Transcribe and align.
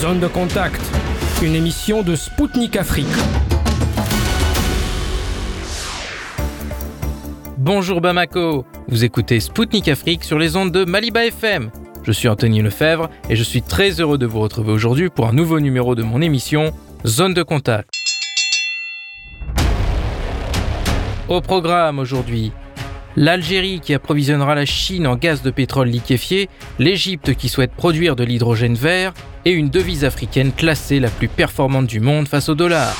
Zone 0.00 0.20
de 0.20 0.28
contact, 0.28 0.80
une 1.42 1.56
émission 1.56 2.02
de 2.04 2.14
Spoutnik 2.14 2.76
Afrique. 2.76 3.06
Bonjour 7.56 8.00
Bamako, 8.00 8.64
vous 8.86 9.02
écoutez 9.02 9.40
Spoutnik 9.40 9.88
Afrique 9.88 10.22
sur 10.22 10.38
les 10.38 10.54
ondes 10.54 10.70
de 10.70 10.84
Maliba 10.84 11.26
FM. 11.26 11.72
Je 12.04 12.12
suis 12.12 12.28
Anthony 12.28 12.62
Lefebvre 12.62 13.10
et 13.28 13.34
je 13.34 13.42
suis 13.42 13.60
très 13.60 14.00
heureux 14.00 14.18
de 14.18 14.26
vous 14.26 14.38
retrouver 14.38 14.70
aujourd'hui 14.70 15.10
pour 15.10 15.26
un 15.26 15.32
nouveau 15.32 15.58
numéro 15.58 15.96
de 15.96 16.04
mon 16.04 16.22
émission 16.22 16.72
Zone 17.04 17.34
de 17.34 17.42
contact. 17.42 17.90
Au 21.28 21.40
programme 21.40 21.98
aujourd'hui, 21.98 22.52
l'Algérie 23.18 23.80
qui 23.80 23.94
approvisionnera 23.94 24.54
la 24.54 24.64
Chine 24.64 25.04
en 25.08 25.16
gaz 25.16 25.42
de 25.42 25.50
pétrole 25.50 25.88
liquéfié, 25.88 26.48
l'Égypte 26.78 27.34
qui 27.34 27.48
souhaite 27.48 27.72
produire 27.72 28.14
de 28.14 28.22
l'hydrogène 28.22 28.76
vert 28.76 29.12
et 29.44 29.50
une 29.50 29.70
devise 29.70 30.04
africaine 30.04 30.52
classée 30.52 31.00
la 31.00 31.08
plus 31.10 31.26
performante 31.26 31.88
du 31.88 31.98
monde 31.98 32.28
face 32.28 32.48
au 32.48 32.54
dollar. 32.54 32.94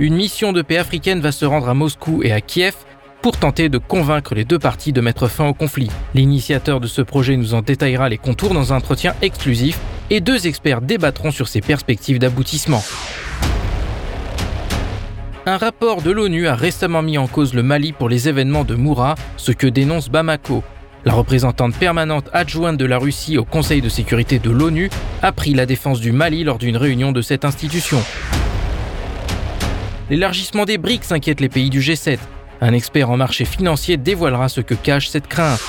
Une 0.00 0.14
mission 0.14 0.54
de 0.54 0.62
paix 0.62 0.78
africaine 0.78 1.20
va 1.20 1.30
se 1.30 1.44
rendre 1.44 1.68
à 1.68 1.74
Moscou 1.74 2.22
et 2.22 2.32
à 2.32 2.40
Kiev 2.40 2.74
pour 3.20 3.36
tenter 3.36 3.68
de 3.68 3.78
convaincre 3.78 4.34
les 4.34 4.44
deux 4.44 4.58
parties 4.58 4.94
de 4.94 5.02
mettre 5.02 5.28
fin 5.28 5.46
au 5.46 5.54
conflit. 5.54 5.90
L'initiateur 6.14 6.80
de 6.80 6.86
ce 6.86 7.02
projet 7.02 7.36
nous 7.36 7.52
en 7.52 7.60
détaillera 7.60 8.08
les 8.08 8.18
contours 8.18 8.54
dans 8.54 8.72
un 8.72 8.76
entretien 8.78 9.14
exclusif 9.20 9.78
et 10.08 10.20
deux 10.20 10.46
experts 10.46 10.80
débattront 10.80 11.32
sur 11.32 11.48
ses 11.48 11.60
perspectives 11.60 12.18
d'aboutissement. 12.18 12.82
Un 15.48 15.58
rapport 15.58 16.02
de 16.02 16.10
l'ONU 16.10 16.48
a 16.48 16.56
récemment 16.56 17.02
mis 17.02 17.18
en 17.18 17.28
cause 17.28 17.54
le 17.54 17.62
Mali 17.62 17.92
pour 17.92 18.08
les 18.08 18.28
événements 18.28 18.64
de 18.64 18.74
Moura, 18.74 19.14
ce 19.36 19.52
que 19.52 19.68
dénonce 19.68 20.08
Bamako. 20.08 20.64
La 21.04 21.12
représentante 21.12 21.76
permanente 21.76 22.28
adjointe 22.32 22.76
de 22.76 22.84
la 22.84 22.98
Russie 22.98 23.38
au 23.38 23.44
Conseil 23.44 23.80
de 23.80 23.88
sécurité 23.88 24.40
de 24.40 24.50
l'ONU 24.50 24.90
a 25.22 25.30
pris 25.30 25.54
la 25.54 25.64
défense 25.64 26.00
du 26.00 26.10
Mali 26.10 26.42
lors 26.42 26.58
d'une 26.58 26.76
réunion 26.76 27.12
de 27.12 27.22
cette 27.22 27.44
institution. 27.44 28.02
L'élargissement 30.10 30.64
des 30.64 30.78
BRICS 30.78 31.12
inquiète 31.12 31.40
les 31.40 31.48
pays 31.48 31.70
du 31.70 31.78
G7. 31.78 32.18
Un 32.60 32.72
expert 32.72 33.08
en 33.08 33.16
marché 33.16 33.44
financier 33.44 33.96
dévoilera 33.98 34.48
ce 34.48 34.60
que 34.60 34.74
cache 34.74 35.06
cette 35.06 35.28
crainte. 35.28 35.60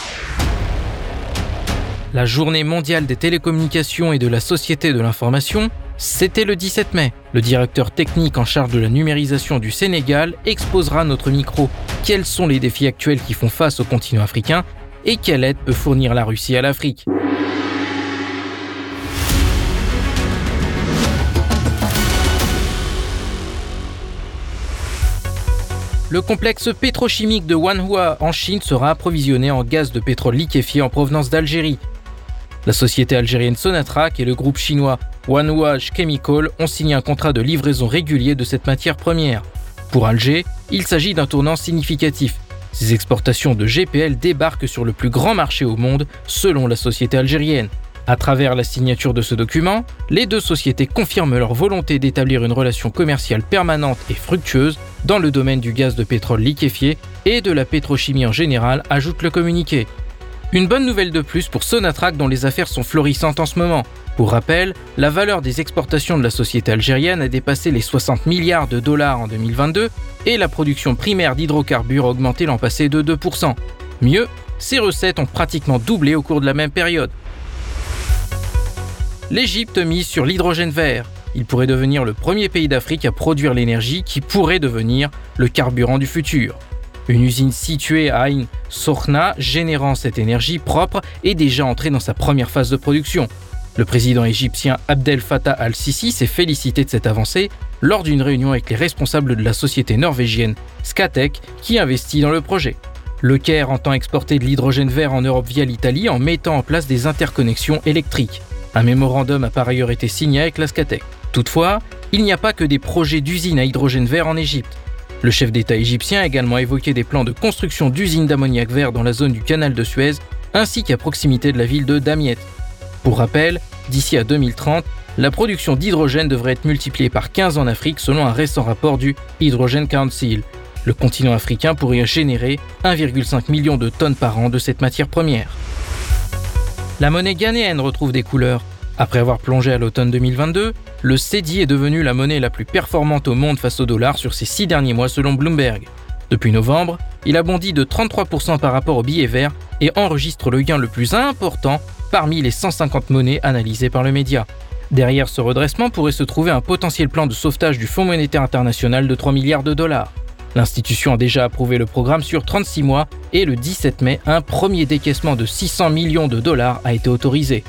La 2.15 2.25
journée 2.25 2.63
mondiale 2.63 3.05
des 3.05 3.15
télécommunications 3.15 4.11
et 4.11 4.17
de 4.17 4.27
la 4.27 4.39
société 4.39 4.91
de 4.91 4.99
l'information 4.99 5.69
c'était 5.97 6.45
le 6.45 6.55
17 6.55 6.93
mai. 6.93 7.11
Le 7.33 7.41
directeur 7.41 7.91
technique 7.91 8.37
en 8.37 8.45
charge 8.45 8.71
de 8.71 8.79
la 8.79 8.89
numérisation 8.89 9.59
du 9.59 9.71
Sénégal 9.71 10.35
exposera 10.45 11.03
notre 11.03 11.31
micro 11.31 11.69
quels 12.03 12.25
sont 12.25 12.47
les 12.47 12.59
défis 12.59 12.87
actuels 12.87 13.21
qui 13.21 13.33
font 13.33 13.49
face 13.49 13.79
au 13.79 13.83
continent 13.83 14.23
africain 14.23 14.63
et 15.05 15.17
quelle 15.17 15.43
aide 15.43 15.57
peut 15.57 15.73
fournir 15.73 16.13
la 16.13 16.23
Russie 16.23 16.55
à 16.55 16.61
l'Afrique? 16.61 17.05
Le 26.09 26.21
complexe 26.21 26.69
pétrochimique 26.73 27.45
de 27.45 27.55
Wanhua 27.55 28.15
en 28.21 28.31
Chine 28.31 28.61
sera 28.61 28.91
approvisionné 28.91 29.51
en 29.51 29.65
gaz 29.65 29.91
de 29.91 29.99
pétrole 29.99 30.35
liquéfié 30.35 30.81
en 30.81 30.89
provenance 30.89 31.29
d'Algérie. 31.29 31.79
La 32.67 32.73
société 32.73 33.15
algérienne 33.15 33.55
Sonatrach 33.55 34.19
et 34.19 34.25
le 34.25 34.35
groupe 34.35 34.57
chinois 34.57 34.99
OneWash 35.29 35.93
Chemical 35.95 36.49
ont 36.59 36.67
signé 36.67 36.95
un 36.95 37.01
contrat 37.01 37.31
de 37.31 37.39
livraison 37.39 37.87
régulier 37.87 38.35
de 38.35 38.43
cette 38.43 38.67
matière 38.67 38.97
première. 38.97 39.41
Pour 39.89 40.05
Alger, 40.05 40.43
il 40.69 40.85
s'agit 40.85 41.13
d'un 41.13 41.27
tournant 41.27 41.55
significatif. 41.55 42.35
Ces 42.73 42.93
exportations 42.93 43.55
de 43.55 43.65
GPL 43.65 44.17
débarquent 44.17 44.67
sur 44.67 44.83
le 44.83 44.91
plus 44.91 45.09
grand 45.09 45.33
marché 45.33 45.63
au 45.63 45.77
monde, 45.77 46.07
selon 46.27 46.67
la 46.67 46.75
société 46.75 47.15
algérienne. 47.15 47.69
À 48.05 48.17
travers 48.17 48.53
la 48.53 48.65
signature 48.65 49.13
de 49.13 49.21
ce 49.21 49.33
document, 49.33 49.85
les 50.09 50.25
deux 50.25 50.41
sociétés 50.41 50.87
confirment 50.87 51.37
leur 51.37 51.53
volonté 51.53 51.99
d'établir 51.99 52.43
une 52.43 52.51
relation 52.51 52.89
commerciale 52.89 53.43
permanente 53.43 53.97
et 54.09 54.13
fructueuse 54.13 54.77
dans 55.05 55.19
le 55.19 55.31
domaine 55.31 55.61
du 55.61 55.71
gaz 55.71 55.95
de 55.95 56.03
pétrole 56.03 56.41
liquéfié 56.41 56.97
et 57.23 57.39
de 57.39 57.51
la 57.53 57.63
pétrochimie 57.63 58.25
en 58.25 58.33
général, 58.33 58.83
ajoute 58.89 59.21
le 59.21 59.29
communiqué. 59.29 59.87
Une 60.53 60.67
bonne 60.67 60.85
nouvelle 60.85 61.11
de 61.11 61.19
plus 61.19 61.49
pour 61.49 61.63
Sonatrach 61.63 62.15
dont 62.15 62.29
les 62.29 62.45
affaires 62.45 62.69
sont 62.69 62.83
florissantes 62.83 63.41
en 63.41 63.45
ce 63.45 63.59
moment. 63.59 63.83
Pour 64.15 64.31
rappel, 64.31 64.73
la 64.95 65.09
valeur 65.09 65.41
des 65.41 65.59
exportations 65.59 66.17
de 66.17 66.23
la 66.23 66.29
société 66.29 66.71
algérienne 66.71 67.21
a 67.21 67.27
dépassé 67.27 67.69
les 67.69 67.81
60 67.81 68.25
milliards 68.25 68.69
de 68.69 68.79
dollars 68.79 69.19
en 69.19 69.27
2022 69.27 69.89
et 70.25 70.37
la 70.37 70.47
production 70.47 70.95
primaire 70.95 71.35
d'hydrocarbures 71.35 72.05
a 72.05 72.09
augmenté 72.09 72.45
l'an 72.45 72.57
passé 72.57 72.87
de 72.87 73.01
2%. 73.01 73.55
Mieux, 74.01 74.27
ses 74.57 74.79
recettes 74.79 75.19
ont 75.19 75.25
pratiquement 75.25 75.79
doublé 75.79 76.15
au 76.15 76.21
cours 76.21 76.39
de 76.39 76.45
la 76.45 76.53
même 76.53 76.71
période. 76.71 77.11
L'Égypte 79.29 79.77
mise 79.77 80.07
sur 80.07 80.25
l'hydrogène 80.25 80.71
vert. 80.71 81.09
Il 81.35 81.43
pourrait 81.45 81.67
devenir 81.67 82.05
le 82.05 82.13
premier 82.13 82.47
pays 82.47 82.69
d'Afrique 82.69 83.03
à 83.03 83.11
produire 83.11 83.53
l'énergie 83.53 84.01
qui 84.03 84.21
pourrait 84.21 84.59
devenir 84.59 85.09
le 85.35 85.49
carburant 85.49 85.97
du 85.97 86.07
futur. 86.07 86.57
Une 87.09 87.23
usine 87.23 87.51
située 87.51 88.09
à 88.09 88.29
Ain 88.29 88.45
Sorna, 88.69 89.33
générant 89.37 89.95
cette 89.95 90.19
énergie 90.19 90.59
propre, 90.59 91.01
est 91.23 91.35
déjà 91.35 91.65
entrée 91.65 91.89
dans 91.89 92.01
sa 92.01 92.13
première 92.13 92.49
phase 92.49 92.69
de 92.69 92.75
production. 92.75 93.29
Le 93.77 93.85
président 93.85 94.25
égyptien 94.25 94.77
Abdel 94.87 95.21
Fattah 95.21 95.53
al-Sisi 95.53 96.11
s'est 96.11 96.25
félicité 96.25 96.83
de 96.83 96.89
cette 96.89 97.07
avancée 97.07 97.49
lors 97.81 98.03
d'une 98.03 98.21
réunion 98.21 98.51
avec 98.51 98.69
les 98.69 98.75
responsables 98.75 99.35
de 99.35 99.43
la 99.43 99.53
société 99.53 99.95
norvégienne 99.95 100.55
Scatec 100.83 101.39
qui 101.61 101.79
investit 101.79 102.21
dans 102.21 102.31
le 102.31 102.41
projet. 102.41 102.75
Le 103.21 103.37
Caire 103.37 103.71
entend 103.71 103.93
exporter 103.93 104.37
de 104.39 104.45
l'hydrogène 104.45 104.89
vert 104.89 105.13
en 105.13 105.21
Europe 105.21 105.47
via 105.47 105.63
l'Italie 105.63 106.09
en 106.09 106.19
mettant 106.19 106.57
en 106.57 106.63
place 106.63 106.87
des 106.87 107.07
interconnexions 107.07 107.81
électriques. 107.85 108.41
Un 108.75 108.83
mémorandum 108.83 109.43
a 109.43 109.49
par 109.49 109.67
ailleurs 109.69 109.91
été 109.91 110.07
signé 110.07 110.41
avec 110.41 110.57
la 110.57 110.67
Scatec. 110.67 111.03
Toutefois, 111.31 111.79
il 112.11 112.23
n'y 112.23 112.31
a 112.31 112.37
pas 112.37 112.53
que 112.53 112.63
des 112.63 112.79
projets 112.79 113.21
d'usines 113.21 113.59
à 113.59 113.63
hydrogène 113.63 114.05
vert 114.05 114.27
en 114.27 114.37
Égypte. 114.37 114.77
Le 115.23 115.31
chef 115.31 115.51
d'État 115.51 115.75
égyptien 115.75 116.21
a 116.21 116.25
également 116.25 116.57
évoqué 116.59 116.93
des 116.93 117.03
plans 117.03 117.23
de 117.23 117.31
construction 117.31 117.89
d'usines 117.89 118.27
d'ammoniac 118.27 118.69
vert 118.71 118.91
dans 118.91 119.03
la 119.03 119.13
zone 119.13 119.31
du 119.31 119.41
canal 119.41 119.73
de 119.73 119.83
Suez, 119.83 120.13
ainsi 120.53 120.83
qu'à 120.83 120.97
proximité 120.97 121.51
de 121.51 121.57
la 121.57 121.65
ville 121.65 121.85
de 121.85 121.97
Damiette. 121.99 122.45
Pour 123.03 123.17
rappel, 123.17 123.59
d'ici 123.89 124.17
à 124.17 124.23
2030, 124.23 124.85
la 125.17 125.31
production 125.31 125.75
d'hydrogène 125.75 126.27
devrait 126.27 126.51
être 126.51 126.65
multipliée 126.65 127.09
par 127.09 127.31
15 127.31 127.57
en 127.57 127.65
Afrique 127.65 127.99
selon 127.99 128.27
un 128.27 128.31
récent 128.31 128.61
rapport 128.61 128.99
du 128.99 129.15
Hydrogen 129.39 129.87
Council. 129.87 130.43
Le 130.85 130.93
continent 130.93 131.33
africain 131.33 131.73
pourrait 131.73 132.05
générer 132.05 132.59
1,5 132.83 133.51
million 133.51 133.77
de 133.77 133.89
tonnes 133.89 134.15
par 134.15 134.37
an 134.37 134.49
de 134.49 134.59
cette 134.59 134.81
matière 134.81 135.07
première. 135.07 135.49
La 136.99 137.09
monnaie 137.09 137.35
ghanéenne 137.35 137.79
retrouve 137.79 138.11
des 138.11 138.23
couleurs. 138.23 138.61
Après 138.99 139.19
avoir 139.19 139.39
plongé 139.39 139.71
à 139.71 139.77
l'automne 139.77 140.11
2022, 140.11 140.73
le 141.03 141.15
CEDI 141.15 141.61
est 141.61 141.67
devenu 141.67 142.01
la 142.01 142.13
monnaie 142.13 142.39
la 142.39 142.49
plus 142.49 142.65
performante 142.65 143.27
au 143.27 143.35
monde 143.35 143.59
face 143.59 143.79
au 143.79 143.85
dollar 143.85 144.17
sur 144.17 144.33
ces 144.33 144.45
six 144.45 144.65
derniers 144.65 144.93
mois 144.93 145.09
selon 145.09 145.33
Bloomberg. 145.33 145.87
Depuis 146.31 146.51
novembre, 146.51 146.97
il 147.25 147.37
a 147.37 147.43
bondi 147.43 147.71
de 147.71 147.83
33% 147.83 148.57
par 148.57 148.73
rapport 148.73 148.97
au 148.97 149.03
billet 149.03 149.27
vert 149.27 149.51
et 149.79 149.91
enregistre 149.95 150.49
le 150.49 150.61
gain 150.61 150.77
le 150.77 150.87
plus 150.87 151.13
important 151.13 151.79
parmi 152.11 152.41
les 152.41 152.51
150 152.51 153.11
monnaies 153.11 153.39
analysées 153.43 153.89
par 153.89 154.03
le 154.03 154.11
média. 154.11 154.47
Derrière 154.89 155.29
ce 155.29 155.41
redressement 155.41 155.89
pourrait 155.89 156.11
se 156.11 156.23
trouver 156.23 156.51
un 156.51 156.61
potentiel 156.61 157.09
plan 157.09 157.27
de 157.27 157.33
sauvetage 157.33 157.77
du 157.77 157.87
Fonds 157.87 158.05
monétaire 158.05 158.41
international 158.41 159.07
de 159.07 159.15
3 159.15 159.33
milliards 159.33 159.63
de 159.63 159.73
dollars. 159.73 160.11
L'institution 160.55 161.13
a 161.13 161.17
déjà 161.17 161.43
approuvé 161.43 161.77
le 161.77 161.85
programme 161.85 162.23
sur 162.23 162.43
36 162.43 162.81
mois 162.83 163.07
et 163.33 163.45
le 163.45 163.55
17 163.55 164.01
mai, 164.01 164.19
un 164.25 164.41
premier 164.41 164.85
décaissement 164.85 165.35
de 165.35 165.45
600 165.45 165.91
millions 165.91 166.27
de 166.27 166.39
dollars 166.39 166.81
a 166.83 166.93
été 166.93 167.09
autorisé. 167.09 167.63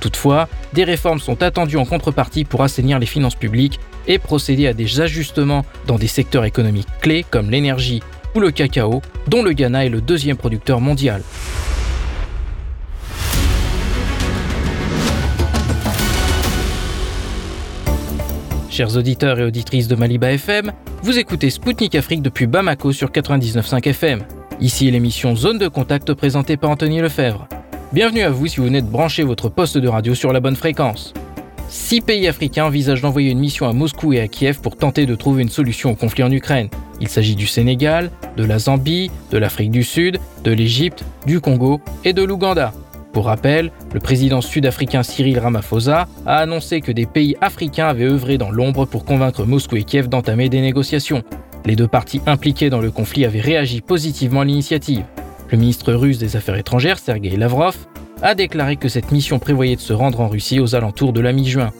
Toutefois, 0.00 0.48
des 0.72 0.84
réformes 0.84 1.20
sont 1.20 1.42
attendues 1.42 1.76
en 1.76 1.84
contrepartie 1.84 2.44
pour 2.44 2.62
assainir 2.62 2.98
les 2.98 3.06
finances 3.06 3.34
publiques 3.34 3.78
et 4.06 4.18
procéder 4.18 4.66
à 4.66 4.72
des 4.72 5.00
ajustements 5.00 5.64
dans 5.86 5.98
des 5.98 6.08
secteurs 6.08 6.44
économiques 6.44 6.88
clés 7.00 7.24
comme 7.28 7.50
l'énergie 7.50 8.02
ou 8.34 8.40
le 8.40 8.50
cacao, 8.50 9.02
dont 9.28 9.42
le 9.42 9.52
Ghana 9.52 9.84
est 9.86 9.90
le 9.90 10.00
deuxième 10.00 10.36
producteur 10.36 10.80
mondial. 10.80 11.22
Chers 18.70 18.96
auditeurs 18.96 19.38
et 19.40 19.44
auditrices 19.44 19.88
de 19.88 19.96
Maliba 19.96 20.32
FM, 20.32 20.72
vous 21.02 21.18
écoutez 21.18 21.50
Spoutnik 21.50 21.94
Afrique 21.94 22.22
depuis 22.22 22.46
Bamako 22.46 22.92
sur 22.92 23.10
99.5 23.10 23.86
FM. 23.88 24.24
Ici 24.60 24.90
l'émission 24.90 25.34
Zone 25.36 25.58
de 25.58 25.68
contact 25.68 26.14
présentée 26.14 26.56
par 26.56 26.70
Anthony 26.70 27.00
Lefebvre. 27.00 27.48
Bienvenue 27.92 28.22
à 28.22 28.30
vous 28.30 28.46
si 28.46 28.58
vous 28.58 28.66
venez 28.66 28.82
de 28.82 28.86
brancher 28.86 29.24
votre 29.24 29.48
poste 29.48 29.76
de 29.76 29.88
radio 29.88 30.14
sur 30.14 30.32
la 30.32 30.38
bonne 30.38 30.54
fréquence. 30.54 31.12
Six 31.68 32.00
pays 32.00 32.28
africains 32.28 32.66
envisagent 32.66 33.02
d'envoyer 33.02 33.32
une 33.32 33.40
mission 33.40 33.68
à 33.68 33.72
Moscou 33.72 34.12
et 34.12 34.20
à 34.20 34.28
Kiev 34.28 34.60
pour 34.60 34.76
tenter 34.76 35.06
de 35.06 35.16
trouver 35.16 35.42
une 35.42 35.48
solution 35.48 35.90
au 35.90 35.94
conflit 35.96 36.22
en 36.22 36.30
Ukraine. 36.30 36.68
Il 37.00 37.08
s'agit 37.08 37.34
du 37.34 37.48
Sénégal, 37.48 38.12
de 38.36 38.44
la 38.44 38.60
Zambie, 38.60 39.10
de 39.32 39.38
l'Afrique 39.38 39.72
du 39.72 39.82
Sud, 39.82 40.20
de 40.44 40.52
l'Égypte, 40.52 41.04
du 41.26 41.40
Congo 41.40 41.80
et 42.04 42.12
de 42.12 42.22
l'Ouganda. 42.22 42.72
Pour 43.12 43.24
rappel, 43.24 43.72
le 43.92 43.98
président 43.98 44.40
sud-africain 44.40 45.02
Cyril 45.02 45.40
Ramaphosa 45.40 46.06
a 46.26 46.36
annoncé 46.36 46.80
que 46.82 46.92
des 46.92 47.06
pays 47.06 47.34
africains 47.40 47.88
avaient 47.88 48.04
œuvré 48.04 48.38
dans 48.38 48.52
l'ombre 48.52 48.84
pour 48.84 49.04
convaincre 49.04 49.44
Moscou 49.44 49.74
et 49.74 49.82
Kiev 49.82 50.08
d'entamer 50.08 50.48
des 50.48 50.60
négociations. 50.60 51.24
Les 51.66 51.74
deux 51.74 51.88
parties 51.88 52.20
impliquées 52.26 52.70
dans 52.70 52.80
le 52.80 52.92
conflit 52.92 53.24
avaient 53.24 53.40
réagi 53.40 53.80
positivement 53.80 54.42
à 54.42 54.44
l'initiative. 54.44 55.02
Le 55.50 55.58
ministre 55.58 55.92
russe 55.92 56.18
des 56.18 56.36
Affaires 56.36 56.56
étrangères, 56.56 57.00
Sergei 57.00 57.36
Lavrov, 57.36 57.76
a 58.22 58.36
déclaré 58.36 58.76
que 58.76 58.88
cette 58.88 59.10
mission 59.10 59.40
prévoyait 59.40 59.74
de 59.74 59.80
se 59.80 59.92
rendre 59.92 60.20
en 60.20 60.28
Russie 60.28 60.60
aux 60.60 60.76
alentours 60.76 61.12
de 61.12 61.20
la 61.20 61.32
mi-juin. 61.32 61.72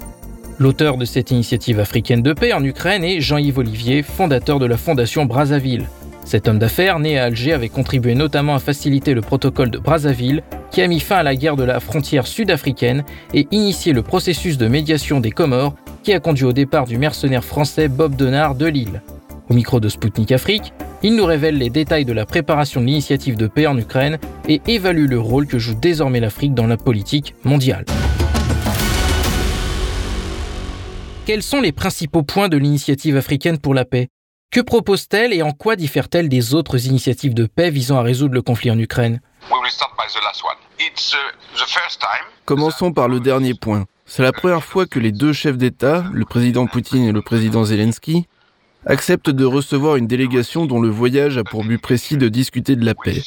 L'auteur 0.58 0.96
de 0.96 1.04
cette 1.04 1.30
initiative 1.30 1.78
africaine 1.78 2.22
de 2.22 2.32
paix 2.32 2.52
en 2.52 2.64
Ukraine 2.64 3.04
est 3.04 3.20
Jean-Yves 3.20 3.58
Olivier, 3.58 4.02
fondateur 4.02 4.58
de 4.58 4.66
la 4.66 4.76
fondation 4.76 5.24
Brazzaville. 5.24 5.86
Cet 6.24 6.48
homme 6.48 6.58
d'affaires, 6.58 6.98
né 6.98 7.18
à 7.18 7.24
Alger, 7.24 7.52
avait 7.52 7.68
contribué 7.68 8.14
notamment 8.14 8.56
à 8.56 8.58
faciliter 8.58 9.14
le 9.14 9.20
protocole 9.20 9.70
de 9.70 9.78
Brazzaville, 9.78 10.42
qui 10.70 10.82
a 10.82 10.88
mis 10.88 11.00
fin 11.00 11.16
à 11.16 11.22
la 11.22 11.36
guerre 11.36 11.56
de 11.56 11.64
la 11.64 11.78
frontière 11.80 12.26
sud-africaine 12.26 13.04
et 13.34 13.46
initié 13.52 13.92
le 13.92 14.02
processus 14.02 14.58
de 14.58 14.66
médiation 14.66 15.20
des 15.20 15.30
Comores, 15.30 15.74
qui 16.02 16.12
a 16.12 16.20
conduit 16.20 16.44
au 16.44 16.52
départ 16.52 16.86
du 16.86 16.98
mercenaire 16.98 17.44
français 17.44 17.88
Bob 17.88 18.16
Denard 18.16 18.56
de 18.56 18.66
Lille. 18.66 19.02
Au 19.48 19.54
micro 19.54 19.80
de 19.80 19.88
Spoutnik 19.88 20.32
Afrique, 20.32 20.72
il 21.02 21.16
nous 21.16 21.24
révèle 21.24 21.56
les 21.56 21.70
détails 21.70 22.04
de 22.04 22.12
la 22.12 22.26
préparation 22.26 22.80
de 22.80 22.86
l'initiative 22.86 23.36
de 23.36 23.46
paix 23.46 23.66
en 23.66 23.76
Ukraine 23.78 24.18
et 24.48 24.60
évalue 24.66 25.08
le 25.08 25.18
rôle 25.18 25.46
que 25.46 25.58
joue 25.58 25.74
désormais 25.74 26.20
l'Afrique 26.20 26.54
dans 26.54 26.66
la 26.66 26.76
politique 26.76 27.34
mondiale. 27.44 27.84
Quels 31.24 31.42
sont 31.42 31.60
les 31.60 31.72
principaux 31.72 32.22
points 32.22 32.48
de 32.48 32.56
l'initiative 32.56 33.16
africaine 33.16 33.58
pour 33.58 33.72
la 33.72 33.84
paix? 33.84 34.08
Que 34.50 34.60
propose-t-elle 34.60 35.32
et 35.32 35.42
en 35.42 35.52
quoi 35.52 35.76
diffère-t-elle 35.76 36.28
des 36.28 36.54
autres 36.54 36.86
initiatives 36.86 37.34
de 37.34 37.46
paix 37.46 37.70
visant 37.70 37.98
à 37.98 38.02
résoudre 38.02 38.34
le 38.34 38.42
conflit 38.42 38.70
en 38.70 38.78
Ukraine? 38.78 39.20
Commençons 42.44 42.92
par 42.92 43.08
le 43.08 43.20
dernier 43.20 43.54
point. 43.54 43.84
C'est 44.06 44.24
la 44.24 44.32
première 44.32 44.64
fois 44.64 44.86
que 44.86 44.98
les 44.98 45.12
deux 45.12 45.32
chefs 45.32 45.56
d'État, 45.56 46.04
le 46.12 46.24
président 46.24 46.66
Poutine 46.66 47.04
et 47.04 47.12
le 47.12 47.22
président 47.22 47.62
Zelensky, 47.62 48.26
accepte 48.86 49.30
de 49.30 49.44
recevoir 49.44 49.96
une 49.96 50.06
délégation 50.06 50.66
dont 50.66 50.80
le 50.80 50.88
voyage 50.88 51.38
a 51.38 51.44
pour 51.44 51.64
but 51.64 51.78
précis 51.78 52.16
de 52.16 52.28
discuter 52.28 52.76
de 52.76 52.84
la 52.84 52.94
paix. 52.94 53.22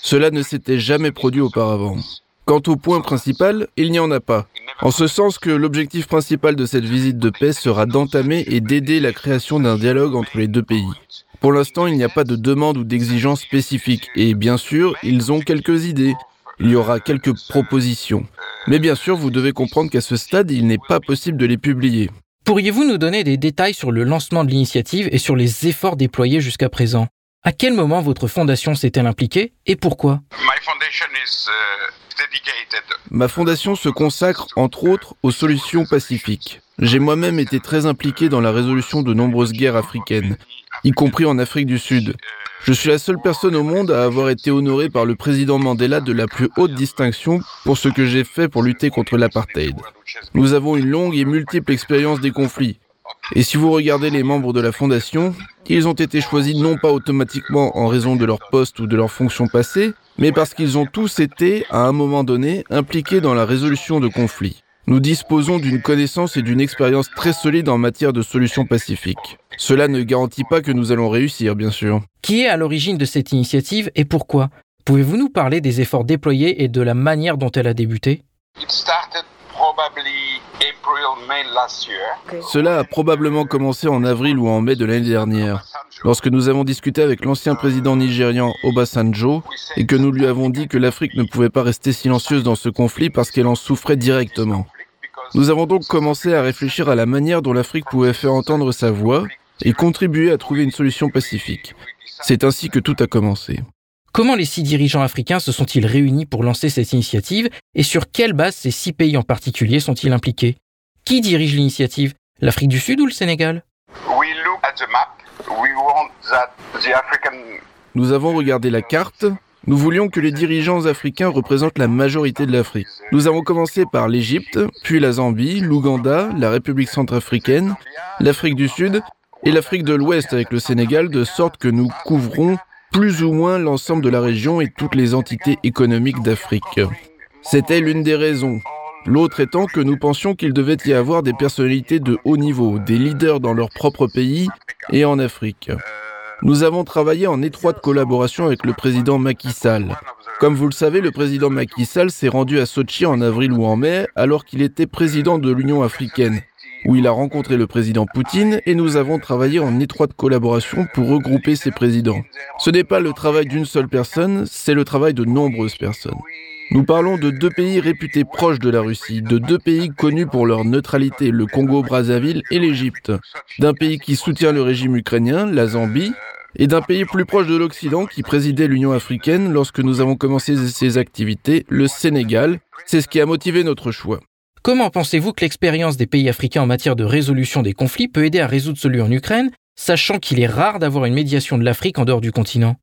Cela 0.00 0.30
ne 0.30 0.42
s'était 0.42 0.78
jamais 0.78 1.12
produit 1.12 1.40
auparavant. 1.40 1.98
Quant 2.44 2.62
au 2.66 2.76
point 2.76 3.00
principal, 3.00 3.68
il 3.76 3.92
n'y 3.92 4.00
en 4.00 4.10
a 4.10 4.20
pas. 4.20 4.46
En 4.80 4.90
ce 4.90 5.06
sens 5.06 5.38
que 5.38 5.50
l'objectif 5.50 6.08
principal 6.08 6.56
de 6.56 6.66
cette 6.66 6.84
visite 6.84 7.18
de 7.18 7.30
paix 7.30 7.52
sera 7.52 7.86
d'entamer 7.86 8.44
et 8.48 8.60
d'aider 8.60 8.98
la 8.98 9.12
création 9.12 9.60
d'un 9.60 9.76
dialogue 9.76 10.16
entre 10.16 10.38
les 10.38 10.48
deux 10.48 10.62
pays. 10.62 10.90
Pour 11.40 11.52
l'instant, 11.52 11.86
il 11.86 11.96
n'y 11.96 12.04
a 12.04 12.08
pas 12.08 12.24
de 12.24 12.36
demande 12.36 12.78
ou 12.78 12.84
d'exigence 12.84 13.42
spécifique, 13.42 14.08
et 14.16 14.34
bien 14.34 14.56
sûr, 14.56 14.94
ils 15.02 15.30
ont 15.32 15.40
quelques 15.40 15.86
idées. 15.86 16.14
Il 16.60 16.70
y 16.70 16.76
aura 16.76 17.00
quelques 17.00 17.34
propositions. 17.48 18.26
Mais 18.68 18.78
bien 18.78 18.94
sûr, 18.94 19.16
vous 19.16 19.30
devez 19.30 19.52
comprendre 19.52 19.90
qu'à 19.90 20.00
ce 20.00 20.16
stade, 20.16 20.50
il 20.50 20.66
n'est 20.66 20.78
pas 20.88 21.00
possible 21.00 21.38
de 21.38 21.46
les 21.46 21.58
publier. 21.58 22.10
Pourriez-vous 22.44 22.84
nous 22.84 22.98
donner 22.98 23.22
des 23.22 23.36
détails 23.36 23.72
sur 23.72 23.92
le 23.92 24.02
lancement 24.02 24.44
de 24.44 24.50
l'initiative 24.50 25.08
et 25.12 25.18
sur 25.18 25.36
les 25.36 25.68
efforts 25.68 25.96
déployés 25.96 26.40
jusqu'à 26.40 26.68
présent? 26.68 27.06
À 27.44 27.52
quel 27.52 27.72
moment 27.72 28.02
votre 28.02 28.26
fondation 28.26 28.74
s'est-elle 28.74 29.06
impliquée 29.06 29.52
et 29.66 29.76
pourquoi? 29.76 30.20
Uh, 30.32 30.62
Ma 33.10 33.28
fondation 33.28 33.76
se 33.76 33.88
consacre 33.88 34.48
entre 34.56 34.84
autres 34.84 35.14
aux 35.22 35.30
solutions 35.30 35.86
pacifiques. 35.86 36.60
J'ai 36.80 36.98
moi-même 36.98 37.38
été 37.38 37.60
très 37.60 37.86
impliqué 37.86 38.28
dans 38.28 38.40
la 38.40 38.50
résolution 38.50 39.02
de 39.02 39.14
nombreuses 39.14 39.52
guerres 39.52 39.76
africaines, 39.76 40.36
y 40.82 40.90
compris 40.90 41.26
en 41.26 41.38
Afrique 41.38 41.66
du 41.66 41.78
Sud. 41.78 42.16
Je 42.64 42.72
suis 42.72 42.90
la 42.90 42.98
seule 42.98 43.18
personne 43.20 43.56
au 43.56 43.64
monde 43.64 43.90
à 43.90 44.04
avoir 44.04 44.30
été 44.30 44.52
honorée 44.52 44.88
par 44.88 45.04
le 45.04 45.16
président 45.16 45.58
Mandela 45.58 46.00
de 46.00 46.12
la 46.12 46.28
plus 46.28 46.48
haute 46.56 46.74
distinction 46.74 47.40
pour 47.64 47.76
ce 47.76 47.88
que 47.88 48.06
j'ai 48.06 48.22
fait 48.22 48.46
pour 48.46 48.62
lutter 48.62 48.88
contre 48.88 49.16
l'apartheid. 49.16 49.74
Nous 50.34 50.52
avons 50.52 50.76
une 50.76 50.88
longue 50.88 51.16
et 51.16 51.24
multiple 51.24 51.72
expérience 51.72 52.20
des 52.20 52.30
conflits. 52.30 52.78
Et 53.34 53.42
si 53.42 53.56
vous 53.56 53.72
regardez 53.72 54.10
les 54.10 54.22
membres 54.22 54.52
de 54.52 54.60
la 54.60 54.70
Fondation, 54.70 55.34
ils 55.66 55.88
ont 55.88 55.92
été 55.92 56.20
choisis 56.20 56.56
non 56.56 56.76
pas 56.76 56.92
automatiquement 56.92 57.76
en 57.76 57.88
raison 57.88 58.14
de 58.14 58.24
leur 58.24 58.38
poste 58.50 58.78
ou 58.78 58.86
de 58.86 58.96
leur 58.96 59.10
fonction 59.10 59.48
passée, 59.48 59.92
mais 60.16 60.30
parce 60.30 60.54
qu'ils 60.54 60.78
ont 60.78 60.86
tous 60.86 61.18
été, 61.18 61.64
à 61.68 61.80
un 61.80 61.92
moment 61.92 62.22
donné, 62.22 62.62
impliqués 62.70 63.20
dans 63.20 63.34
la 63.34 63.44
résolution 63.44 63.98
de 63.98 64.06
conflits. 64.06 64.62
Nous 64.88 64.98
disposons 64.98 65.60
d'une 65.60 65.80
connaissance 65.80 66.36
et 66.36 66.42
d'une 66.42 66.60
expérience 66.60 67.08
très 67.14 67.32
solide 67.32 67.68
en 67.68 67.78
matière 67.78 68.12
de 68.12 68.20
solutions 68.20 68.66
pacifiques. 68.66 69.38
Cela 69.56 69.86
ne 69.86 70.02
garantit 70.02 70.42
pas 70.42 70.60
que 70.60 70.72
nous 70.72 70.90
allons 70.90 71.08
réussir, 71.08 71.54
bien 71.54 71.70
sûr. 71.70 72.02
Qui 72.20 72.42
est 72.42 72.48
à 72.48 72.56
l'origine 72.56 72.98
de 72.98 73.04
cette 73.04 73.30
initiative 73.30 73.92
et 73.94 74.04
pourquoi? 74.04 74.50
Pouvez-vous 74.84 75.16
nous 75.16 75.28
parler 75.28 75.60
des 75.60 75.80
efforts 75.80 76.04
déployés 76.04 76.64
et 76.64 76.68
de 76.68 76.82
la 76.82 76.94
manière 76.94 77.38
dont 77.38 77.50
elle 77.52 77.68
a 77.68 77.74
débuté? 77.74 78.22
Cela 82.52 82.78
a 82.78 82.84
probablement 82.84 83.44
commencé 83.44 83.88
en 83.88 84.04
avril 84.04 84.38
ou 84.38 84.48
en 84.48 84.60
mai 84.60 84.76
de 84.76 84.84
l'année 84.84 85.08
dernière, 85.08 85.64
lorsque 86.04 86.26
nous 86.26 86.48
avons 86.48 86.64
discuté 86.64 87.02
avec 87.02 87.24
l'ancien 87.24 87.54
président 87.54 87.96
nigérian 87.96 88.52
Obasanjo 88.64 89.42
et 89.76 89.86
que 89.86 89.96
nous 89.96 90.10
lui 90.10 90.26
avons 90.26 90.50
dit 90.50 90.68
que 90.68 90.78
l'Afrique 90.78 91.14
ne 91.14 91.24
pouvait 91.24 91.50
pas 91.50 91.62
rester 91.62 91.92
silencieuse 91.92 92.42
dans 92.42 92.54
ce 92.54 92.68
conflit 92.68 93.10
parce 93.10 93.30
qu'elle 93.30 93.46
en 93.46 93.54
souffrait 93.54 93.96
directement. 93.96 94.66
Nous 95.34 95.50
avons 95.50 95.66
donc 95.66 95.86
commencé 95.86 96.34
à 96.34 96.42
réfléchir 96.42 96.88
à 96.88 96.94
la 96.94 97.06
manière 97.06 97.42
dont 97.42 97.52
l'Afrique 97.52 97.86
pouvait 97.86 98.12
faire 98.12 98.32
entendre 98.32 98.72
sa 98.72 98.90
voix 98.90 99.24
et 99.62 99.72
contribuer 99.72 100.30
à 100.30 100.38
trouver 100.38 100.62
une 100.62 100.70
solution 100.70 101.08
pacifique. 101.08 101.74
C'est 102.22 102.44
ainsi 102.44 102.68
que 102.68 102.78
tout 102.78 102.96
a 103.00 103.06
commencé. 103.06 103.60
Comment 104.12 104.34
les 104.34 104.44
six 104.44 104.62
dirigeants 104.62 105.00
africains 105.00 105.40
se 105.40 105.52
sont-ils 105.52 105.86
réunis 105.86 106.26
pour 106.26 106.44
lancer 106.44 106.68
cette 106.68 106.92
initiative 106.92 107.48
et 107.74 107.82
sur 107.82 108.10
quelle 108.10 108.34
base 108.34 108.54
ces 108.54 108.70
six 108.70 108.92
pays 108.92 109.16
en 109.16 109.22
particulier 109.22 109.80
sont-ils 109.80 110.12
impliqués? 110.12 110.56
Qui 111.06 111.22
dirige 111.22 111.54
l'initiative? 111.54 112.12
L'Afrique 112.38 112.68
du 112.68 112.78
Sud 112.78 113.00
ou 113.00 113.06
le 113.06 113.12
Sénégal? 113.12 113.64
Nous 117.94 118.12
avons 118.12 118.34
regardé 118.34 118.68
la 118.68 118.82
carte. 118.82 119.24
Nous 119.66 119.78
voulions 119.78 120.10
que 120.10 120.20
les 120.20 120.30
dirigeants 120.30 120.84
africains 120.84 121.28
représentent 121.28 121.78
la 121.78 121.88
majorité 121.88 122.44
de 122.44 122.52
l'Afrique. 122.52 122.88
Nous 123.12 123.28
avons 123.28 123.40
commencé 123.40 123.84
par 123.90 124.08
l'Égypte, 124.08 124.58
puis 124.84 125.00
la 125.00 125.12
Zambie, 125.12 125.60
l'Ouganda, 125.60 126.28
la 126.36 126.50
République 126.50 126.90
centrafricaine, 126.90 127.76
l'Afrique 128.20 128.56
du 128.56 128.68
Sud 128.68 129.00
et 129.42 129.52
l'Afrique 129.52 129.84
de 129.84 129.94
l'Ouest 129.94 130.34
avec 130.34 130.50
le 130.50 130.58
Sénégal, 130.58 131.08
de 131.08 131.24
sorte 131.24 131.56
que 131.56 131.68
nous 131.68 131.88
couvrons 132.04 132.58
plus 132.92 133.24
ou 133.24 133.32
moins 133.32 133.58
l'ensemble 133.58 134.04
de 134.04 134.10
la 134.10 134.20
région 134.20 134.60
et 134.60 134.68
toutes 134.68 134.94
les 134.94 135.14
entités 135.14 135.58
économiques 135.62 136.22
d'Afrique. 136.22 136.80
C'était 137.40 137.80
l'une 137.80 138.02
des 138.02 138.14
raisons. 138.14 138.60
L'autre 139.06 139.40
étant 139.40 139.66
que 139.66 139.80
nous 139.80 139.96
pensions 139.96 140.34
qu'il 140.34 140.52
devait 140.52 140.76
y 140.84 140.92
avoir 140.92 141.22
des 141.22 141.32
personnalités 141.32 141.98
de 141.98 142.18
haut 142.24 142.36
niveau, 142.36 142.78
des 142.78 142.98
leaders 142.98 143.40
dans 143.40 143.54
leur 143.54 143.70
propre 143.70 144.06
pays 144.06 144.48
et 144.92 145.04
en 145.04 145.18
Afrique. 145.18 145.72
Nous 146.42 146.62
avons 146.62 146.84
travaillé 146.84 147.26
en 147.26 147.40
étroite 147.40 147.80
collaboration 147.80 148.46
avec 148.46 148.64
le 148.66 148.74
président 148.74 149.18
Macky 149.18 149.52
Sall. 149.52 149.96
Comme 150.38 150.54
vous 150.54 150.66
le 150.66 150.72
savez, 150.72 151.00
le 151.00 151.12
président 151.12 151.50
Macky 151.50 151.86
Sall 151.86 152.10
s'est 152.10 152.28
rendu 152.28 152.58
à 152.60 152.66
Sochi 152.66 153.06
en 153.06 153.20
avril 153.20 153.52
ou 153.52 153.64
en 153.64 153.76
mai 153.76 154.06
alors 154.16 154.44
qu'il 154.44 154.60
était 154.60 154.86
président 154.86 155.38
de 155.38 155.50
l'Union 155.50 155.82
africaine 155.82 156.42
où 156.84 156.96
il 156.96 157.06
a 157.06 157.10
rencontré 157.10 157.56
le 157.56 157.66
président 157.66 158.06
Poutine 158.06 158.60
et 158.66 158.74
nous 158.74 158.96
avons 158.96 159.18
travaillé 159.18 159.58
en 159.60 159.80
étroite 159.80 160.12
collaboration 160.14 160.86
pour 160.94 161.08
regrouper 161.08 161.56
ces 161.56 161.70
présidents. 161.70 162.22
Ce 162.58 162.70
n'est 162.70 162.84
pas 162.84 163.00
le 163.00 163.12
travail 163.12 163.46
d'une 163.46 163.64
seule 163.64 163.88
personne, 163.88 164.44
c'est 164.46 164.74
le 164.74 164.84
travail 164.84 165.14
de 165.14 165.24
nombreuses 165.24 165.76
personnes. 165.76 166.18
Nous 166.70 166.84
parlons 166.84 167.18
de 167.18 167.30
deux 167.30 167.50
pays 167.50 167.80
réputés 167.80 168.24
proches 168.24 168.58
de 168.58 168.70
la 168.70 168.80
Russie, 168.80 169.20
de 169.20 169.38
deux 169.38 169.58
pays 169.58 169.90
connus 169.90 170.26
pour 170.26 170.46
leur 170.46 170.64
neutralité, 170.64 171.30
le 171.30 171.44
Congo-Brazzaville 171.44 172.42
et 172.50 172.58
l'Égypte, 172.58 173.12
d'un 173.58 173.74
pays 173.74 173.98
qui 173.98 174.16
soutient 174.16 174.52
le 174.52 174.62
régime 174.62 174.96
ukrainien, 174.96 175.44
la 175.46 175.66
Zambie, 175.66 176.12
et 176.56 176.66
d'un 176.66 176.82
pays 176.82 177.04
plus 177.04 177.24
proche 177.24 177.46
de 177.46 177.56
l'Occident 177.56 178.06
qui 178.06 178.22
présidait 178.22 178.68
l'Union 178.68 178.92
africaine 178.92 179.52
lorsque 179.52 179.80
nous 179.80 180.00
avons 180.00 180.16
commencé 180.16 180.56
ces 180.56 180.98
activités, 180.98 181.64
le 181.68 181.86
Sénégal. 181.88 182.58
C'est 182.86 183.00
ce 183.00 183.08
qui 183.08 183.20
a 183.20 183.26
motivé 183.26 183.64
notre 183.64 183.90
choix. 183.90 184.20
Comment 184.64 184.90
pensez-vous 184.90 185.32
que 185.32 185.40
l'expérience 185.40 185.96
des 185.96 186.06
pays 186.06 186.28
africains 186.28 186.62
en 186.62 186.66
matière 186.66 186.94
de 186.94 187.02
résolution 187.02 187.62
des 187.62 187.72
conflits 187.72 188.06
peut 188.06 188.24
aider 188.24 188.38
à 188.38 188.46
résoudre 188.46 188.78
celui 188.78 189.00
en 189.00 189.10
Ukraine, 189.10 189.50
sachant 189.74 190.20
qu'il 190.20 190.38
est 190.38 190.46
rare 190.46 190.78
d'avoir 190.78 191.04
une 191.04 191.14
médiation 191.14 191.58
de 191.58 191.64
l'Afrique 191.64 191.98
en 191.98 192.04
dehors 192.04 192.20
du 192.20 192.30
continent? 192.30 192.76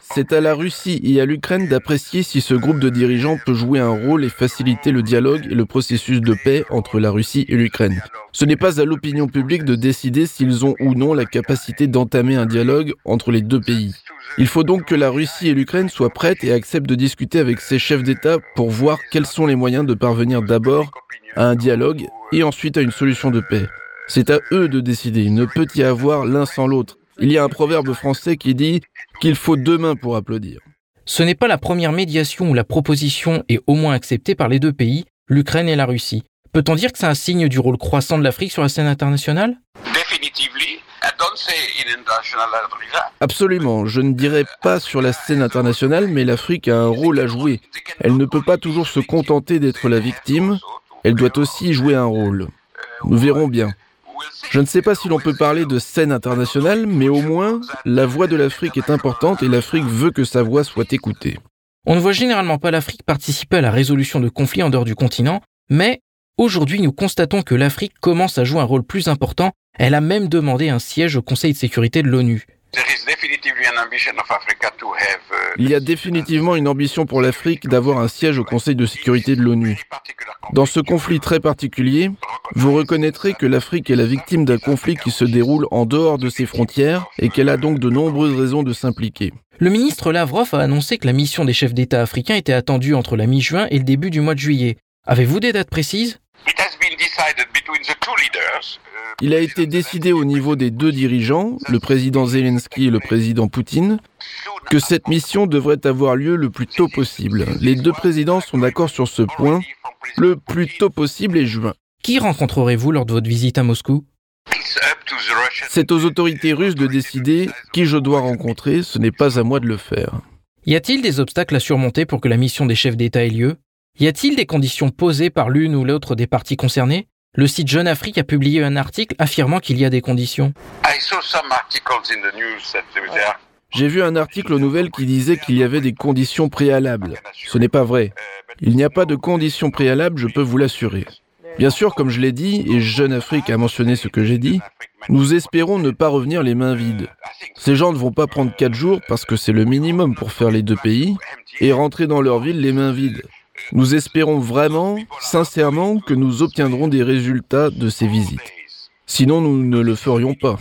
C'est 0.00 0.32
à 0.32 0.40
la 0.40 0.54
Russie 0.54 1.00
et 1.04 1.20
à 1.20 1.26
l'Ukraine 1.26 1.68
d'apprécier 1.68 2.22
si 2.22 2.40
ce 2.40 2.54
groupe 2.54 2.80
de 2.80 2.88
dirigeants 2.88 3.38
peut 3.44 3.54
jouer 3.54 3.78
un 3.78 3.90
rôle 3.90 4.24
et 4.24 4.28
faciliter 4.28 4.90
le 4.90 5.02
dialogue 5.02 5.46
et 5.50 5.54
le 5.54 5.66
processus 5.66 6.20
de 6.20 6.34
paix 6.44 6.64
entre 6.70 6.98
la 6.98 7.10
Russie 7.10 7.44
et 7.48 7.56
l'Ukraine. 7.56 8.02
Ce 8.32 8.44
n'est 8.44 8.56
pas 8.56 8.80
à 8.80 8.84
l'opinion 8.84 9.26
publique 9.26 9.64
de 9.64 9.74
décider 9.74 10.26
s'ils 10.26 10.64
ont 10.64 10.74
ou 10.80 10.94
non 10.94 11.14
la 11.14 11.24
capacité 11.24 11.86
d'entamer 11.86 12.36
un 12.36 12.46
dialogue 12.46 12.94
entre 13.04 13.30
les 13.30 13.42
deux 13.42 13.60
pays. 13.60 13.94
Il 14.38 14.46
faut 14.46 14.64
donc 14.64 14.86
que 14.86 14.94
la 14.94 15.10
Russie 15.10 15.48
et 15.48 15.54
l'Ukraine 15.54 15.88
soient 15.88 16.10
prêtes 16.10 16.42
et 16.42 16.52
acceptent 16.52 16.88
de 16.88 16.94
discuter 16.94 17.38
avec 17.38 17.60
ces 17.60 17.78
chefs 17.78 18.02
d'État 18.02 18.38
pour 18.56 18.70
voir 18.70 18.98
quels 19.10 19.26
sont 19.26 19.46
les 19.46 19.56
moyens 19.56 19.86
de 19.86 19.94
parvenir 19.94 20.42
d'abord 20.42 20.90
à 21.36 21.44
un 21.44 21.54
dialogue 21.54 22.06
et 22.32 22.42
ensuite 22.42 22.76
à 22.76 22.82
une 22.82 22.92
solution 22.92 23.30
de 23.30 23.40
paix. 23.40 23.66
C'est 24.06 24.30
à 24.30 24.40
eux 24.52 24.68
de 24.68 24.80
décider, 24.80 25.22
il 25.22 25.34
ne 25.34 25.44
peut 25.44 25.66
y 25.74 25.82
avoir 25.82 26.24
l'un 26.24 26.46
sans 26.46 26.66
l'autre. 26.66 26.98
Il 27.20 27.32
y 27.32 27.38
a 27.38 27.42
un 27.42 27.48
proverbe 27.48 27.92
français 27.94 28.36
qui 28.36 28.54
dit 28.54 28.80
qu'il 29.20 29.34
faut 29.34 29.56
deux 29.56 29.76
mains 29.76 29.96
pour 29.96 30.14
applaudir. 30.14 30.60
Ce 31.04 31.24
n'est 31.24 31.34
pas 31.34 31.48
la 31.48 31.58
première 31.58 31.90
médiation 31.90 32.50
où 32.50 32.54
la 32.54 32.62
proposition 32.62 33.42
est 33.48 33.60
au 33.66 33.74
moins 33.74 33.94
acceptée 33.94 34.36
par 34.36 34.46
les 34.48 34.60
deux 34.60 34.72
pays, 34.72 35.04
l'Ukraine 35.26 35.68
et 35.68 35.74
la 35.74 35.86
Russie. 35.86 36.22
Peut-on 36.52 36.76
dire 36.76 36.92
que 36.92 36.98
c'est 36.98 37.06
un 37.06 37.14
signe 37.14 37.48
du 37.48 37.58
rôle 37.58 37.76
croissant 37.76 38.18
de 38.18 38.22
l'Afrique 38.22 38.52
sur 38.52 38.62
la 38.62 38.68
scène 38.68 38.86
internationale? 38.86 39.58
Absolument, 43.20 43.86
je 43.86 44.00
ne 44.00 44.12
dirais 44.12 44.44
pas 44.62 44.78
sur 44.78 45.02
la 45.02 45.12
scène 45.12 45.42
internationale, 45.42 46.06
mais 46.06 46.24
l'Afrique 46.24 46.68
a 46.68 46.76
un 46.76 46.86
rôle 46.86 47.18
à 47.18 47.26
jouer. 47.26 47.60
Elle 48.00 48.16
ne 48.16 48.26
peut 48.26 48.42
pas 48.42 48.58
toujours 48.58 48.86
se 48.86 49.00
contenter 49.00 49.58
d'être 49.58 49.88
la 49.88 49.98
victime, 49.98 50.58
elle 51.02 51.14
doit 51.14 51.36
aussi 51.36 51.72
jouer 51.72 51.96
un 51.96 52.04
rôle. 52.04 52.46
Nous 53.04 53.18
verrons 53.18 53.48
bien. 53.48 53.70
Je 54.50 54.60
ne 54.60 54.66
sais 54.66 54.82
pas 54.82 54.94
si 54.94 55.08
l'on 55.08 55.18
peut 55.18 55.34
parler 55.34 55.64
de 55.64 55.78
scène 55.78 56.12
internationale, 56.12 56.86
mais 56.86 57.08
au 57.08 57.20
moins, 57.20 57.60
la 57.84 58.06
voix 58.06 58.26
de 58.26 58.36
l'Afrique 58.36 58.76
est 58.76 58.90
importante 58.90 59.42
et 59.42 59.48
l'Afrique 59.48 59.84
veut 59.84 60.10
que 60.10 60.24
sa 60.24 60.42
voix 60.42 60.64
soit 60.64 60.92
écoutée. 60.92 61.38
On 61.86 61.94
ne 61.94 62.00
voit 62.00 62.12
généralement 62.12 62.58
pas 62.58 62.70
l'Afrique 62.70 63.02
participer 63.02 63.58
à 63.58 63.60
la 63.60 63.70
résolution 63.70 64.20
de 64.20 64.28
conflits 64.28 64.62
en 64.62 64.70
dehors 64.70 64.84
du 64.84 64.94
continent, 64.94 65.40
mais 65.70 66.00
aujourd'hui 66.36 66.80
nous 66.80 66.92
constatons 66.92 67.42
que 67.42 67.54
l'Afrique 67.54 67.94
commence 68.00 68.38
à 68.38 68.44
jouer 68.44 68.60
un 68.60 68.64
rôle 68.64 68.82
plus 68.82 69.08
important. 69.08 69.52
Elle 69.78 69.94
a 69.94 70.00
même 70.00 70.28
demandé 70.28 70.68
un 70.68 70.78
siège 70.78 71.16
au 71.16 71.22
Conseil 71.22 71.52
de 71.52 71.58
sécurité 71.58 72.02
de 72.02 72.08
l'ONU. 72.08 72.46
Il 75.56 75.68
y 75.68 75.74
a 75.74 75.80
définitivement 75.80 76.56
une 76.56 76.68
ambition 76.68 77.06
pour 77.06 77.20
l'Afrique 77.20 77.68
d'avoir 77.68 77.98
un 77.98 78.08
siège 78.08 78.38
au 78.38 78.44
Conseil 78.44 78.76
de 78.76 78.86
sécurité 78.86 79.36
de 79.36 79.42
l'ONU. 79.42 79.82
Dans 80.52 80.66
ce 80.66 80.80
conflit 80.80 81.20
très 81.20 81.40
particulier, 81.40 82.10
vous 82.54 82.72
reconnaîtrez 82.72 83.34
que 83.34 83.46
l'Afrique 83.46 83.90
est 83.90 83.96
la 83.96 84.06
victime 84.06 84.44
d'un 84.44 84.58
conflit 84.58 84.96
qui 84.96 85.10
se 85.10 85.24
déroule 85.24 85.66
en 85.70 85.84
dehors 85.84 86.18
de 86.18 86.30
ses 86.30 86.46
frontières 86.46 87.06
et 87.18 87.28
qu'elle 87.28 87.48
a 87.48 87.56
donc 87.56 87.78
de 87.78 87.90
nombreuses 87.90 88.38
raisons 88.38 88.62
de 88.62 88.72
s'impliquer. 88.72 89.32
Le 89.58 89.70
ministre 89.70 90.12
Lavrov 90.12 90.54
a 90.54 90.60
annoncé 90.60 90.98
que 90.98 91.06
la 91.06 91.12
mission 91.12 91.44
des 91.44 91.52
chefs 91.52 91.74
d'État 91.74 92.00
africains 92.00 92.36
était 92.36 92.52
attendue 92.52 92.94
entre 92.94 93.16
la 93.16 93.26
mi-juin 93.26 93.66
et 93.70 93.78
le 93.78 93.84
début 93.84 94.10
du 94.10 94.20
mois 94.20 94.34
de 94.34 94.38
juillet. 94.38 94.76
Avez-vous 95.06 95.40
des 95.40 95.52
dates 95.52 95.70
précises? 95.70 96.20
Il 99.20 99.34
a 99.34 99.40
été 99.40 99.66
décidé 99.66 100.12
au 100.12 100.24
niveau 100.24 100.56
des 100.56 100.70
deux 100.70 100.92
dirigeants, 100.92 101.58
le 101.68 101.80
président 101.80 102.26
Zelensky 102.26 102.86
et 102.86 102.90
le 102.90 103.00
président 103.00 103.48
Poutine, 103.48 103.98
que 104.70 104.78
cette 104.78 105.08
mission 105.08 105.46
devrait 105.46 105.84
avoir 105.86 106.16
lieu 106.16 106.36
le 106.36 106.50
plus 106.50 106.66
tôt 106.66 106.88
possible. 106.88 107.46
Les 107.60 107.74
deux 107.74 107.92
présidents 107.92 108.40
sont 108.40 108.58
d'accord 108.58 108.90
sur 108.90 109.08
ce 109.08 109.22
point. 109.22 109.60
Le 110.16 110.36
plus 110.36 110.68
tôt 110.78 110.90
possible 110.90 111.38
est 111.38 111.46
juin. 111.46 111.74
Qui 112.02 112.18
rencontrerez-vous 112.18 112.92
lors 112.92 113.06
de 113.06 113.12
votre 113.12 113.28
visite 113.28 113.58
à 113.58 113.62
Moscou? 113.64 114.04
C'est 115.68 115.90
aux 115.92 116.04
autorités 116.04 116.52
russes 116.52 116.74
de 116.74 116.86
décider 116.86 117.50
qui 117.72 117.84
je 117.84 117.98
dois 117.98 118.20
rencontrer, 118.20 118.82
ce 118.82 118.98
n'est 118.98 119.10
pas 119.10 119.38
à 119.38 119.42
moi 119.42 119.60
de 119.60 119.66
le 119.66 119.76
faire. 119.76 120.20
Y 120.64 120.76
a-t-il 120.76 121.02
des 121.02 121.18
obstacles 121.20 121.56
à 121.56 121.60
surmonter 121.60 122.06
pour 122.06 122.20
que 122.20 122.28
la 122.28 122.36
mission 122.36 122.66
des 122.66 122.74
chefs 122.74 122.96
d'État 122.96 123.24
ait 123.24 123.30
lieu? 123.30 123.56
Y 124.00 124.06
a-t-il 124.06 124.36
des 124.36 124.46
conditions 124.46 124.90
posées 124.90 125.28
par 125.28 125.50
l'une 125.50 125.74
ou 125.74 125.84
l'autre 125.84 126.14
des 126.14 126.28
parties 126.28 126.56
concernées? 126.56 127.08
Le 127.34 127.48
site 127.48 127.66
Jeune 127.66 127.88
Afrique 127.88 128.16
a 128.16 128.22
publié 128.22 128.62
un 128.62 128.76
article 128.76 129.16
affirmant 129.18 129.58
qu'il 129.58 129.76
y 129.76 129.84
a 129.84 129.90
des 129.90 130.00
conditions. 130.00 130.52
J'ai 133.74 133.88
vu 133.88 134.00
un 134.00 134.14
article 134.14 134.52
aux 134.52 134.60
nouvelles 134.60 134.92
qui 134.92 135.04
disait 135.04 135.36
qu'il 135.36 135.56
y 135.56 135.64
avait 135.64 135.80
des 135.80 135.94
conditions 135.94 136.48
préalables. 136.48 137.14
Ce 137.44 137.58
n'est 137.58 137.68
pas 137.68 137.82
vrai. 137.82 138.12
Il 138.60 138.76
n'y 138.76 138.84
a 138.84 138.90
pas 138.90 139.04
de 139.04 139.16
conditions 139.16 139.72
préalables, 139.72 140.18
je 140.18 140.28
peux 140.28 140.42
vous 140.42 140.58
l'assurer. 140.58 141.04
Bien 141.58 141.70
sûr, 141.70 141.96
comme 141.96 142.08
je 142.08 142.20
l'ai 142.20 142.30
dit, 142.30 142.64
et 142.70 142.80
Jeune 142.80 143.12
Afrique 143.12 143.50
a 143.50 143.56
mentionné 143.56 143.96
ce 143.96 144.06
que 144.06 144.22
j'ai 144.22 144.38
dit, 144.38 144.60
nous 145.08 145.34
espérons 145.34 145.80
ne 145.80 145.90
pas 145.90 146.06
revenir 146.06 146.44
les 146.44 146.54
mains 146.54 146.76
vides. 146.76 147.08
Ces 147.56 147.74
gens 147.74 147.92
ne 147.92 147.98
vont 147.98 148.12
pas 148.12 148.28
prendre 148.28 148.54
quatre 148.54 148.74
jours 148.74 149.00
parce 149.08 149.24
que 149.24 149.34
c'est 149.34 149.52
le 149.52 149.64
minimum 149.64 150.14
pour 150.14 150.30
faire 150.30 150.52
les 150.52 150.62
deux 150.62 150.76
pays 150.76 151.16
et 151.60 151.72
rentrer 151.72 152.06
dans 152.06 152.20
leur 152.20 152.38
ville 152.38 152.60
les 152.60 152.72
mains 152.72 152.92
vides. 152.92 153.22
Nous 153.72 153.94
espérons 153.94 154.38
vraiment, 154.38 154.96
sincèrement, 155.20 155.98
que 155.98 156.14
nous 156.14 156.42
obtiendrons 156.42 156.88
des 156.88 157.02
résultats 157.02 157.68
de 157.68 157.90
ces 157.90 158.06
visites. 158.06 158.40
Sinon, 159.04 159.42
nous 159.42 159.62
ne 159.62 159.80
le 159.80 159.94
ferions 159.94 160.32
pas. 160.32 160.58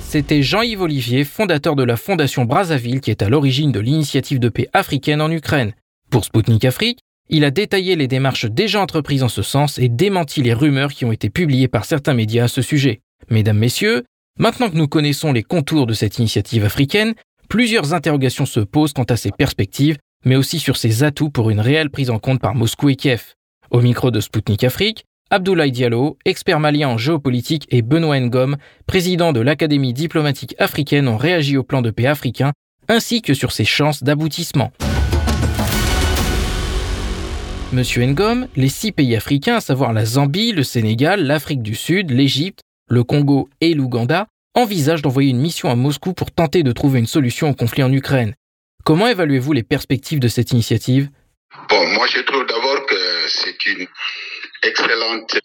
C'était 0.00 0.42
Jean-Yves 0.42 0.80
Olivier, 0.80 1.22
fondateur 1.22 1.76
de 1.76 1.84
la 1.84 1.96
Fondation 1.96 2.44
Brazzaville, 2.44 3.00
qui 3.00 3.12
est 3.12 3.22
à 3.22 3.28
l'origine 3.28 3.70
de 3.70 3.78
l'initiative 3.78 4.40
de 4.40 4.48
paix 4.48 4.68
africaine 4.72 5.20
en 5.20 5.30
Ukraine. 5.30 5.72
Pour 6.10 6.24
Sputnik 6.24 6.64
Afrique, 6.64 6.98
il 7.28 7.44
a 7.44 7.52
détaillé 7.52 7.94
les 7.94 8.08
démarches 8.08 8.46
déjà 8.46 8.80
entreprises 8.80 9.22
en 9.22 9.28
ce 9.28 9.42
sens 9.42 9.78
et 9.78 9.88
démenti 9.88 10.42
les 10.42 10.54
rumeurs 10.54 10.92
qui 10.92 11.04
ont 11.04 11.12
été 11.12 11.30
publiées 11.30 11.68
par 11.68 11.84
certains 11.84 12.14
médias 12.14 12.44
à 12.44 12.48
ce 12.48 12.62
sujet. 12.62 13.00
Mesdames, 13.30 13.58
Messieurs, 13.58 14.04
maintenant 14.38 14.68
que 14.68 14.76
nous 14.76 14.88
connaissons 14.88 15.32
les 15.32 15.42
contours 15.44 15.86
de 15.86 15.92
cette 15.92 16.18
initiative 16.18 16.64
africaine, 16.64 17.14
Plusieurs 17.48 17.94
interrogations 17.94 18.46
se 18.46 18.60
posent 18.60 18.92
quant 18.92 19.04
à 19.04 19.16
ses 19.16 19.30
perspectives, 19.30 19.98
mais 20.24 20.34
aussi 20.34 20.58
sur 20.58 20.76
ses 20.76 21.04
atouts 21.04 21.30
pour 21.30 21.50
une 21.50 21.60
réelle 21.60 21.90
prise 21.90 22.10
en 22.10 22.18
compte 22.18 22.40
par 22.40 22.56
Moscou 22.56 22.88
et 22.88 22.96
Kiev. 22.96 23.34
Au 23.70 23.80
micro 23.80 24.10
de 24.10 24.20
Sputnik 24.20 24.64
Afrique, 24.64 25.04
Abdoulaye 25.30 25.70
Diallo, 25.70 26.18
expert 26.24 26.58
malien 26.58 26.88
en 26.88 26.98
géopolitique, 26.98 27.66
et 27.70 27.82
Benoît 27.82 28.18
Ngom, 28.18 28.56
président 28.86 29.32
de 29.32 29.40
l'Académie 29.40 29.92
diplomatique 29.92 30.56
africaine, 30.58 31.06
ont 31.06 31.16
réagi 31.16 31.56
au 31.56 31.62
plan 31.62 31.82
de 31.82 31.90
paix 31.90 32.06
africain, 32.06 32.52
ainsi 32.88 33.22
que 33.22 33.34
sur 33.34 33.52
ses 33.52 33.64
chances 33.64 34.02
d'aboutissement. 34.02 34.72
Monsieur 37.72 38.06
Ngom, 38.06 38.48
les 38.56 38.68
six 38.68 38.90
pays 38.90 39.14
africains, 39.14 39.56
à 39.56 39.60
savoir 39.60 39.92
la 39.92 40.04
Zambie, 40.04 40.52
le 40.52 40.62
Sénégal, 40.64 41.24
l'Afrique 41.24 41.62
du 41.62 41.74
Sud, 41.74 42.10
l'Égypte, 42.10 42.60
le 42.88 43.04
Congo 43.04 43.48
et 43.60 43.74
l'Ouganda, 43.74 44.26
envisage 44.56 45.02
d'envoyer 45.02 45.30
une 45.30 45.40
mission 45.40 45.70
à 45.70 45.76
Moscou 45.76 46.14
pour 46.14 46.32
tenter 46.32 46.64
de 46.64 46.72
trouver 46.72 46.98
une 46.98 47.06
solution 47.06 47.50
au 47.50 47.54
conflit 47.54 47.84
en 47.84 47.92
Ukraine. 47.92 48.34
Comment 48.84 49.06
évaluez-vous 49.06 49.52
les 49.52 49.62
perspectives 49.62 50.18
de 50.18 50.28
cette 50.28 50.50
initiative? 50.50 51.08
Bon, 51.68 51.86
moi 51.88 52.06
je 52.08 52.20
trouve 52.22 52.46
d'abord 52.46 52.86
que 52.86 53.28
c'est 53.28 53.66
une 53.66 53.86
excellente 54.62 55.38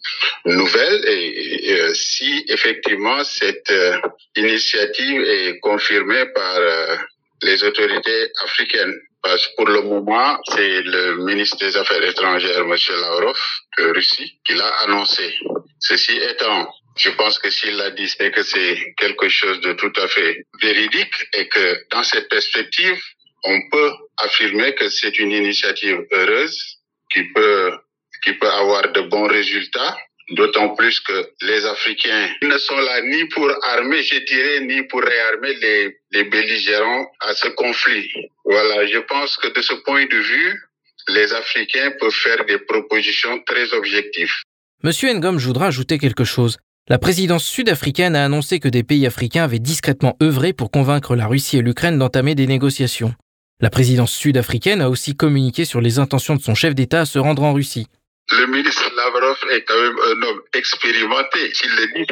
nouvelle 0.46 1.04
et, 1.08 1.72
euh, 1.72 1.94
si 1.94 2.44
effectivement 2.48 3.22
cette 3.24 3.70
euh, 3.70 3.98
initiative 4.36 5.22
est 5.22 5.60
confirmée 5.60 6.26
par 6.34 6.56
euh, 6.56 6.96
les 7.42 7.62
autorités 7.64 8.30
africaines. 8.44 8.94
Parce 9.22 9.46
que 9.46 9.52
pour 9.56 9.66
le 9.66 9.82
moment, 9.82 10.38
c'est 10.50 10.82
le 10.82 11.24
ministre 11.24 11.56
des 11.58 11.76
Affaires 11.76 12.02
étrangères, 12.02 12.60
M. 12.60 12.74
Lavrov, 13.00 13.38
de 13.78 13.84
Russie, 13.94 14.40
qui 14.44 14.54
l'a 14.54 14.68
annoncé. 14.84 15.32
Ceci 15.78 16.16
étant, 16.16 16.68
je 16.96 17.10
pense 17.10 17.38
que 17.38 17.50
s'il 17.50 17.76
l'a 17.76 17.90
dit, 17.90 18.08
c'est 18.08 18.30
que 18.30 18.42
c'est 18.42 18.94
quelque 18.98 19.28
chose 19.28 19.60
de 19.60 19.72
tout 19.72 19.92
à 19.96 20.08
fait 20.08 20.44
véridique 20.60 21.14
et 21.34 21.48
que 21.48 21.88
dans 21.90 22.02
cette 22.02 22.28
perspective, 22.28 23.00
on 23.44 23.58
peut 23.70 23.90
affirmer 24.18 24.74
que 24.74 24.88
c'est 24.88 25.18
une 25.18 25.32
initiative 25.32 25.98
heureuse 26.12 26.58
qui 27.12 27.24
peut, 27.34 27.72
qui 28.22 28.32
peut 28.34 28.50
avoir 28.50 28.92
de 28.92 29.00
bons 29.02 29.26
résultats. 29.26 29.96
D'autant 30.30 30.70
plus 30.76 31.00
que 31.00 31.30
les 31.42 31.66
Africains 31.66 32.28
ne 32.42 32.56
sont 32.56 32.78
là 32.78 33.02
ni 33.02 33.24
pour 33.26 33.50
armer, 33.64 34.02
je 34.02 34.18
dirais, 34.24 34.60
ni 34.60 34.82
pour 34.84 35.02
réarmer 35.02 35.54
les, 35.54 35.98
les 36.12 36.24
belligérants 36.24 37.06
à 37.20 37.34
ce 37.34 37.48
conflit. 37.48 38.08
Voilà, 38.44 38.86
je 38.86 38.98
pense 38.98 39.36
que 39.36 39.48
de 39.48 39.60
ce 39.60 39.74
point 39.74 40.06
de 40.06 40.16
vue, 40.16 40.62
les 41.08 41.32
Africains 41.32 41.90
peuvent 41.98 42.14
faire 42.14 42.44
des 42.46 42.58
propositions 42.58 43.42
très 43.42 43.74
objectives. 43.74 44.32
Monsieur 44.84 45.12
Ngom, 45.12 45.38
je 45.38 45.46
voudrais 45.46 45.66
ajouter 45.66 45.98
quelque 45.98 46.24
chose. 46.24 46.56
La 46.88 46.98
présidence 46.98 47.44
sud-africaine 47.44 48.16
a 48.16 48.24
annoncé 48.24 48.58
que 48.58 48.66
des 48.66 48.82
pays 48.82 49.06
africains 49.06 49.44
avaient 49.44 49.60
discrètement 49.60 50.16
œuvré 50.20 50.52
pour 50.52 50.72
convaincre 50.72 51.14
la 51.14 51.28
Russie 51.28 51.58
et 51.58 51.62
l'Ukraine 51.62 51.96
d'entamer 51.96 52.34
des 52.34 52.48
négociations. 52.48 53.14
La 53.60 53.70
présidence 53.70 54.12
sud-africaine 54.12 54.80
a 54.80 54.90
aussi 54.90 55.14
communiqué 55.14 55.64
sur 55.64 55.80
les 55.80 56.00
intentions 56.00 56.34
de 56.34 56.42
son 56.42 56.56
chef 56.56 56.74
d'État 56.74 57.02
à 57.02 57.06
se 57.06 57.20
rendre 57.20 57.44
en 57.44 57.52
Russie. 57.52 57.86
Le 58.32 58.46
ministre 58.46 58.90
Lavrov 58.96 59.38
est 59.50 59.62
quand 59.62 59.80
même 59.80 59.96
un 60.06 60.22
homme 60.26 60.42
expérimenté. 60.54 61.54
S'il 61.54 61.70
le 61.70 61.86
dit, 61.94 62.06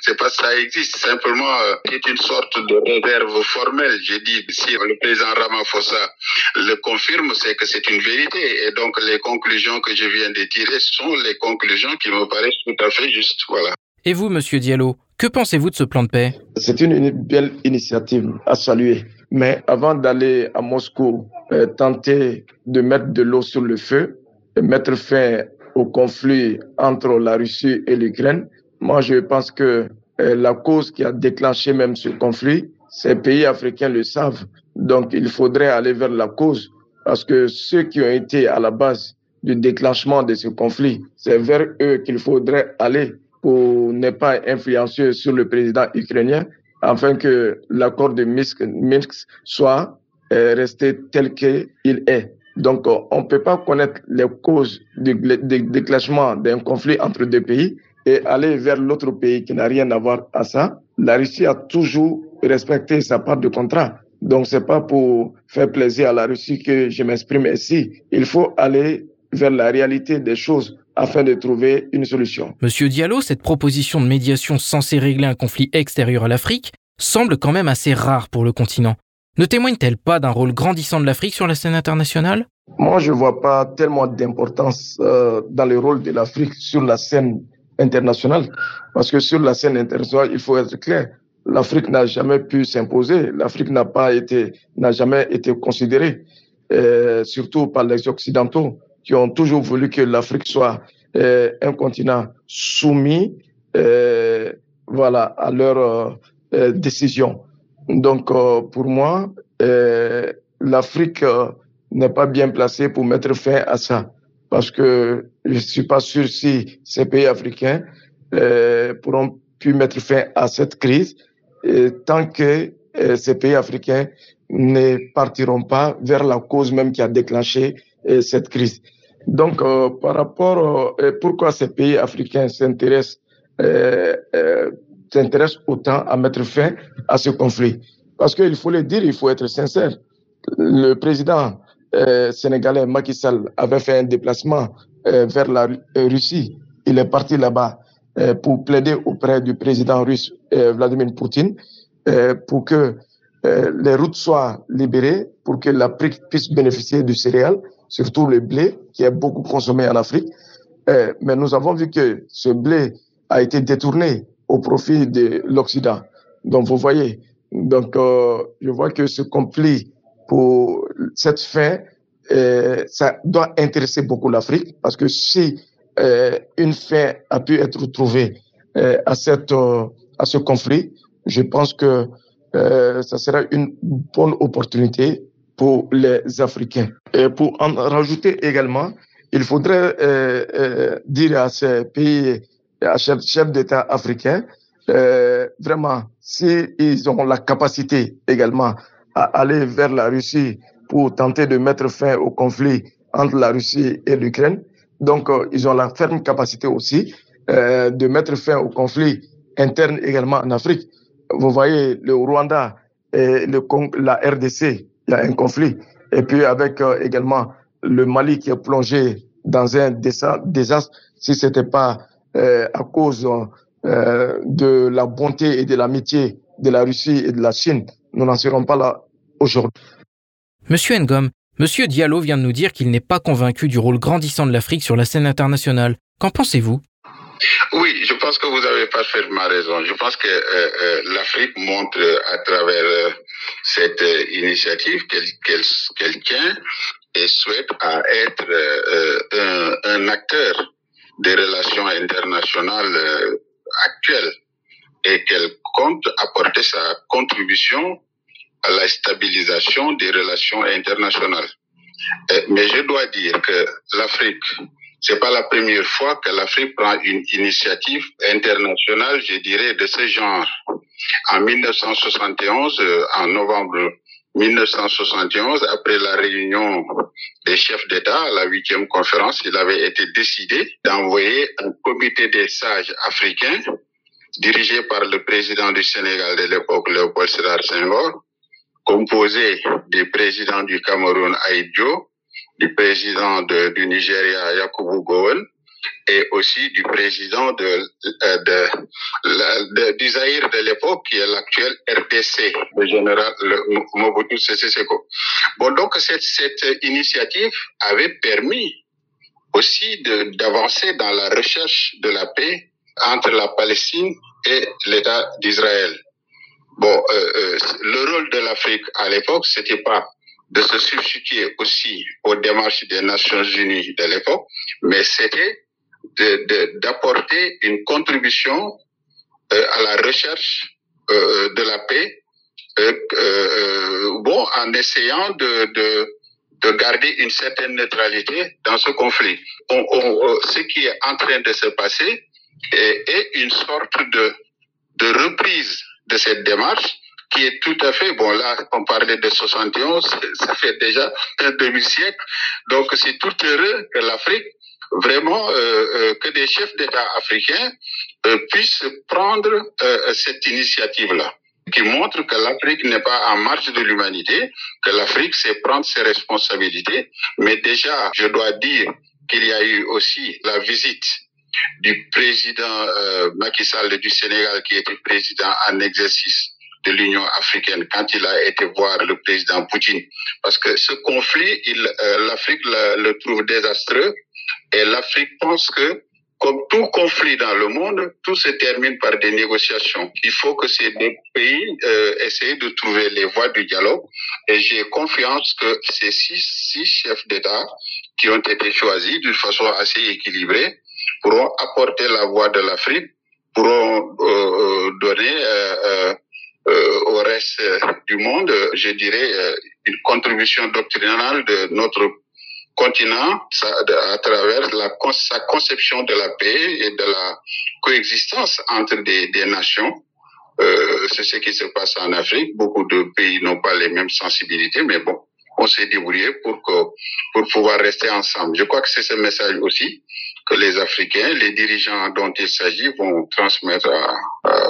c'est 0.00 0.16
pas 0.16 0.30
ça 0.30 0.56
existe. 0.60 0.96
Simplement, 0.96 1.54
c'est 1.84 1.96
euh, 1.96 2.10
une 2.10 2.16
sorte 2.16 2.58
de 2.58 2.76
réserve 2.86 3.42
formelle. 3.42 4.00
J'ai 4.02 4.20
dit, 4.20 4.46
si 4.48 4.72
le 4.72 4.98
président 4.98 5.34
Ramaphosa 5.34 6.14
le 6.54 6.74
confirme, 6.76 7.34
c'est 7.34 7.54
que 7.54 7.66
c'est 7.66 7.86
une 7.90 8.00
vérité. 8.00 8.66
Et 8.66 8.72
donc, 8.72 8.98
les 9.02 9.18
conclusions 9.18 9.80
que 9.80 9.94
je 9.94 10.06
viens 10.06 10.30
de 10.30 10.44
tirer 10.44 10.78
sont 10.80 11.14
les 11.16 11.36
conclusions 11.36 11.94
qui 11.96 12.08
me 12.08 12.24
paraissent 12.26 12.62
tout 12.66 12.82
à 12.82 12.90
fait 12.90 13.10
justes. 13.10 13.40
Voilà. 13.48 13.74
Et 14.08 14.12
vous, 14.12 14.28
monsieur 14.28 14.60
Diallo, 14.60 14.94
que 15.18 15.26
pensez-vous 15.26 15.70
de 15.70 15.74
ce 15.74 15.82
plan 15.82 16.04
de 16.04 16.08
paix? 16.08 16.32
C'est 16.56 16.80
une 16.80 17.10
belle 17.10 17.50
initiative 17.64 18.34
à 18.46 18.54
saluer. 18.54 19.04
Mais 19.32 19.64
avant 19.66 19.96
d'aller 19.96 20.48
à 20.54 20.62
Moscou, 20.62 21.26
euh, 21.50 21.66
tenter 21.66 22.46
de 22.66 22.80
mettre 22.82 23.06
de 23.06 23.22
l'eau 23.22 23.42
sur 23.42 23.62
le 23.62 23.76
feu, 23.76 24.20
et 24.56 24.62
mettre 24.62 24.94
fin 24.94 25.42
au 25.74 25.86
conflit 25.86 26.60
entre 26.78 27.18
la 27.18 27.36
Russie 27.36 27.82
et 27.88 27.96
l'Ukraine, 27.96 28.46
moi 28.78 29.00
je 29.00 29.16
pense 29.16 29.50
que 29.50 29.88
euh, 30.20 30.34
la 30.36 30.54
cause 30.54 30.92
qui 30.92 31.02
a 31.02 31.10
déclenché 31.10 31.72
même 31.72 31.96
ce 31.96 32.10
conflit, 32.10 32.70
ces 32.88 33.16
pays 33.16 33.44
africains 33.44 33.88
le 33.88 34.04
savent. 34.04 34.46
Donc 34.76 35.14
il 35.14 35.28
faudrait 35.28 35.66
aller 35.66 35.92
vers 35.92 36.10
la 36.10 36.28
cause 36.28 36.70
parce 37.04 37.24
que 37.24 37.48
ceux 37.48 37.82
qui 37.82 38.00
ont 38.00 38.12
été 38.12 38.46
à 38.46 38.60
la 38.60 38.70
base 38.70 39.16
du 39.42 39.56
déclenchement 39.56 40.22
de 40.22 40.34
ce 40.34 40.46
conflit, 40.46 41.02
c'est 41.16 41.38
vers 41.38 41.66
eux 41.82 41.96
qu'il 42.06 42.20
faudrait 42.20 42.76
aller 42.78 43.14
pour 43.46 43.92
ne 43.92 44.10
pas 44.10 44.40
influencer 44.48 45.12
sur 45.12 45.32
le 45.32 45.48
président 45.48 45.86
ukrainien 45.94 46.46
afin 46.82 47.14
que 47.14 47.60
l'accord 47.70 48.12
de 48.12 48.24
Minsk, 48.24 48.58
soit 49.44 50.00
euh, 50.32 50.54
resté 50.56 50.98
tel 51.12 51.32
qu'il 51.32 51.68
est. 52.08 52.34
Donc, 52.56 52.88
on 52.88 53.20
ne 53.20 53.26
peut 53.28 53.44
pas 53.44 53.56
connaître 53.58 54.00
les 54.08 54.24
causes 54.42 54.80
du, 54.96 55.14
déclenchement 55.14 56.34
d'un 56.34 56.58
conflit 56.58 56.98
entre 57.00 57.24
deux 57.24 57.40
pays 57.40 57.76
et 58.04 58.20
aller 58.26 58.56
vers 58.56 58.80
l'autre 58.80 59.12
pays 59.12 59.44
qui 59.44 59.54
n'a 59.54 59.68
rien 59.68 59.88
à 59.92 59.98
voir 59.98 60.26
à 60.32 60.42
ça, 60.42 60.80
la 60.98 61.16
Russie 61.16 61.46
a 61.46 61.54
toujours 61.54 62.20
respecté 62.42 63.00
sa 63.00 63.20
part 63.20 63.36
de 63.36 63.46
contrat. 63.46 64.00
Donc, 64.22 64.48
c'est 64.48 64.66
pas 64.66 64.80
pour 64.80 65.34
faire 65.46 65.70
plaisir 65.70 66.08
à 66.08 66.12
la 66.12 66.26
Russie 66.26 66.60
que 66.60 66.90
je 66.90 67.04
m'exprime 67.04 67.46
ici. 67.46 67.92
Il 68.10 68.26
faut 68.26 68.54
aller 68.56 69.06
vers 69.30 69.52
la 69.52 69.70
réalité 69.70 70.18
des 70.18 70.34
choses 70.34 70.76
afin 70.96 71.22
de 71.22 71.34
trouver 71.34 71.88
une 71.92 72.04
solution. 72.04 72.54
Monsieur 72.62 72.88
Diallo, 72.88 73.20
cette 73.20 73.42
proposition 73.42 74.00
de 74.00 74.06
médiation 74.06 74.58
censée 74.58 74.98
régler 74.98 75.26
un 75.26 75.34
conflit 75.34 75.68
extérieur 75.72 76.24
à 76.24 76.28
l'Afrique 76.28 76.72
semble 76.98 77.36
quand 77.36 77.52
même 77.52 77.68
assez 77.68 77.94
rare 77.94 78.28
pour 78.28 78.44
le 78.44 78.52
continent. 78.52 78.96
Ne 79.38 79.44
témoigne-t-elle 79.44 79.98
pas 79.98 80.18
d'un 80.18 80.30
rôle 80.30 80.54
grandissant 80.54 80.98
de 80.98 81.04
l'Afrique 81.04 81.34
sur 81.34 81.46
la 81.46 81.54
scène 81.54 81.74
internationale? 81.74 82.46
Moi, 82.78 82.98
je 82.98 83.12
ne 83.12 83.16
vois 83.16 83.40
pas 83.40 83.66
tellement 83.66 84.06
d'importance 84.06 84.96
euh, 85.00 85.42
dans 85.50 85.66
le 85.66 85.78
rôle 85.78 86.02
de 86.02 86.10
l'Afrique 86.10 86.54
sur 86.54 86.82
la 86.82 86.96
scène 86.96 87.42
internationale, 87.78 88.48
parce 88.94 89.10
que 89.10 89.20
sur 89.20 89.38
la 89.38 89.52
scène 89.52 89.76
internationale, 89.76 90.30
il 90.32 90.38
faut 90.38 90.56
être 90.56 90.76
clair, 90.76 91.10
l'Afrique 91.44 91.88
n'a 91.90 92.06
jamais 92.06 92.40
pu 92.40 92.64
s'imposer, 92.64 93.30
l'Afrique 93.32 93.70
n'a 93.70 93.84
pas 93.84 94.14
été, 94.14 94.52
n'a 94.76 94.92
jamais 94.92 95.28
été 95.30 95.54
considérée, 95.54 96.24
euh, 96.72 97.22
surtout 97.24 97.66
par 97.68 97.84
les 97.84 98.08
Occidentaux, 98.08 98.78
qui 99.06 99.14
ont 99.14 99.30
toujours 99.30 99.62
voulu 99.62 99.88
que 99.88 100.02
l'Afrique 100.02 100.46
soit 100.46 100.82
euh, 101.16 101.52
un 101.62 101.72
continent 101.72 102.26
soumis, 102.48 103.38
euh, 103.76 104.52
voilà, 104.88 105.22
à 105.38 105.50
leurs 105.52 106.18
euh, 106.52 106.72
décisions. 106.72 107.40
Donc, 107.88 108.30
euh, 108.32 108.62
pour 108.62 108.86
moi, 108.86 109.32
euh, 109.62 110.32
l'Afrique 110.60 111.24
n'est 111.92 112.08
pas 112.08 112.26
bien 112.26 112.48
placée 112.48 112.88
pour 112.88 113.04
mettre 113.04 113.32
fin 113.34 113.62
à 113.66 113.76
ça, 113.76 114.12
parce 114.50 114.72
que 114.72 115.30
je 115.44 115.58
suis 115.58 115.84
pas 115.84 116.00
sûr 116.00 116.28
si 116.28 116.80
ces 116.84 117.06
pays 117.06 117.26
africains 117.26 117.82
pourront 119.02 119.38
pu 119.60 119.72
mettre 119.72 120.00
fin 120.00 120.24
à 120.34 120.48
cette 120.48 120.78
crise 120.78 121.14
tant 122.04 122.26
que 122.26 122.72
ces 123.16 123.34
pays 123.36 123.54
africains 123.54 124.08
ne 124.50 124.98
partiront 125.14 125.62
pas 125.62 125.96
vers 126.02 126.24
la 126.24 126.38
cause 126.38 126.72
même 126.72 126.90
qui 126.92 127.02
a 127.02 127.08
déclenché 127.08 127.76
cette 128.20 128.48
crise. 128.48 128.82
Donc, 129.26 129.60
euh, 129.60 129.90
par 129.90 130.14
rapport, 130.14 130.94
euh, 131.00 131.12
pourquoi 131.20 131.50
ces 131.50 131.68
pays 131.68 131.96
africains 131.98 132.48
s'intéressent 132.48 133.18
euh, 133.60 134.14
s'intéressent 135.12 135.62
autant 135.66 136.02
à 136.06 136.16
mettre 136.16 136.42
fin 136.44 136.74
à 137.08 137.18
ce 137.18 137.30
conflit? 137.30 137.80
Parce 138.18 138.34
qu'il 138.34 138.54
faut 138.56 138.70
le 138.70 138.82
dire, 138.82 139.02
il 139.04 139.12
faut 139.12 139.28
être 139.28 139.46
sincère. 139.46 139.96
Le 140.58 140.94
président 140.94 141.58
sénégalais 142.30 142.84
Macky 142.84 143.14
Sall 143.14 143.50
avait 143.56 143.78
fait 143.78 143.98
un 144.00 144.02
déplacement 144.02 144.68
vers 145.04 145.50
la 145.50 145.68
Russie. 145.96 146.58
Il 146.84 146.98
est 146.98 147.06
parti 147.06 147.36
là-bas 147.38 147.78
pour 148.42 148.64
plaider 148.64 148.94
auprès 149.06 149.40
du 149.40 149.54
président 149.54 150.04
russe 150.04 150.32
Vladimir 150.52 151.14
Poutine 151.14 151.56
pour 152.46 152.64
que 152.64 152.96
les 153.44 153.94
routes 153.94 154.14
soient 154.14 154.64
libérées, 154.68 155.26
pour 155.42 155.58
que 155.58 155.70
l'Afrique 155.70 156.20
puisse 156.28 156.50
bénéficier 156.50 157.02
du 157.02 157.14
céréal 157.14 157.56
surtout 157.88 158.26
le 158.26 158.40
blé, 158.40 158.78
qui 158.96 159.04
est 159.04 159.10
beaucoup 159.10 159.42
consommé 159.42 159.86
en 159.86 159.96
Afrique. 159.96 160.28
Mais 160.88 161.36
nous 161.36 161.52
avons 161.52 161.74
vu 161.74 161.90
que 161.90 162.24
ce 162.28 162.48
blé 162.48 162.94
a 163.28 163.42
été 163.42 163.60
détourné 163.60 164.24
au 164.48 164.58
profit 164.58 165.06
de 165.06 165.42
l'Occident. 165.44 166.00
Donc, 166.44 166.66
vous 166.66 166.76
voyez, 166.76 167.20
donc 167.52 167.96
euh, 167.96 168.42
je 168.60 168.70
vois 168.70 168.90
que 168.90 169.06
ce 169.06 169.22
conflit 169.22 169.92
pour 170.28 170.88
cette 171.14 171.40
fin, 171.40 171.78
euh, 172.32 172.84
ça 172.88 173.18
doit 173.24 173.52
intéresser 173.58 174.02
beaucoup 174.02 174.28
l'Afrique, 174.28 174.76
parce 174.82 174.96
que 174.96 175.08
si 175.08 175.60
euh, 175.98 176.38
une 176.56 176.72
fin 176.72 177.14
a 177.30 177.40
pu 177.40 177.58
être 177.60 177.86
trouvée 177.86 178.40
à, 179.06 179.14
cette, 179.14 179.52
à 180.18 180.26
ce 180.26 180.36
conflit, 180.36 180.92
je 181.24 181.40
pense 181.40 181.72
que 181.72 182.08
ça 182.52 183.16
sera 183.16 183.40
une 183.50 183.74
bonne 184.14 184.34
opportunité 184.38 185.25
pour 185.56 185.88
les 185.92 186.20
Africains. 186.40 186.88
Et 187.12 187.28
pour 187.28 187.56
en 187.60 187.74
rajouter 187.74 188.44
également, 188.46 188.92
il 189.32 189.42
faudrait 189.42 189.96
euh, 190.00 190.44
euh, 190.54 190.98
dire 191.06 191.40
à 191.40 191.48
ces 191.48 191.84
pays, 191.84 192.42
à 192.80 192.96
chefs 192.98 193.22
chef 193.22 193.50
d'État 193.50 193.80
africains, 193.88 194.44
euh, 194.88 195.48
vraiment, 195.58 196.04
s'ils 196.20 197.10
ont 197.10 197.24
la 197.24 197.38
capacité 197.38 198.16
également 198.28 198.74
à 199.14 199.24
aller 199.40 199.64
vers 199.66 199.88
la 199.88 200.08
Russie 200.08 200.60
pour 200.88 201.14
tenter 201.14 201.46
de 201.46 201.58
mettre 201.58 201.88
fin 201.88 202.16
au 202.16 202.30
conflit 202.30 202.84
entre 203.12 203.36
la 203.36 203.50
Russie 203.50 204.00
et 204.06 204.16
l'Ukraine, 204.16 204.62
donc 205.00 205.28
euh, 205.30 205.48
ils 205.52 205.66
ont 205.68 205.74
la 205.74 205.90
ferme 205.90 206.22
capacité 206.22 206.66
aussi 206.66 207.14
euh, 207.50 207.90
de 207.90 208.06
mettre 208.06 208.36
fin 208.36 208.58
au 208.58 208.68
conflit 208.68 209.28
interne 209.58 209.98
également 210.02 210.38
en 210.38 210.50
Afrique. 210.50 210.88
Vous 211.30 211.50
voyez, 211.50 211.98
le 212.02 212.14
Rwanda 212.14 212.76
et 213.12 213.46
le, 213.46 213.66
la 213.98 214.14
RDC 214.22 214.86
il 215.08 215.12
y 215.12 215.14
a 215.14 215.20
un 215.20 215.32
conflit. 215.32 215.76
Et 216.12 216.22
puis 216.22 216.44
avec 216.44 216.80
euh, 216.80 216.98
également 217.00 217.52
le 217.82 218.06
Mali 218.06 218.38
qui 218.38 218.50
est 218.50 218.56
plongé 218.56 219.26
dans 219.44 219.76
un 219.76 219.90
désastre, 219.90 220.90
si 221.18 221.34
ce 221.34 221.46
n'était 221.46 221.64
pas 221.64 221.98
euh, 222.36 222.68
à 222.74 222.84
cause 222.84 223.28
euh, 223.84 224.38
de 224.44 224.88
la 224.88 225.06
bonté 225.06 225.60
et 225.60 225.64
de 225.64 225.74
l'amitié 225.74 226.38
de 226.58 226.70
la 226.70 226.82
Russie 226.82 227.22
et 227.26 227.32
de 227.32 227.40
la 227.40 227.52
Chine, 227.52 227.86
nous 228.12 228.24
n'en 228.24 228.36
serons 228.36 228.64
pas 228.64 228.76
là 228.76 229.02
aujourd'hui. 229.40 229.70
Monsieur 230.68 230.98
Ngom, 230.98 231.30
Monsieur 231.58 231.86
Diallo 231.86 232.20
vient 232.20 232.36
de 232.36 232.42
nous 232.42 232.52
dire 232.52 232.72
qu'il 232.72 232.90
n'est 232.90 233.00
pas 233.00 233.20
convaincu 233.20 233.68
du 233.68 233.78
rôle 233.78 233.98
grandissant 233.98 234.46
de 234.46 234.52
l'Afrique 234.52 234.82
sur 234.82 234.96
la 234.96 235.04
scène 235.04 235.26
internationale. 235.26 235.96
Qu'en 236.18 236.30
pensez-vous? 236.30 236.80
Oui, 237.72 238.04
je 238.04 238.14
pense 238.14 238.38
que 238.38 238.46
vous 238.46 238.64
avez 238.64 238.86
parfaitement 238.86 239.48
raison. 239.48 239.84
Je 239.84 239.92
pense 239.94 240.16
que 240.16 240.28
euh, 240.28 240.70
euh, 240.82 241.02
l'Afrique 241.14 241.56
montre 241.56 242.22
à 242.26 242.38
travers 242.38 242.84
euh, 242.84 243.10
cette 243.62 244.02
initiative 244.30 245.06
qu'elle 245.06 245.62
qu 245.64 246.20
tient 246.20 246.56
et 247.14 247.28
souhaite 247.28 247.70
à 247.80 248.02
être 248.10 248.44
un, 249.32 249.76
un, 249.84 250.08
acteur 250.08 250.72
des 251.20 251.34
relations 251.34 251.86
internationales 251.86 253.38
actuelles 253.86 254.32
et 255.04 255.24
qu'elle 255.24 255.50
compte 255.74 256.06
apporter 256.18 256.62
sa 256.62 256.96
contribution 257.08 258.00
à 258.64 258.70
la 258.70 258.88
stabilisation 258.88 259.92
des 259.92 260.10
relations 260.10 260.62
internationales. 260.64 261.48
Mais 262.48 262.68
je 262.68 262.82
dois 262.82 263.06
dire 263.06 263.40
que 263.40 263.66
l'Afrique 263.94 264.44
c'est 265.06 265.20
pas 265.20 265.30
la 265.30 265.44
première 265.44 265.86
fois 265.86 266.16
que 266.16 266.30
l'Afrique 266.30 266.74
prend 266.74 266.98
une 267.00 267.22
initiative 267.32 268.04
internationale, 268.32 269.22
je 269.22 269.36
dirais, 269.36 269.74
de 269.74 269.86
ce 269.86 270.04
genre. 270.08 270.48
En 271.30 271.40
1971, 271.42 272.80
euh, 272.80 273.04
en 273.14 273.28
novembre 273.28 273.92
1971, 274.34 275.64
après 275.72 275.98
la 275.98 276.16
réunion 276.16 276.84
des 277.46 277.56
chefs 277.56 277.86
d'État 277.86 278.20
à 278.20 278.30
la 278.32 278.44
huitième 278.46 278.88
conférence, 278.88 279.40
il 279.44 279.56
avait 279.56 279.86
été 279.86 280.06
décidé 280.12 280.74
d'envoyer 280.84 281.50
un 281.62 281.70
comité 281.84 282.26
des 282.26 282.48
sages 282.48 282.92
africains 283.04 283.60
dirigé 284.38 284.82
par 284.82 285.04
le 285.04 285.24
président 285.24 285.70
du 285.70 285.84
Sénégal 285.84 286.36
de 286.36 286.46
l'époque, 286.46 286.90
Léopold 286.90 287.28
Sédar 287.28 287.62
Senghor, 287.62 288.24
composé 288.84 289.62
des 289.88 290.06
présidents 290.06 290.64
du 290.64 290.80
Cameroun, 290.82 291.36
Aïdjo, 291.48 292.10
du 292.58 292.74
président 292.74 293.42
de, 293.42 293.68
du 293.70 293.86
Nigeria, 293.86 294.54
Yakubu 294.54 295.02
Gowon, 295.02 295.42
et 296.08 296.26
aussi 296.32 296.70
du 296.70 296.82
président 296.82 297.52
de, 297.52 297.64
euh, 297.64 298.38
de, 298.44 298.68
de, 299.74 299.96
du 299.98 300.08
Zaïre 300.08 300.48
de 300.50 300.58
l'époque, 300.58 301.06
qui 301.08 301.18
est 301.18 301.26
l'actuel 301.26 301.72
RDC, 301.88 302.52
le 302.76 302.86
général 302.86 303.34
Mobutu 303.94 304.38
Sese 304.38 304.70
Seko. 304.70 305.06
Bon, 305.58 305.72
donc 305.72 305.94
cette, 305.96 306.22
cette 306.22 306.82
initiative 306.82 307.50
avait 307.80 308.14
permis 308.20 308.72
aussi 309.54 310.02
d'avancer 310.38 310.94
dans 310.94 311.10
la 311.10 311.28
recherche 311.30 311.96
de 312.02 312.10
la 312.10 312.26
paix 312.26 312.70
entre 313.04 313.30
la 313.30 313.48
Palestine 313.48 314.14
et 314.48 314.68
l'État 314.86 315.30
d'Israël. 315.40 315.98
Bon, 316.78 317.02
euh, 317.10 317.32
euh, 317.36 317.58
le 317.82 318.10
rôle 318.12 318.30
de 318.30 318.38
l'Afrique 318.38 318.84
à 318.96 319.08
l'époque, 319.08 319.46
c'était 319.46 319.78
pas 319.82 320.06
de 320.50 320.62
se 320.62 320.78
substituer 320.78 321.54
aussi 321.58 322.04
aux 322.24 322.36
démarches 322.36 322.86
des 322.88 323.00
Nations 323.02 323.42
Unies 323.42 323.94
de 323.94 324.04
l'époque, 324.04 324.46
mais 324.82 325.02
c'était 325.02 325.62
d'apporter 326.82 327.58
une 327.62 327.82
contribution 327.84 328.78
euh, 329.52 329.66
à 329.72 329.82
la 329.82 329.96
recherche 329.96 330.66
euh, 331.10 331.54
de 331.54 331.62
la 331.62 331.78
paix, 331.80 332.22
euh, 332.78 332.92
euh 333.14 334.22
bon, 334.22 334.46
en 334.56 334.72
essayant 334.72 335.30
de, 335.30 335.66
de, 335.72 336.08
de, 336.62 336.70
garder 336.72 337.08
une 337.18 337.30
certaine 337.30 337.74
neutralité 337.74 338.58
dans 338.64 338.78
ce 338.78 338.90
conflit. 338.90 339.38
On, 339.70 339.84
on, 339.90 340.40
ce 340.42 340.60
qui 340.60 340.86
est 340.86 340.98
en 341.04 341.16
train 341.16 341.40
de 341.40 341.52
se 341.52 341.66
passer 341.68 342.24
est, 342.72 343.08
est 343.08 343.30
une 343.34 343.50
sorte 343.50 343.98
de, 344.12 344.34
de 344.96 345.06
reprise 345.24 345.80
de 346.08 346.16
cette 346.16 346.44
démarche 346.44 346.98
qui 347.30 347.44
est 347.44 347.60
tout 347.62 347.76
à 347.80 347.92
fait, 347.92 348.12
bon 348.12 348.30
là, 348.30 348.56
on 348.72 348.84
parlait 348.84 349.16
de 349.16 349.28
71, 349.28 350.04
ça 350.34 350.54
fait 350.54 350.78
déjà 350.78 351.12
un 351.40 351.50
demi-siècle, 351.52 352.24
donc 352.70 352.88
c'est 352.94 353.18
tout 353.18 353.34
heureux 353.44 353.88
que 353.92 353.98
l'Afrique 354.00 354.46
vraiment 355.02 355.48
que 355.48 356.28
des 356.30 356.46
chefs 356.46 356.76
d'État 356.76 357.04
africains 357.16 357.72
puissent 358.52 358.84
prendre 359.08 359.50
cette 360.14 360.46
initiative-là 360.46 361.34
qui 361.72 361.82
montre 361.82 362.22
que 362.22 362.36
l'Afrique 362.36 362.84
n'est 362.84 363.00
pas 363.00 363.28
en 363.32 363.38
marge 363.38 363.72
de 363.72 363.80
l'humanité, 363.80 364.50
que 364.84 364.90
l'Afrique 364.90 365.34
sait 365.34 365.56
prendre 365.62 365.84
ses 365.84 366.02
responsabilités. 366.02 367.10
Mais 367.38 367.56
déjà, 367.56 368.10
je 368.14 368.26
dois 368.28 368.52
dire 368.52 368.92
qu'il 369.28 369.44
y 369.44 369.52
a 369.52 369.62
eu 369.64 369.84
aussi 369.84 370.38
la 370.44 370.58
visite 370.60 371.04
du 371.80 372.08
président 372.10 372.86
euh, 372.88 373.30
Macky 373.36 373.64
Sall 373.64 373.98
du 373.98 374.10
Sénégal, 374.10 374.62
qui 374.62 374.76
était 374.76 374.96
président 375.04 375.52
en 375.68 375.80
exercice 375.80 376.50
de 376.86 376.92
l'Union 376.92 377.24
africaine, 377.38 377.86
quand 377.92 378.06
il 378.14 378.24
a 378.24 378.44
été 378.44 378.64
voir 378.76 379.04
le 379.04 379.20
président 379.22 379.66
Poutine. 379.66 380.02
Parce 380.42 380.58
que 380.58 380.76
ce 380.76 380.92
conflit, 380.94 381.62
euh, 381.68 382.26
l'Afrique 382.28 382.60
le 382.64 383.12
trouve 383.18 383.44
désastreux 383.44 384.14
et 384.72 384.84
l'Afrique 384.84 385.30
pense 385.40 385.68
que 385.68 386.02
comme 386.38 386.60
tout 386.68 386.86
conflit 386.88 387.36
dans 387.36 387.54
le 387.54 387.68
monde, 387.68 388.12
tout 388.22 388.36
se 388.36 388.50
termine 388.50 388.98
par 388.98 389.18
des 389.18 389.30
négociations. 389.30 390.12
Il 390.22 390.30
faut 390.32 390.54
que 390.54 390.68
ces 390.68 390.90
deux 390.92 391.12
pays 391.32 391.76
euh, 391.84 392.14
essayent 392.20 392.58
de 392.58 392.68
trouver 392.70 393.08
les 393.10 393.24
voies 393.24 393.48
du 393.48 393.64
dialogue. 393.64 394.02
Et 394.48 394.60
j'ai 394.60 394.84
confiance 394.90 395.54
que 395.54 395.80
ces 395.90 396.10
six, 396.10 396.38
six 396.38 396.84
chefs 396.84 397.26
d'État 397.28 397.66
qui 398.18 398.28
ont 398.28 398.40
été 398.40 398.70
choisis 398.70 399.18
d'une 399.20 399.34
façon 399.34 399.66
assez 399.78 400.00
équilibrée 400.08 400.78
pourront 401.22 401.50
apporter 401.58 402.06
la 402.08 402.26
voix 402.26 402.50
de 402.50 402.60
l'Afrique, 402.60 403.06
pourront 403.54 404.16
euh, 404.20 404.26
euh 404.26 404.90
donner 405.00 405.34
euh, 405.38 405.74
euh, 405.84 406.14
au 406.66 407.22
reste 407.22 407.62
du 408.06 408.16
monde, 408.16 408.52
je 408.74 408.90
dirais, 408.90 409.30
une 409.84 409.96
contribution 410.02 410.66
doctrinale 410.68 411.44
de 411.44 411.68
notre 411.74 412.10
continent 412.74 413.40
à 413.62 414.18
travers 414.18 414.68
sa 415.12 415.40
conception 415.40 416.02
de 416.02 416.14
la 416.14 416.28
paix 416.38 416.78
et 416.80 416.90
de 416.90 417.04
la 417.04 417.38
coexistence 417.82 418.60
entre 418.68 418.96
des, 418.96 419.28
des 419.28 419.46
nations. 419.46 419.92
Euh, 420.60 421.06
c'est 421.12 421.24
ce 421.24 421.36
qui 421.36 421.52
se 421.52 421.64
passe 421.66 421.94
en 421.98 422.12
Afrique. 422.12 422.56
Beaucoup 422.56 422.84
de 422.84 423.04
pays 423.14 423.40
n'ont 423.42 423.60
pas 423.60 423.74
les 423.74 423.88
mêmes 423.88 424.10
sensibilités, 424.10 424.82
mais 424.82 424.98
bon, 425.00 425.18
on 425.58 425.66
s'est 425.66 425.86
débrouillé 425.86 426.32
pour 426.42 426.62
que 426.62 426.72
pour 427.32 427.48
pouvoir 427.52 427.78
rester 427.80 428.08
ensemble. 428.10 428.56
Je 428.56 428.64
crois 428.64 428.80
que 428.80 428.88
c'est 428.88 429.02
ce 429.02 429.14
message 429.14 429.56
aussi 429.60 430.02
que 430.46 430.54
les 430.54 430.78
Africains, 430.78 431.32
les 431.34 431.52
dirigeants 431.52 432.10
dont 432.10 432.32
il 432.38 432.48
s'agit, 432.48 432.88
vont 432.98 433.26
transmettre 433.36 433.90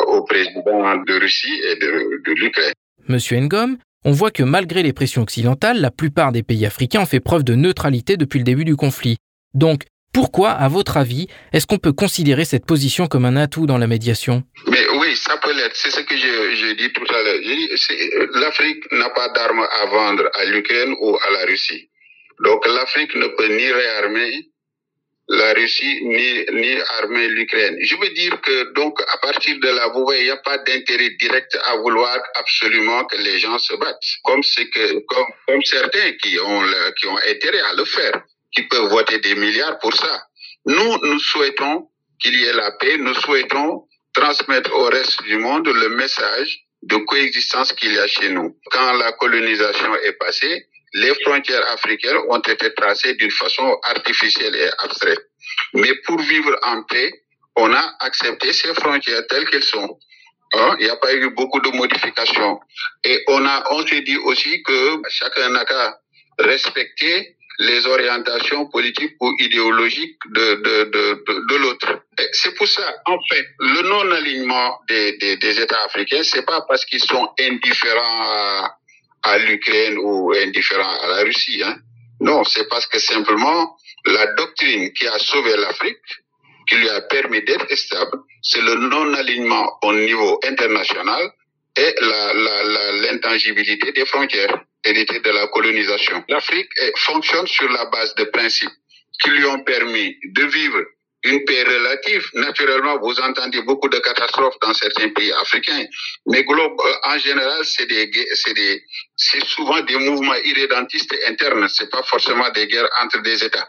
au 0.09 0.25
président 0.25 0.97
de 0.97 1.21
Russie 1.21 1.61
et 1.71 1.77
de, 1.77 2.23
de 2.27 2.33
l'Ukraine. 2.33 2.73
Monsieur 3.09 3.39
Ngom, 3.39 3.77
on 4.05 4.13
voit 4.13 4.31
que 4.31 4.43
malgré 4.43 4.83
les 4.83 4.93
pressions 4.93 5.23
occidentales, 5.23 5.81
la 5.81 5.91
plupart 5.91 6.33
des 6.33 6.43
pays 6.43 6.65
africains 6.65 7.03
ont 7.03 7.07
fait 7.07 7.21
preuve 7.21 7.45
de 7.45 7.55
neutralité 7.55 8.17
depuis 8.17 8.39
le 8.39 8.45
début 8.45 8.65
du 8.65 8.77
conflit. 8.77 9.17
Donc, 9.55 9.83
pourquoi, 10.13 10.51
à 10.51 10.69
votre 10.69 10.97
avis, 10.97 11.29
est-ce 11.53 11.67
qu'on 11.67 11.79
peut 11.79 11.93
considérer 11.93 12.47
cette 12.47 12.65
position 12.65 13.07
comme 13.07 13.27
un 13.27 13.37
atout 13.37 13.67
dans 13.67 13.77
la 13.77 13.87
médiation? 13.87 14.45
Mais 14.67 14.87
oui, 14.99 15.15
ça 15.15 15.37
peut 15.37 15.55
l'être. 15.55 15.77
C'est 15.77 15.91
ce 15.91 16.01
que 16.01 16.17
j'ai 16.17 16.75
dit 16.77 16.91
tout 16.93 17.05
à 17.15 17.23
l'heure. 17.23 17.41
L'Afrique 18.35 18.83
n'a 18.93 19.11
pas 19.11 19.29
d'armes 19.29 19.67
à 19.83 19.87
vendre 19.87 20.25
à 20.35 20.45
l'Ukraine 20.47 20.95
ou 21.01 21.17
à 21.17 21.31
la 21.33 21.45
Russie. 21.45 21.91
Donc 22.45 22.67
l'Afrique 22.67 23.15
ne 23.15 23.27
peut 23.27 23.49
ni 23.49 23.71
réarmer 23.71 24.49
la 25.29 25.53
Russie 25.55 26.01
ni, 26.05 26.45
ni 26.53 26.81
armer 26.99 27.29
l'Ukraine. 27.29 27.77
Je 27.81 27.97
veux 27.97 28.11
dire 28.11 28.41
que 28.41 28.73
donc 28.75 29.01
à 29.01 29.19
partir 29.19 29.59
de 29.59 29.69
là, 29.69 29.89
vous 29.89 30.05
voyez, 30.05 30.23
il 30.23 30.25
n'y 30.27 30.31
a 30.31 30.37
pas 30.37 30.59
d'intérêt 30.59 31.11
direct 31.19 31.57
à 31.65 31.77
vouloir 31.77 32.19
absolument 32.35 33.05
que 33.07 33.17
les 33.17 33.39
gens 33.39 33.59
se 33.59 33.75
battent, 33.75 33.99
comme 34.23 34.43
c'est 34.43 34.69
que 34.69 35.01
comme, 35.07 35.27
comme 35.49 35.63
certains 35.65 36.13
qui 36.23 36.39
ont 36.39 36.63
le, 36.63 36.95
qui 36.99 37.07
ont 37.09 37.19
intérêt 37.29 37.61
à 37.61 37.75
le 37.75 37.85
faire, 37.85 38.23
qui 38.55 38.63
peuvent 38.63 38.89
voter 38.89 39.19
des 39.19 39.35
milliards 39.35 39.79
pour 39.81 39.95
ça. 39.95 40.23
Nous, 40.65 40.99
nous 41.03 41.19
souhaitons 41.21 41.89
qu'il 42.21 42.39
y 42.39 42.45
ait 42.45 42.53
la 42.53 42.73
paix. 42.73 42.97
Nous 42.99 43.15
souhaitons 43.15 43.87
transmettre 44.15 44.73
au 44.75 44.85
reste 44.85 45.23
du 45.25 45.37
monde 45.37 45.69
le 45.69 45.91
message 45.91 46.61
de 46.83 46.97
coexistence 46.97 47.73
qu'il 47.73 47.93
y 47.93 47.99
a 47.99 48.07
chez 48.07 48.31
nous. 48.31 48.57
Quand 48.71 48.93
la 48.95 49.13
colonisation 49.13 49.95
est 50.05 50.13
passée, 50.13 50.67
les 50.95 51.13
frontières 51.25 51.67
africaines 51.71 52.19
ont 52.29 52.41
été 52.41 52.73
tracées 52.75 53.15
d'une 53.15 53.31
façon 53.31 53.79
artificielle 53.85 54.55
et 54.55 54.71
abstraite. 54.79 55.31
Mais 55.75 55.95
pour 56.05 56.19
vivre 56.21 56.57
en 56.63 56.83
paix, 56.85 57.13
on 57.57 57.73
a 57.73 57.95
accepté 58.01 58.53
ces 58.53 58.73
frontières 58.75 59.27
telles 59.29 59.49
qu'elles 59.49 59.65
sont. 59.65 59.99
Hein? 60.55 60.77
Il 60.79 60.85
n'y 60.85 60.91
a 60.91 60.97
pas 60.97 61.15
eu 61.15 61.31
beaucoup 61.31 61.61
de 61.61 61.71
modifications. 61.71 62.61
Et 63.05 63.23
on 63.29 63.45
a, 63.45 63.65
on 63.71 63.87
se 63.87 63.95
dit 63.97 64.19
aussi 64.19 64.63
que 64.63 65.01
chacun 65.09 65.51
n'a 65.51 65.65
qu'à 65.65 65.99
respecter 66.39 67.37
les 67.59 67.87
orientations 67.87 68.67
politiques 68.67 69.15
ou 69.21 69.35
idéologiques 69.39 70.19
de, 70.29 70.55
de, 70.57 70.85
de, 70.91 71.25
de, 71.49 71.57
l'autre. 71.57 72.03
C'est 72.33 72.55
pour 72.55 72.69
ça, 72.69 72.83
en 73.07 73.19
fait, 73.31 73.47
le 73.59 73.83
non-alignement 73.83 74.79
des, 74.89 75.17
des, 75.17 75.37
des 75.39 75.61
États 75.61 75.83
africains, 75.85 76.23
c'est 76.23 76.45
pas 76.45 76.61
parce 76.69 76.85
qu'ils 76.85 77.01
sont 77.01 77.29
indifférents 77.41 78.23
à, 78.25 78.76
à 79.27 79.39
l'Ukraine 79.39 79.99
ou 79.99 80.33
indifférent 80.33 80.99
à 81.03 81.07
la 81.09 81.23
Russie. 81.25 81.63
Hein. 81.65 81.77
Non, 82.21 82.45
c'est 82.45 82.69
parce 82.69 82.87
que 82.87 82.99
simplement 82.99 83.77
la 84.07 84.27
doctrine 84.35 84.93
qui 84.93 85.07
a 85.07 85.19
sauvé 85.19 85.57
l'Afrique, 85.57 86.09
qui 86.69 86.77
lui 86.77 86.89
a 86.89 87.01
permis 87.03 87.43
d'être 87.43 87.73
stable, 87.77 88.19
c'est 88.43 88.63
le 88.63 88.75
non-alignement 88.75 89.79
au 89.83 89.93
niveau 89.93 90.41
international 90.45 91.31
et 91.77 91.95
l'intangibilité 93.03 93.93
des 93.93 94.07
frontières 94.07 94.65
héritées 94.85 95.21
de 95.21 95.31
la 95.31 95.47
colonisation. 95.49 96.25
L'Afrique 96.29 96.71
fonctionne 96.97 97.47
sur 97.47 97.69
la 97.71 97.85
base 97.87 98.15
de 98.15 98.25
principes 98.25 98.71
qui 99.23 99.31
lui 99.31 99.45
ont 99.47 99.63
permis 99.65 100.17
de 100.25 100.45
vivre 100.45 100.83
une 101.25 101.45
paix 101.45 101.63
relative. 101.65 102.25
Naturellement, 102.35 102.99
vous 102.99 103.19
entendez 103.21 103.63
beaucoup 103.63 103.89
de 103.89 103.99
catastrophes 103.99 104.57
dans 104.63 104.75
certains 104.75 105.09
pays 105.11 105.33
africains, 105.33 105.85
mais 106.27 106.45
euh, 106.49 106.69
en 107.05 107.19
général, 107.19 107.65
c'est 107.65 107.87
des, 107.87 108.11
c'est 108.35 108.55
des, 108.55 108.83
c'est 109.17 109.45
souvent 109.45 109.81
des 109.81 109.97
mouvements 109.97 110.37
irrédentistes 110.45 111.15
internes. 111.27 111.67
C'est 111.69 111.91
pas 111.91 112.03
forcément 112.03 112.49
des 112.51 112.67
guerres 112.67 112.91
entre 113.03 113.23
des 113.23 113.45
États. 113.45 113.69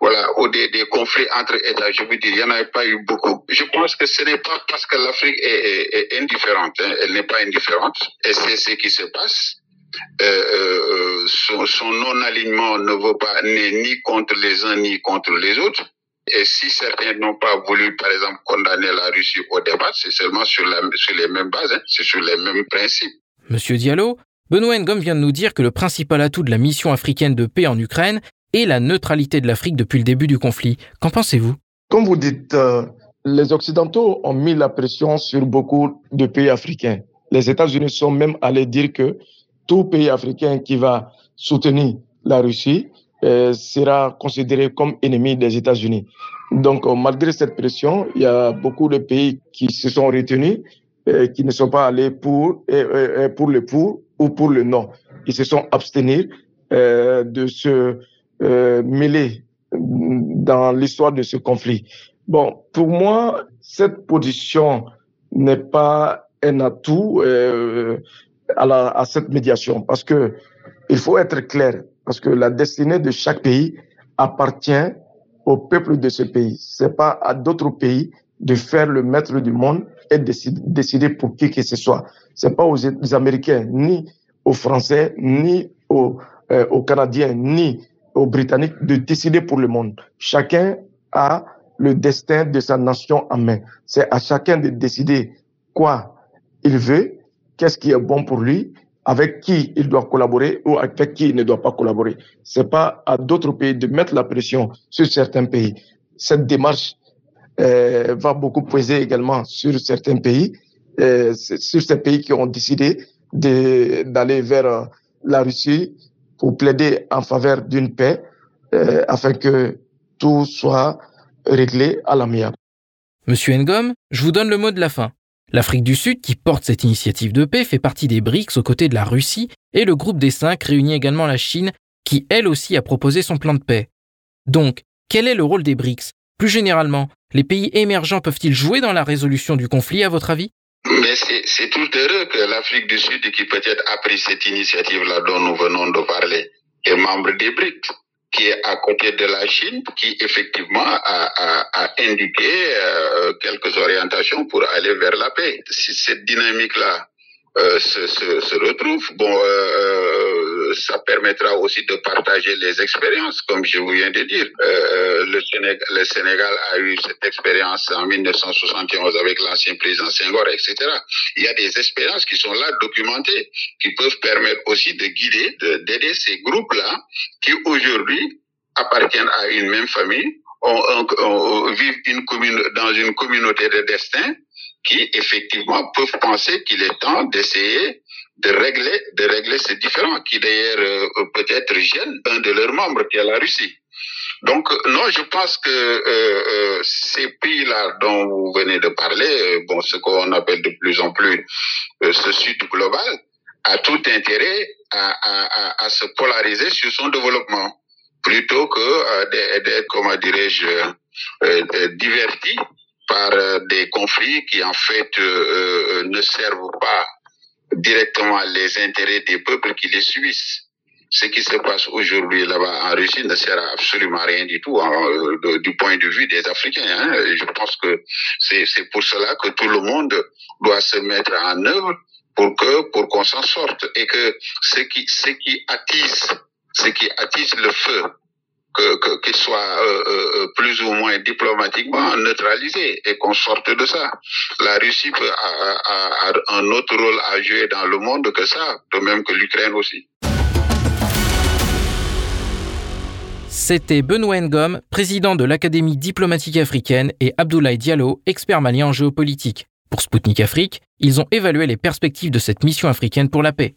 Voilà, 0.00 0.28
ou 0.38 0.48
des, 0.48 0.68
des 0.68 0.86
conflits 0.86 1.26
entre 1.34 1.54
États. 1.64 1.92
Je 1.92 2.02
veux 2.02 2.16
dire, 2.16 2.30
il 2.30 2.36
n'y 2.36 2.42
en 2.42 2.50
a 2.50 2.64
pas 2.64 2.84
eu 2.84 2.98
beaucoup. 3.04 3.44
Je 3.48 3.64
pense 3.64 3.94
que 3.96 4.06
ce 4.06 4.22
n'est 4.24 4.38
pas 4.38 4.62
parce 4.68 4.86
que 4.86 4.96
l'Afrique 4.96 5.38
est, 5.40 6.12
est, 6.12 6.20
indifférente. 6.20 6.74
Hein. 6.80 6.94
Elle 7.00 7.12
n'est 7.12 7.22
pas 7.22 7.40
indifférente. 7.40 7.96
Et 8.24 8.32
c'est 8.32 8.56
ce 8.56 8.72
qui 8.72 8.90
se 8.90 9.04
passe. 9.04 9.56
Euh, 10.20 10.24
euh, 10.26 11.26
son, 11.28 11.64
son 11.66 11.90
non-alignement 11.90 12.78
ne 12.78 12.92
vaut 12.92 13.14
pas 13.14 13.42
ni 13.42 14.00
contre 14.02 14.34
les 14.34 14.64
uns 14.64 14.76
ni 14.76 15.00
contre 15.00 15.32
les 15.32 15.58
autres. 15.58 15.84
Et 16.36 16.44
si 16.44 16.68
certains 16.68 17.14
n'ont 17.14 17.36
pas 17.36 17.62
voulu, 17.68 17.94
par 17.96 18.10
exemple, 18.10 18.38
condamner 18.44 18.88
la 18.88 19.10
Russie 19.14 19.38
au 19.50 19.60
débat, 19.60 19.90
c'est 19.94 20.10
seulement 20.10 20.44
sur, 20.44 20.66
la, 20.66 20.80
sur, 20.96 21.16
les 21.16 21.28
mêmes 21.28 21.50
bases, 21.50 21.72
hein, 21.72 21.80
c'est 21.86 22.02
sur 22.02 22.20
les 22.20 22.36
mêmes 22.36 22.64
principes. 22.70 23.12
Monsieur 23.50 23.76
Diallo, 23.76 24.18
Benoît 24.50 24.78
Ngom 24.78 24.98
vient 24.98 25.14
de 25.14 25.20
nous 25.20 25.32
dire 25.32 25.54
que 25.54 25.62
le 25.62 25.70
principal 25.70 26.20
atout 26.20 26.42
de 26.42 26.50
la 26.50 26.58
mission 26.58 26.92
africaine 26.92 27.36
de 27.36 27.46
paix 27.46 27.68
en 27.68 27.78
Ukraine 27.78 28.20
est 28.52 28.64
la 28.64 28.80
neutralité 28.80 29.40
de 29.40 29.46
l'Afrique 29.46 29.76
depuis 29.76 29.98
le 29.98 30.04
début 30.04 30.26
du 30.26 30.38
conflit. 30.38 30.76
Qu'en 31.00 31.10
pensez-vous? 31.10 31.54
Comme 31.88 32.04
vous 32.04 32.16
dites, 32.16 32.52
euh, 32.54 32.84
les 33.24 33.52
Occidentaux 33.52 34.20
ont 34.24 34.34
mis 34.34 34.54
la 34.54 34.68
pression 34.68 35.18
sur 35.18 35.46
beaucoup 35.46 36.02
de 36.10 36.26
pays 36.26 36.50
africains. 36.50 36.98
Les 37.30 37.48
États-Unis 37.48 37.90
sont 37.90 38.10
même 38.10 38.36
allés 38.42 38.66
dire 38.66 38.92
que 38.92 39.18
tout 39.68 39.84
pays 39.84 40.10
africain 40.10 40.58
qui 40.58 40.76
va 40.76 41.12
soutenir 41.36 41.94
la 42.24 42.40
Russie 42.40 42.88
sera 43.52 44.16
considéré 44.18 44.72
comme 44.72 44.94
ennemi 45.02 45.36
des 45.36 45.56
États-Unis. 45.56 46.06
Donc, 46.50 46.86
euh, 46.86 46.94
malgré 46.94 47.32
cette 47.32 47.56
pression, 47.56 48.06
il 48.14 48.22
y 48.22 48.26
a 48.26 48.52
beaucoup 48.52 48.88
de 48.88 48.98
pays 48.98 49.40
qui 49.52 49.72
se 49.72 49.88
sont 49.88 50.06
retenus, 50.06 50.60
euh, 51.08 51.26
qui 51.28 51.44
ne 51.44 51.50
sont 51.50 51.68
pas 51.68 51.86
allés 51.86 52.10
pour, 52.10 52.62
le 52.68 53.60
pour 53.60 54.00
ou 54.18 54.28
pour 54.28 54.50
le 54.50 54.62
non. 54.62 54.90
Ils 55.26 55.34
se 55.34 55.44
sont 55.44 55.66
abstenus 55.72 56.28
de 56.70 57.46
se 57.46 57.98
mêler 58.82 59.42
dans 59.72 60.72
l'histoire 60.72 61.12
de 61.12 61.22
ce 61.22 61.36
conflit. 61.36 61.84
Bon, 62.26 62.62
pour 62.72 62.88
moi, 62.88 63.44
cette 63.60 64.06
position 64.06 64.86
n'est 65.32 65.56
pas 65.56 66.28
un 66.42 66.60
atout 66.60 67.22
à, 68.56 69.00
à 69.00 69.04
cette 69.04 69.28
médiation 69.28 69.82
parce 69.82 70.04
que 70.04 70.34
il 70.90 70.98
faut 70.98 71.16
être 71.16 71.40
clair 71.40 71.82
parce 72.04 72.20
que 72.20 72.28
la 72.28 72.50
destinée 72.50 72.98
de 72.98 73.10
chaque 73.10 73.42
pays 73.42 73.76
appartient 74.18 74.92
au 75.46 75.56
peuple 75.56 75.96
de 75.98 76.08
ce 76.08 76.22
pays. 76.22 76.56
C'est 76.60 76.96
pas 76.96 77.18
à 77.22 77.34
d'autres 77.34 77.70
pays 77.70 78.10
de 78.40 78.54
faire 78.54 78.86
le 78.86 79.02
maître 79.02 79.40
du 79.40 79.52
monde 79.52 79.86
et 80.10 80.18
décider, 80.18 80.60
décider 80.64 81.08
pour 81.08 81.36
qui 81.36 81.50
que 81.50 81.62
ce 81.62 81.76
soit. 81.76 82.04
C'est 82.34 82.56
pas 82.56 82.64
aux, 82.64 83.14
Américains, 83.14 83.64
ni 83.70 84.10
aux 84.44 84.52
Français, 84.52 85.14
ni 85.18 85.70
aux, 85.88 86.18
euh, 86.52 86.66
aux 86.70 86.82
Canadiens, 86.82 87.32
ni 87.34 87.86
aux 88.14 88.26
Britanniques 88.26 88.74
de 88.82 88.96
décider 88.96 89.40
pour 89.40 89.58
le 89.58 89.68
monde. 89.68 90.00
Chacun 90.18 90.76
a 91.12 91.44
le 91.78 91.94
destin 91.94 92.44
de 92.44 92.60
sa 92.60 92.76
nation 92.76 93.26
en 93.30 93.38
main. 93.38 93.58
C'est 93.86 94.12
à 94.12 94.18
chacun 94.18 94.58
de 94.58 94.68
décider 94.68 95.32
quoi 95.72 96.14
il 96.62 96.78
veut, 96.78 97.18
qu'est-ce 97.56 97.78
qui 97.78 97.90
est 97.90 97.98
bon 97.98 98.24
pour 98.24 98.40
lui 98.40 98.72
avec 99.04 99.40
qui 99.40 99.72
il 99.76 99.88
doit 99.88 100.06
collaborer 100.06 100.62
ou 100.64 100.78
avec 100.78 101.14
qui 101.14 101.28
il 101.28 101.34
ne 101.34 101.42
doit 101.42 101.60
pas 101.60 101.72
collaborer. 101.72 102.16
C'est 102.42 102.70
pas 102.70 103.02
à 103.06 103.16
d'autres 103.18 103.52
pays 103.52 103.74
de 103.74 103.86
mettre 103.86 104.14
la 104.14 104.24
pression 104.24 104.70
sur 104.90 105.06
certains 105.06 105.44
pays. 105.44 105.74
Cette 106.16 106.46
démarche 106.46 106.94
euh, 107.60 108.14
va 108.18 108.34
beaucoup 108.34 108.62
peser 108.62 109.02
également 109.02 109.44
sur 109.44 109.78
certains 109.78 110.16
pays, 110.16 110.52
euh, 111.00 111.34
sur 111.34 111.82
ces 111.82 111.96
pays 111.96 112.20
qui 112.20 112.32
ont 112.32 112.46
décidé 112.46 113.04
d'aller 113.32 114.40
vers 114.42 114.66
euh, 114.66 114.84
la 115.24 115.42
Russie 115.42 115.94
pour 116.38 116.56
plaider 116.56 117.06
en 117.10 117.22
faveur 117.22 117.62
d'une 117.62 117.94
paix 117.94 118.22
euh, 118.74 119.04
afin 119.08 119.32
que 119.32 119.78
tout 120.18 120.44
soit 120.44 120.98
réglé 121.46 122.00
à 122.04 122.16
l'amiable. 122.16 122.56
Monsieur 123.26 123.54
Ngom, 123.56 123.94
je 124.10 124.22
vous 124.22 124.32
donne 124.32 124.48
le 124.48 124.58
mot 124.58 124.70
de 124.70 124.80
la 124.80 124.88
fin. 124.88 125.12
L'Afrique 125.54 125.84
du 125.84 125.94
Sud, 125.94 126.20
qui 126.20 126.34
porte 126.34 126.64
cette 126.64 126.82
initiative 126.82 127.32
de 127.32 127.44
paix, 127.44 127.64
fait 127.64 127.78
partie 127.78 128.08
des 128.08 128.20
BRICS 128.20 128.56
aux 128.56 128.64
côtés 128.64 128.88
de 128.88 128.94
la 128.96 129.04
Russie 129.04 129.48
et 129.72 129.84
le 129.84 129.94
groupe 129.94 130.18
des 130.18 130.32
cinq 130.32 130.64
réunit 130.64 130.94
également 130.94 131.28
la 131.28 131.36
Chine, 131.36 131.70
qui 132.04 132.26
elle 132.28 132.48
aussi 132.48 132.76
a 132.76 132.82
proposé 132.82 133.22
son 133.22 133.36
plan 133.36 133.54
de 133.54 133.62
paix. 133.62 133.88
Donc, 134.46 134.82
quel 135.08 135.28
est 135.28 135.36
le 135.36 135.44
rôle 135.44 135.62
des 135.62 135.76
BRICS? 135.76 136.10
Plus 136.40 136.48
généralement, 136.48 137.08
les 137.32 137.44
pays 137.44 137.70
émergents 137.72 138.20
peuvent-ils 138.20 138.52
jouer 138.52 138.80
dans 138.80 138.92
la 138.92 139.04
résolution 139.04 139.54
du 139.54 139.68
conflit, 139.68 140.02
à 140.02 140.08
votre 140.08 140.30
avis? 140.30 140.50
Mais 140.90 141.14
c'est 141.44 141.70
tout 141.70 141.88
heureux 141.94 142.26
que 142.32 142.50
l'Afrique 142.50 142.88
du 142.88 142.98
Sud, 142.98 143.30
qui 143.30 143.44
peut-être 143.44 143.84
a 143.92 143.98
pris 143.98 144.18
cette 144.18 144.44
initiative-là 144.46 145.20
dont 145.20 145.38
nous 145.38 145.54
venons 145.54 145.88
de 145.88 146.04
parler, 146.04 146.50
est 146.84 146.96
membre 146.96 147.30
des 147.38 147.52
BRICS 147.52 147.92
qui 148.34 148.48
est 148.48 148.60
à 148.64 148.76
côté 148.76 149.12
de 149.12 149.26
la 149.26 149.46
Chine, 149.46 149.82
qui 149.96 150.16
effectivement 150.20 150.84
a, 150.84 151.32
a, 151.36 151.84
a 151.84 152.02
indiqué 152.02 152.52
euh, 152.74 153.32
quelques 153.34 153.76
orientations 153.76 154.44
pour 154.46 154.62
aller 154.74 154.94
vers 154.94 155.16
la 155.16 155.30
paix. 155.30 155.62
Si 155.70 155.94
cette 155.94 156.24
dynamique-là 156.24 157.08
euh, 157.56 157.78
se, 157.78 158.06
se, 158.08 158.40
se, 158.40 158.56
retrouve, 158.56 159.04
bon, 159.14 159.30
euh, 159.30 159.44
euh, 159.44 160.53
ça 160.74 160.98
permettra 161.00 161.56
aussi 161.56 161.84
de 161.86 161.96
partager 161.96 162.54
les 162.56 162.80
expériences, 162.80 163.42
comme 163.42 163.64
je 163.64 163.78
vous 163.78 163.90
viens 163.90 164.10
de 164.10 164.22
dire. 164.22 164.46
Euh, 164.62 165.26
le, 165.26 165.40
Sénégal, 165.40 165.78
le 165.90 166.04
Sénégal 166.04 166.54
a 166.72 166.78
eu 166.78 166.96
cette 167.04 167.24
expérience 167.24 167.90
en 167.90 168.06
1971 168.06 169.16
avec 169.16 169.40
l'ancien 169.40 169.74
président 169.76 170.10
Senghor, 170.10 170.46
etc. 170.48 170.74
Il 171.36 171.44
y 171.44 171.48
a 171.48 171.54
des 171.54 171.78
expériences 171.78 172.24
qui 172.24 172.36
sont 172.36 172.52
là 172.52 172.70
documentées, 172.80 173.50
qui 173.80 173.94
peuvent 173.94 174.18
permettre 174.20 174.60
aussi 174.66 174.94
de 174.94 175.06
guider, 175.06 175.56
d'aider 175.84 176.14
ces 176.14 176.38
groupes-là 176.40 177.00
qui 177.42 177.52
aujourd'hui 177.64 178.40
appartiennent 178.76 179.30
à 179.40 179.48
une 179.48 179.68
même 179.68 179.88
famille, 179.88 180.40
vivent 181.76 182.24
dans 182.74 182.92
une 182.94 183.14
communauté 183.14 183.68
de 183.68 183.82
destin 183.82 184.34
qui 184.84 185.08
effectivement 185.14 185.90
peuvent 185.92 186.18
penser 186.20 186.62
qu'il 186.64 186.82
est 186.82 186.98
temps 187.00 187.24
d'essayer 187.24 188.02
de 188.38 188.50
régler, 188.50 189.00
de 189.14 189.24
régler 189.24 189.58
ces 189.58 189.76
différends 189.76 190.20
qui 190.22 190.40
d'ailleurs 190.40 190.78
euh, 190.78 191.24
peut-être 191.34 191.74
gênent 191.74 192.20
un 192.26 192.40
de 192.40 192.50
leurs 192.52 192.72
membres 192.72 193.04
qui 193.08 193.16
est 193.16 193.24
la 193.24 193.38
Russie. 193.38 193.76
Donc 194.42 194.68
non, 194.86 195.08
je 195.10 195.22
pense 195.22 195.56
que 195.58 195.70
euh, 195.70 196.42
euh, 196.52 196.80
ces 196.82 197.28
pays-là 197.40 197.96
dont 198.00 198.26
vous 198.26 198.52
venez 198.54 198.78
de 198.78 198.88
parler, 198.88 199.26
euh, 199.42 199.60
bon, 199.68 199.80
ce 199.80 199.96
qu'on 199.96 200.32
appelle 200.32 200.62
de 200.62 200.70
plus 200.80 201.00
en 201.00 201.12
plus 201.12 201.46
euh, 202.02 202.12
ce 202.12 202.32
Sud 202.32 202.58
global, 202.68 203.20
a 203.64 203.78
tout 203.78 204.02
intérêt 204.06 204.68
à, 204.90 205.10
à, 205.10 205.44
à, 205.44 205.84
à 205.84 205.88
se 205.88 206.04
polariser 206.16 206.70
sur 206.70 206.90
son 206.92 207.08
développement 207.08 207.80
plutôt 208.22 208.66
que 208.68 208.80
euh, 208.80 209.60
d'être, 209.60 209.86
comment 209.88 210.16
dirais-je, 210.16 210.66
euh, 211.44 211.88
diverti 211.94 212.56
par 213.06 213.30
des 213.68 213.88
conflits 213.90 214.44
qui 214.46 214.62
en 214.64 214.72
fait 214.72 215.10
euh, 215.18 216.02
ne 216.04 216.22
servent 216.22 216.70
pas 216.80 217.06
directement 217.76 218.40
les 218.44 218.78
intérêts 218.78 219.20
des 219.20 219.38
peuples 219.38 219.74
qui 219.74 219.88
les 219.88 220.00
subissent. 220.00 220.62
Ce 221.10 221.26
qui 221.26 221.44
se 221.44 221.56
passe 221.56 221.86
aujourd'hui 221.88 222.44
là-bas 222.44 222.90
en 222.90 222.96
Russie 222.96 223.24
ne 223.24 223.36
sert 223.36 223.56
à 223.56 223.72
absolument 223.72 224.24
rien 224.24 224.46
du 224.46 224.60
tout 224.60 224.80
du 225.62 225.76
point 225.76 225.96
de 225.96 226.08
vue 226.08 226.26
des 226.26 226.44
Africains. 226.48 226.82
Hein. 226.88 227.36
Je 227.36 227.44
pense 227.44 227.76
que 227.76 228.02
c'est 228.40 228.90
pour 228.90 229.02
cela 229.02 229.36
que 229.36 229.50
tout 229.50 229.68
le 229.68 229.80
monde 229.80 230.12
doit 230.62 230.80
se 230.80 230.98
mettre 230.98 231.32
en 231.44 231.64
œuvre 231.64 231.94
pour 232.34 232.56
que 232.56 232.90
pour 232.90 233.08
qu'on 233.08 233.22
s'en 233.22 233.42
sorte 233.42 233.86
et 233.94 234.06
que 234.06 234.36
ce 234.62 234.80
qui 234.80 235.06
ce 235.06 235.30
qui 235.30 235.64
attise 235.68 236.28
ce 236.72 236.88
qui 236.88 237.08
attise 237.16 237.54
le 237.54 237.70
feu 237.70 238.02
que, 238.74 239.20
qu'il 239.20 239.36
soit 239.36 239.56
euh, 239.58 240.02
euh, 240.06 240.46
plus 240.56 240.82
ou 240.82 240.92
moins 240.92 241.18
diplomatiquement 241.18 242.16
neutralisé 242.16 243.00
et 243.04 243.16
qu'on 243.18 243.34
sorte 243.34 243.70
de 243.70 243.86
ça. 243.86 244.10
La 244.60 244.78
Russie 244.78 245.10
peut, 245.10 245.30
a, 245.30 245.72
a, 245.84 246.30
a, 246.30 246.58
un 246.58 246.64
autre 246.70 246.96
rôle 246.96 247.20
à 247.32 247.40
jouer 247.42 247.68
dans 247.68 247.86
le 247.86 247.98
monde 247.98 248.32
que 248.32 248.44
ça, 248.44 248.78
de 248.92 248.98
même 249.00 249.24
que 249.24 249.32
l'Ukraine 249.32 249.74
aussi. 249.74 250.08
C'était 253.48 254.02
Benoît 254.02 254.40
Ngom, 254.40 254.80
président 254.90 255.36
de 255.36 255.44
l'Académie 255.44 255.96
diplomatique 255.96 256.56
africaine, 256.56 257.12
et 257.20 257.32
Abdoulaye 257.38 257.78
Diallo, 257.78 258.20
expert 258.26 258.60
malien 258.60 258.88
en 258.88 258.92
géopolitique. 258.92 259.66
Pour 259.90 260.02
Sputnik 260.02 260.40
Afrique, 260.40 260.82
ils 260.98 261.20
ont 261.20 261.26
évalué 261.30 261.68
les 261.68 261.76
perspectives 261.76 262.32
de 262.32 262.40
cette 262.40 262.64
mission 262.64 262.88
africaine 262.88 263.30
pour 263.30 263.44
la 263.44 263.52
paix. 263.52 263.76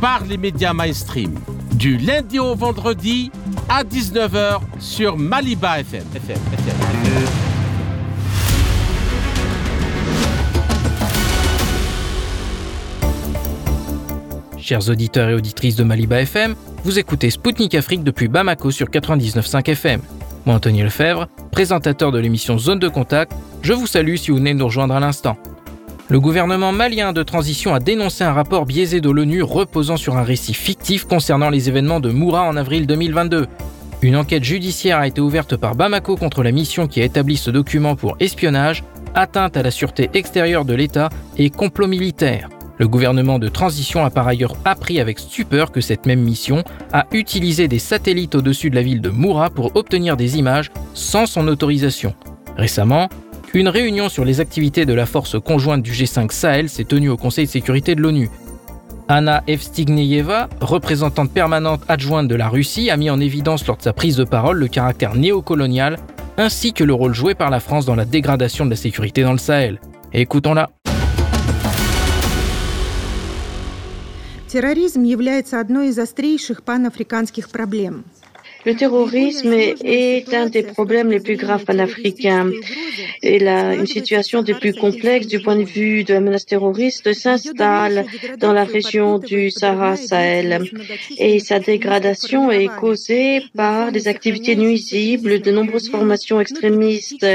par 0.00 0.24
les 0.24 0.36
médias 0.36 0.72
mainstream. 0.72 1.34
Du 1.74 1.98
lundi 1.98 2.38
au 2.38 2.54
vendredi 2.54 3.30
à 3.68 3.84
19h 3.84 4.60
sur 4.78 5.16
Maliba 5.18 5.80
FM. 5.80 6.04
Chers 14.58 14.88
auditeurs 14.88 15.28
et 15.28 15.34
auditrices 15.34 15.76
de 15.76 15.84
Maliba 15.84 16.20
FM, 16.22 16.54
vous 16.84 16.98
écoutez 16.98 17.30
Spoutnik 17.30 17.74
Afrique 17.74 18.04
depuis 18.04 18.28
Bamako 18.28 18.70
sur 18.70 18.88
99.5 18.88 19.70
FM. 19.70 20.00
Moi, 20.46 20.54
Anthony 20.54 20.82
Lefebvre, 20.82 21.28
présentateur 21.50 22.12
de 22.12 22.18
l'émission 22.18 22.56
Zone 22.58 22.78
de 22.78 22.88
Contact, 22.88 23.32
je 23.62 23.72
vous 23.72 23.86
salue 23.86 24.16
si 24.16 24.30
vous 24.30 24.38
venez 24.38 24.54
de 24.54 24.58
nous 24.58 24.66
rejoindre 24.66 24.94
à 24.94 25.00
l'instant. 25.00 25.36
Le 26.10 26.18
gouvernement 26.18 26.72
malien 26.72 27.12
de 27.12 27.22
transition 27.22 27.72
a 27.72 27.78
dénoncé 27.78 28.24
un 28.24 28.32
rapport 28.32 28.66
biaisé 28.66 29.00
de 29.00 29.08
l'ONU 29.10 29.44
reposant 29.44 29.96
sur 29.96 30.16
un 30.16 30.24
récit 30.24 30.54
fictif 30.54 31.04
concernant 31.04 31.50
les 31.50 31.68
événements 31.68 32.00
de 32.00 32.10
Moura 32.10 32.42
en 32.42 32.56
avril 32.56 32.88
2022. 32.88 33.46
Une 34.02 34.16
enquête 34.16 34.42
judiciaire 34.42 34.98
a 34.98 35.06
été 35.06 35.20
ouverte 35.20 35.54
par 35.54 35.76
Bamako 35.76 36.16
contre 36.16 36.42
la 36.42 36.50
mission 36.50 36.88
qui 36.88 37.00
a 37.00 37.04
établi 37.04 37.36
ce 37.36 37.52
document 37.52 37.94
pour 37.94 38.16
espionnage, 38.18 38.82
atteinte 39.14 39.56
à 39.56 39.62
la 39.62 39.70
sûreté 39.70 40.10
extérieure 40.12 40.64
de 40.64 40.74
l'État 40.74 41.10
et 41.36 41.48
complot 41.48 41.86
militaire. 41.86 42.48
Le 42.78 42.88
gouvernement 42.88 43.38
de 43.38 43.46
transition 43.46 44.04
a 44.04 44.10
par 44.10 44.26
ailleurs 44.26 44.56
appris 44.64 44.98
avec 44.98 45.20
stupeur 45.20 45.70
que 45.70 45.80
cette 45.80 46.06
même 46.06 46.22
mission 46.22 46.64
a 46.92 47.06
utilisé 47.12 47.68
des 47.68 47.78
satellites 47.78 48.34
au-dessus 48.34 48.70
de 48.70 48.74
la 48.74 48.82
ville 48.82 49.00
de 49.00 49.10
Moura 49.10 49.48
pour 49.48 49.76
obtenir 49.76 50.16
des 50.16 50.38
images 50.38 50.72
sans 50.92 51.26
son 51.26 51.46
autorisation. 51.46 52.14
Récemment, 52.56 53.08
une 53.53 53.69
réunion 53.69 54.09
sur 54.09 54.25
les 54.25 54.41
activités 54.41 54.85
de 54.85 54.93
la 54.93 55.05
force 55.05 55.39
conjointe 55.39 55.81
du 55.81 55.91
G5 55.91 56.31
Sahel 56.31 56.67
s'est 56.67 56.83
tenue 56.83 57.09
au 57.09 57.15
Conseil 57.15 57.45
de 57.45 57.51
sécurité 57.51 57.95
de 57.95 58.01
l'ONU. 58.01 58.29
Anna 59.07 59.43
Evstigneyeva, 59.47 60.49
représentante 60.59 61.31
permanente 61.31 61.81
adjointe 61.87 62.27
de 62.27 62.35
la 62.35 62.49
Russie, 62.49 62.89
a 62.89 62.97
mis 62.97 63.09
en 63.09 63.19
évidence 63.19 63.65
lors 63.65 63.77
de 63.77 63.83
sa 63.83 63.93
prise 63.93 64.17
de 64.17 64.25
parole 64.25 64.57
le 64.57 64.67
caractère 64.67 65.15
néocolonial 65.15 65.99
ainsi 66.37 66.73
que 66.73 66.83
le 66.83 66.93
rôle 66.93 67.13
joué 67.13 67.33
par 67.33 67.49
la 67.49 67.59
France 67.59 67.85
dans 67.85 67.95
la 67.95 68.05
dégradation 68.05 68.65
de 68.65 68.71
la 68.71 68.75
sécurité 68.75 69.23
dans 69.23 69.31
le 69.31 69.37
Sahel. 69.37 69.79
Écoutons-la. 70.11 70.69
Терроризм 74.47 75.03
является 75.03 75.59
одной 75.59 75.89
из 75.89 75.99
острейших 75.99 76.63
панафриканских 76.63 77.49
проблем. 77.49 78.05
Le 78.66 78.74
terrorisme 78.74 79.54
est 79.54 80.34
un 80.34 80.46
des 80.46 80.62
problèmes 80.62 81.10
les 81.10 81.20
plus 81.20 81.36
graves 81.36 81.64
panafricains 81.64 82.50
et 83.22 83.38
la, 83.38 83.74
une 83.74 83.86
situation 83.86 84.42
des 84.42 84.54
plus 84.54 84.74
complexes 84.74 85.26
du 85.26 85.40
point 85.40 85.56
de 85.56 85.64
vue 85.64 86.04
de 86.04 86.14
la 86.14 86.20
menace 86.20 86.44
terroriste 86.46 87.12
s'installe 87.12 88.04
dans 88.38 88.52
la 88.52 88.64
région 88.64 89.18
du 89.18 89.50
Sahara-Sahel 89.50 90.60
et 91.18 91.38
sa 91.38 91.58
dégradation 91.58 92.50
est 92.50 92.68
causée 92.78 93.42
par 93.56 93.92
des 93.92 94.08
activités 94.08 94.56
nuisibles 94.56 95.40
de 95.40 95.50
nombreuses 95.50 95.90
formations 95.90 96.40
extrémistes 96.40 97.26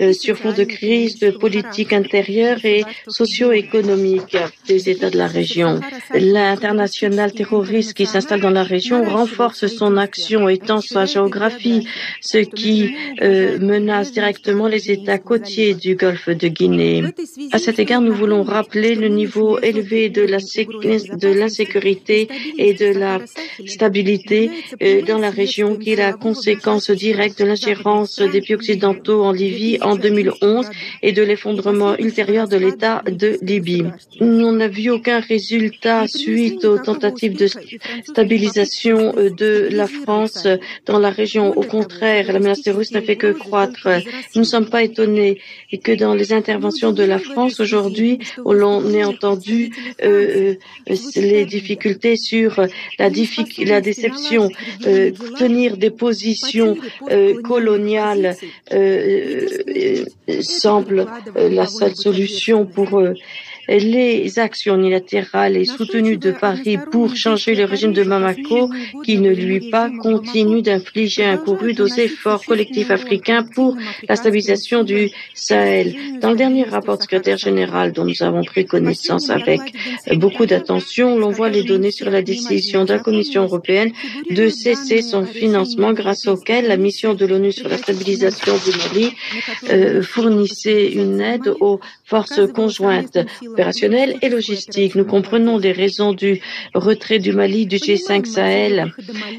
euh, 0.00 0.12
sur 0.12 0.36
fond 0.36 0.52
de 0.52 0.64
crise 0.64 1.18
de 1.18 1.30
politique 1.30 1.92
intérieure 1.92 2.64
et 2.64 2.84
socio-économique 3.08 4.36
des 4.68 4.90
États 4.90 5.10
de 5.10 5.18
la 5.18 5.26
région. 5.26 5.80
L'international 6.14 7.32
terroriste 7.32 7.94
qui 7.94 8.06
s'installe 8.06 8.40
dans 8.40 8.50
la 8.50 8.62
région 8.62 9.04
renforce 9.04 9.66
son 9.66 9.96
action, 9.96 10.48
étend 10.66 10.80
sa 10.80 11.04
géographie, 11.06 11.86
ce 12.20 12.38
qui 12.38 12.92
euh, 13.22 13.58
menace 13.60 14.10
directement 14.10 14.66
les 14.66 14.90
États 14.90 15.18
côtiers 15.18 15.74
du 15.74 15.94
Golfe 15.94 16.28
de 16.28 16.48
Guinée. 16.48 17.04
À 17.52 17.58
cet 17.58 17.78
égard, 17.78 18.00
nous 18.00 18.12
voulons 18.12 18.42
rappeler 18.42 18.96
le 18.96 19.06
niveau 19.06 19.60
élevé 19.60 20.08
de 20.08 20.22
l'insécurité 21.40 22.28
et 22.58 22.74
de 22.74 22.86
la 22.86 23.20
stabilité 23.64 24.50
euh, 24.82 25.02
dans 25.02 25.18
la 25.18 25.30
région 25.30 25.76
qui 25.76 25.92
est 25.92 26.02
la 26.08 26.12
conséquence 26.12 26.90
directe 26.90 27.38
de 27.38 27.44
l'ingérence 27.44 28.18
des 28.18 28.40
pays 28.40 28.56
occidentaux 28.56 29.22
en 29.22 29.30
Libye 29.30 29.78
en 29.82 29.94
2011 29.94 30.68
et 31.02 31.12
de 31.12 31.22
l'effondrement 31.22 31.96
ultérieur 31.96 32.48
de 32.48 32.56
l'État 32.56 33.02
de 33.06 33.38
Libye. 33.40 33.84
On 34.20 34.52
n'a 34.52 34.68
vu 34.68 34.90
aucun 34.90 35.20
résultat 35.20 36.08
suite 36.08 36.64
aux 36.64 36.78
tentatives 36.78 37.36
de 37.36 37.46
stabilisation 38.02 39.14
euh, 39.16 39.30
de 39.30 39.68
la 39.70 39.86
France 39.86 40.46
dans 40.86 40.98
la 40.98 41.10
région. 41.10 41.56
Au 41.56 41.62
contraire, 41.62 42.32
la 42.32 42.38
menace 42.38 42.62
terroriste 42.62 42.92
n'a 42.92 43.02
fait 43.02 43.16
que 43.16 43.32
croître. 43.32 43.88
Nous 44.34 44.42
ne 44.42 44.46
sommes 44.46 44.68
pas 44.68 44.82
étonnés 44.82 45.40
que 45.82 45.92
dans 45.92 46.14
les 46.14 46.32
interventions 46.32 46.92
de 46.92 47.04
la 47.04 47.18
France 47.18 47.60
aujourd'hui, 47.60 48.18
l'on 48.44 48.92
ait 48.92 49.04
entendu 49.04 49.72
euh, 50.02 50.54
euh, 50.90 50.96
les 51.16 51.44
difficultés 51.44 52.16
sur 52.16 52.60
la, 52.98 53.08
la 53.08 53.80
déception, 53.80 54.50
tenir 55.38 55.76
des 55.76 55.90
positions 55.90 56.76
coloniales 57.44 58.36
semble 60.40 61.06
la 61.36 61.66
seule 61.66 61.96
solution 61.96 62.66
pour 62.66 63.00
les 63.68 64.38
actions 64.38 64.76
unilatérales 64.76 65.56
et 65.56 65.64
soutenues 65.64 66.16
de 66.16 66.32
Paris 66.32 66.78
pour 66.90 67.16
changer 67.16 67.54
le 67.54 67.64
régime 67.64 67.92
de 67.92 68.02
Mamako, 68.02 68.70
qui 69.04 69.18
ne 69.18 69.30
lui 69.30 69.70
pas, 69.70 69.90
continuent 70.00 70.62
d'infliger 70.62 71.24
un 71.24 71.36
coup 71.36 71.54
rude 71.54 71.80
aux 71.80 71.86
efforts 71.86 72.44
collectifs 72.44 72.90
africains 72.90 73.44
pour 73.54 73.76
la 74.08 74.16
stabilisation 74.16 74.84
du 74.84 75.10
Sahel. 75.34 75.94
Dans 76.20 76.30
le 76.30 76.36
dernier 76.36 76.64
rapport 76.64 76.96
du 76.98 77.02
secrétaire 77.02 77.38
général 77.38 77.92
dont 77.92 78.04
nous 78.04 78.22
avons 78.22 78.44
pris 78.44 78.64
connaissance 78.64 79.30
avec 79.30 79.60
beaucoup 80.16 80.46
d'attention, 80.46 81.18
l'on 81.18 81.30
voit 81.30 81.48
les 81.48 81.62
données 81.62 81.90
sur 81.90 82.10
la 82.10 82.22
décision 82.22 82.84
de 82.84 82.92
la 82.92 82.98
Commission 82.98 83.44
européenne 83.44 83.92
de 84.30 84.48
cesser 84.48 85.02
son 85.02 85.24
financement 85.24 85.92
grâce 85.92 86.26
auquel 86.26 86.68
la 86.68 86.76
mission 86.76 87.14
de 87.14 87.26
l'ONU 87.26 87.52
sur 87.52 87.68
la 87.68 87.78
stabilisation 87.78 88.54
du 88.64 88.76
Mali 88.78 89.12
euh, 89.70 90.02
fournissait 90.02 90.92
une 90.92 91.20
aide 91.20 91.52
aux 91.60 91.80
forces 92.04 92.40
conjointes 92.52 93.18
opérationnelles 93.56 94.16
et 94.20 94.28
logistiques. 94.28 94.94
Nous 94.96 95.06
comprenons 95.06 95.56
les 95.56 95.72
raisons 95.72 96.12
du 96.12 96.42
retrait 96.74 97.18
du 97.18 97.32
Mali 97.32 97.64
du 97.64 97.76
G5 97.76 98.26
Sahel, 98.26 98.92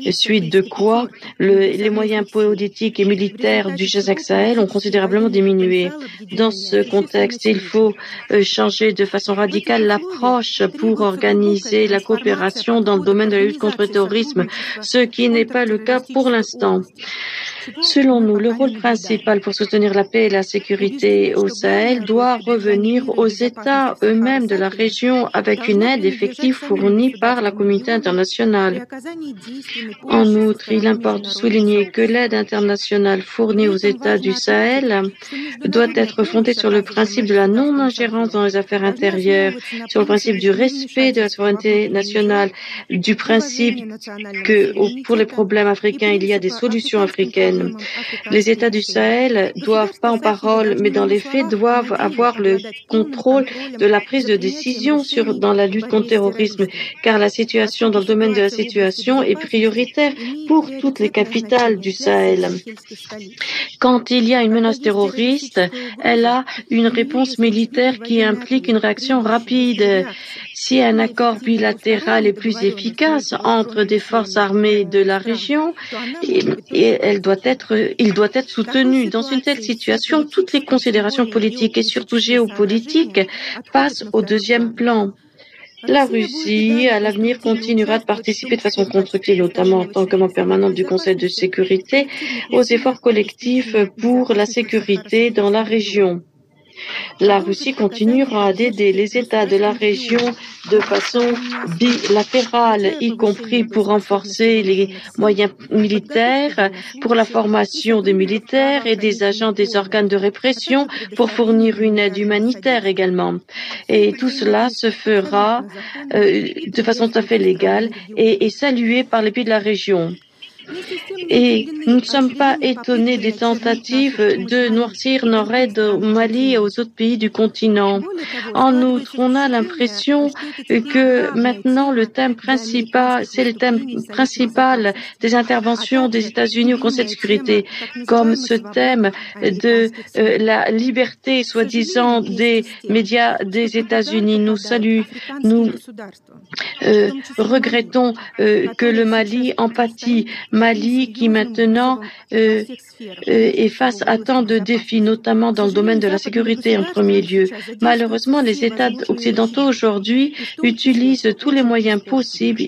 suite 0.10 0.52
de 0.52 0.62
quoi 0.62 1.08
les 1.40 1.92
moyens 1.92 2.26
politiques 2.28 3.00
et 3.00 3.06
militaires 3.06 3.70
du 3.76 3.84
G5 3.84 4.18
Sahel 4.18 4.60
ont 4.60 4.66
considérablement 4.66 5.30
diminué. 5.30 5.92
Dans 6.32 6.50
ce 6.50 6.90
contexte, 6.90 7.46
il 7.46 7.60
faut 7.60 7.94
euh, 8.32 8.44
changer 8.44 8.92
de 8.94 9.06
façon 9.06 9.36
radicale 9.36 9.84
l'approche 9.86 10.64
pour 10.80 11.02
organiser 11.02 11.88
la 11.88 12.00
coopération 12.00 12.82
dans 12.82 12.98
le 12.98 13.06
domaine 13.06 13.30
de 13.30 13.36
la 13.36 13.46
lutte 13.46 13.60
contre 13.60 13.82
le 13.82 13.88
terrorisme, 13.88 14.48
ce 14.82 15.00
qui 15.00 15.30
n'est 15.30 15.46
pas 15.46 15.66
le 15.66 15.78
cas 15.78 16.00
pour 16.14 16.30
l'instant. 16.32 16.82
Selon 17.82 18.22
nous, 18.22 18.38
le 18.38 18.52
rôle 18.52 18.74
principal 18.74 19.42
pour 19.42 19.54
soutenir 19.54 19.94
la 19.94 20.04
paix 20.04 20.26
et 20.26 20.30
la 20.30 20.44
sécurité 20.44 21.36
au 21.36 21.50
Sahel 21.50 22.06
doit 22.06 22.38
revenir 22.38 23.10
aux 23.18 23.28
États 23.28 23.96
eux-mêmes 24.08 24.48
de 24.48 24.56
la 24.56 24.70
région 24.70 25.28
avec 25.34 25.68
une 25.68 25.84
aide 25.84 26.06
effective 26.06 26.56
fournie 26.68 27.12
par 27.26 27.42
la 27.42 27.52
communauté 27.52 27.92
internationale. 27.92 28.86
En 30.20 30.26
outre, 30.46 30.72
il 30.72 30.86
importe 30.88 31.26
de 31.26 31.30
souligner 31.30 31.90
que 31.96 32.02
l'aide 32.02 32.34
internationale 32.34 33.22
fournie 33.22 33.68
aux 33.68 33.82
États 33.94 34.18
du 34.18 34.34
Sahel 34.34 34.88
doit 35.66 35.94
être 35.96 36.24
fondée 36.24 36.54
sur 36.54 36.72
le 36.78 36.82
principe 36.82 37.26
de 37.26 37.36
la 37.36 37.48
non-ingérence 37.48 38.30
dans 38.30 38.46
les 38.46 38.56
affaires 38.56 38.84
intérieures, 38.84 39.54
sur 39.88 40.00
le 40.02 40.06
principe 40.06 40.38
du 40.38 40.52
respect 40.52 41.12
de 41.12 41.22
la 41.22 41.30
souveraineté 41.30 41.90
nationale, 41.90 42.50
du 42.90 43.16
principe 43.16 43.78
que 44.44 44.60
pour 45.04 45.16
les 45.16 45.26
problèmes 45.26 45.68
africains, 45.68 46.12
il 46.12 46.26
y 46.26 46.34
a 46.34 46.40
des 46.40 46.50
solutions 46.50 47.02
africaines 47.02 47.76
les 48.32 48.50
États 48.50 48.70
du 48.70 48.82
Sahel 48.82 49.54
doivent, 49.56 50.00
pas 50.00 50.12
en 50.12 50.20
parole, 50.20 50.76
mais 50.82 50.90
dans 50.90 51.06
les 51.06 51.20
faits, 51.20 51.50
doivent 51.50 51.96
avoir 51.98 52.40
le 52.40 52.58
contrôle 52.88 53.46
de 53.80 53.86
la 53.86 53.97
prise 54.02 54.26
de 54.26 54.36
décision 54.36 55.04
sur, 55.04 55.36
dans 55.36 55.54
la 55.54 55.68
lutte 55.68 55.88
contre 55.88 56.04
le 56.04 56.10
terrorisme, 56.10 56.68
car 57.04 57.18
la 57.18 57.30
situation 57.30 57.90
dans 57.90 58.00
le 58.00 58.06
domaine 58.06 58.34
de 58.34 58.42
la 58.42 58.50
situation 58.50 59.24
est 59.24 59.36
prioritaire 59.36 60.14
pour 60.48 60.70
toutes 60.80 61.00
les 61.00 61.10
capitales 61.10 61.80
du 61.80 61.92
Sahel. 61.92 62.50
Quand 63.80 64.12
il 64.12 64.28
y 64.28 64.34
a 64.34 64.44
une 64.44 64.52
menace 64.52 64.82
terroriste, 64.82 65.62
elle 66.04 66.26
a 66.26 66.46
une 66.70 66.88
réponse 66.88 67.38
militaire 67.38 68.00
qui 68.00 68.24
implique 68.24 68.68
une 68.68 68.78
réaction 68.78 69.22
rapide. 69.22 70.06
Si 70.68 70.82
un 70.82 71.00
accord 71.00 71.36
bilatéral 71.36 72.28
est 72.28 72.34
plus 72.34 72.62
efficace 72.62 73.34
entre 73.42 73.86
des 73.86 74.00
forces 74.00 74.36
armées 74.36 74.84
de 74.84 75.00
la 75.00 75.18
région, 75.18 75.74
et, 76.22 76.90
elle 77.08 77.22
doit 77.22 77.42
être, 77.46 77.74
il 77.98 78.14
doit 78.14 78.28
être 78.34 78.50
soutenu. 78.50 79.08
Dans 79.08 79.22
une 79.22 79.42
telle 79.42 79.64
situation, 79.64 80.26
toutes 80.26 80.52
les 80.52 80.66
considérations 80.66 81.26
politiques 81.26 81.78
et 81.78 81.84
surtout 81.84 82.18
géopolitiques 82.18 83.22
passent 83.72 84.04
au 84.12 84.22
deuxième 84.22 84.74
plan. 84.74 85.14
La 85.84 86.04
Russie, 86.04 86.90
à 86.90 87.00
l'avenir, 87.00 87.40
continuera 87.40 88.00
de 88.00 88.04
participer 88.04 88.58
de 88.58 88.62
façon 88.62 88.84
constructive, 88.84 89.38
notamment 89.38 89.80
en 89.80 89.86
tant 89.86 90.06
que 90.06 90.18
membre 90.18 90.34
permanent 90.34 90.70
du 90.70 90.84
Conseil 90.84 91.16
de 91.16 91.30
sécurité, 91.30 92.08
aux 92.52 92.64
efforts 92.64 93.00
collectifs 93.00 93.74
pour 94.02 94.34
la 94.34 94.46
sécurité 94.46 95.32
dans 95.32 95.50
la 95.50 95.64
région 95.64 96.24
la 97.20 97.40
Russie 97.40 97.74
continuera 97.74 98.54
d'aider 98.54 98.92
les 98.92 99.18
États 99.18 99.46
de 99.46 99.58
la 99.58 99.72
région 99.72 100.36
de 100.72 100.80
façon 100.80 101.34
bilatérale, 101.80 102.96
y 103.00 103.16
compris 103.16 103.64
pour 103.64 103.88
renforcer 103.88 104.64
les 104.64 104.90
moyens 105.18 105.52
militaires, 105.72 106.70
pour 107.02 107.16
la 107.16 107.26
formation 107.26 108.02
des 108.02 108.14
militaires 108.14 108.86
et 108.86 108.96
des 108.96 109.24
agents 109.24 109.52
des 109.52 109.76
organes 109.76 110.08
de 110.08 110.18
répression, 110.18 110.88
pour 111.16 111.32
fournir 111.32 111.82
une 111.82 112.00
aide 112.00 112.18
humanitaire 112.18 112.86
également. 112.86 113.36
Et 113.90 114.14
tout 114.14 114.30
cela 114.30 114.70
se 114.70 114.92
fera 114.92 115.64
euh, 116.14 116.48
de 116.68 116.82
façon 116.84 117.10
tout 117.10 117.20
à 117.20 117.22
fait 117.22 117.38
légale 117.38 117.90
et, 118.16 118.46
et 118.46 118.50
salué 118.50 119.04
par 119.04 119.22
les 119.22 119.32
pays 119.32 119.46
de 119.46 119.50
la 119.50 119.60
région. 119.60 120.16
Et 121.30 121.68
nous 121.86 121.98
ne 121.98 122.02
sommes 122.02 122.34
pas 122.36 122.58
étonnés 122.62 123.18
des 123.18 123.34
tentatives 123.34 124.18
de 124.18 124.70
noircir 124.70 125.26
nos 125.26 125.50
aides 125.52 125.80
au 125.80 126.00
Mali 126.00 126.54
et 126.54 126.58
aux 126.58 126.80
autres 126.80 126.94
pays 126.96 127.18
du 127.18 127.30
continent. 127.30 128.02
En 128.54 128.82
outre, 128.82 129.16
on 129.18 129.36
a 129.36 129.48
l'impression 129.48 130.30
que 130.68 131.38
maintenant 131.38 131.92
le 131.92 132.08
thème 132.08 132.36
principal, 132.36 133.26
c'est 133.26 133.44
le 133.44 133.54
thème 133.54 133.80
principal 134.10 134.94
des 135.20 135.36
interventions 135.36 136.10
des 136.10 136.28
États-Unis 136.28 136.74
au 136.74 136.78
Conseil 136.78 137.06
de 137.06 137.10
sécurité, 137.10 137.66
comme 138.08 138.36
ce 138.36 138.56
thème 138.56 139.12
de 139.42 139.90
euh, 140.18 140.38
la 140.38 140.70
liberté, 140.72 141.44
soi-disant, 141.44 142.22
des 142.22 142.66
médias 142.90 143.38
des 143.44 143.78
États-Unis. 143.78 144.40
Nous 144.40 144.58
saluons, 144.58 145.06
nous 145.44 145.72
euh, 146.84 147.12
regrettons 147.38 148.14
euh, 148.40 148.68
que 148.78 148.86
le 148.86 149.06
Mali 149.06 149.54
empathie 149.58 150.28
Mali 150.58 151.14
qui 151.14 151.30
maintenant 151.30 152.00
euh, 152.34 152.64
euh, 153.02 153.64
est 153.64 153.70
face 153.70 154.02
à 154.06 154.18
tant 154.18 154.42
de 154.42 154.58
défis, 154.58 155.02
notamment 155.02 155.52
dans 155.52 155.68
le 155.68 155.72
domaine 155.72 156.00
de 156.00 156.08
la 156.08 156.18
sécurité 156.18 156.78
en 156.78 156.84
premier 156.84 157.22
lieu. 157.22 157.46
Malheureusement, 157.82 158.42
les 158.42 158.66
États 158.66 158.90
occidentaux 159.08 159.66
aujourd'hui 159.74 160.34
utilisent 160.64 161.30
tous 161.38 161.52
les 161.52 161.64
moyens 161.64 162.02
possibles 162.04 162.64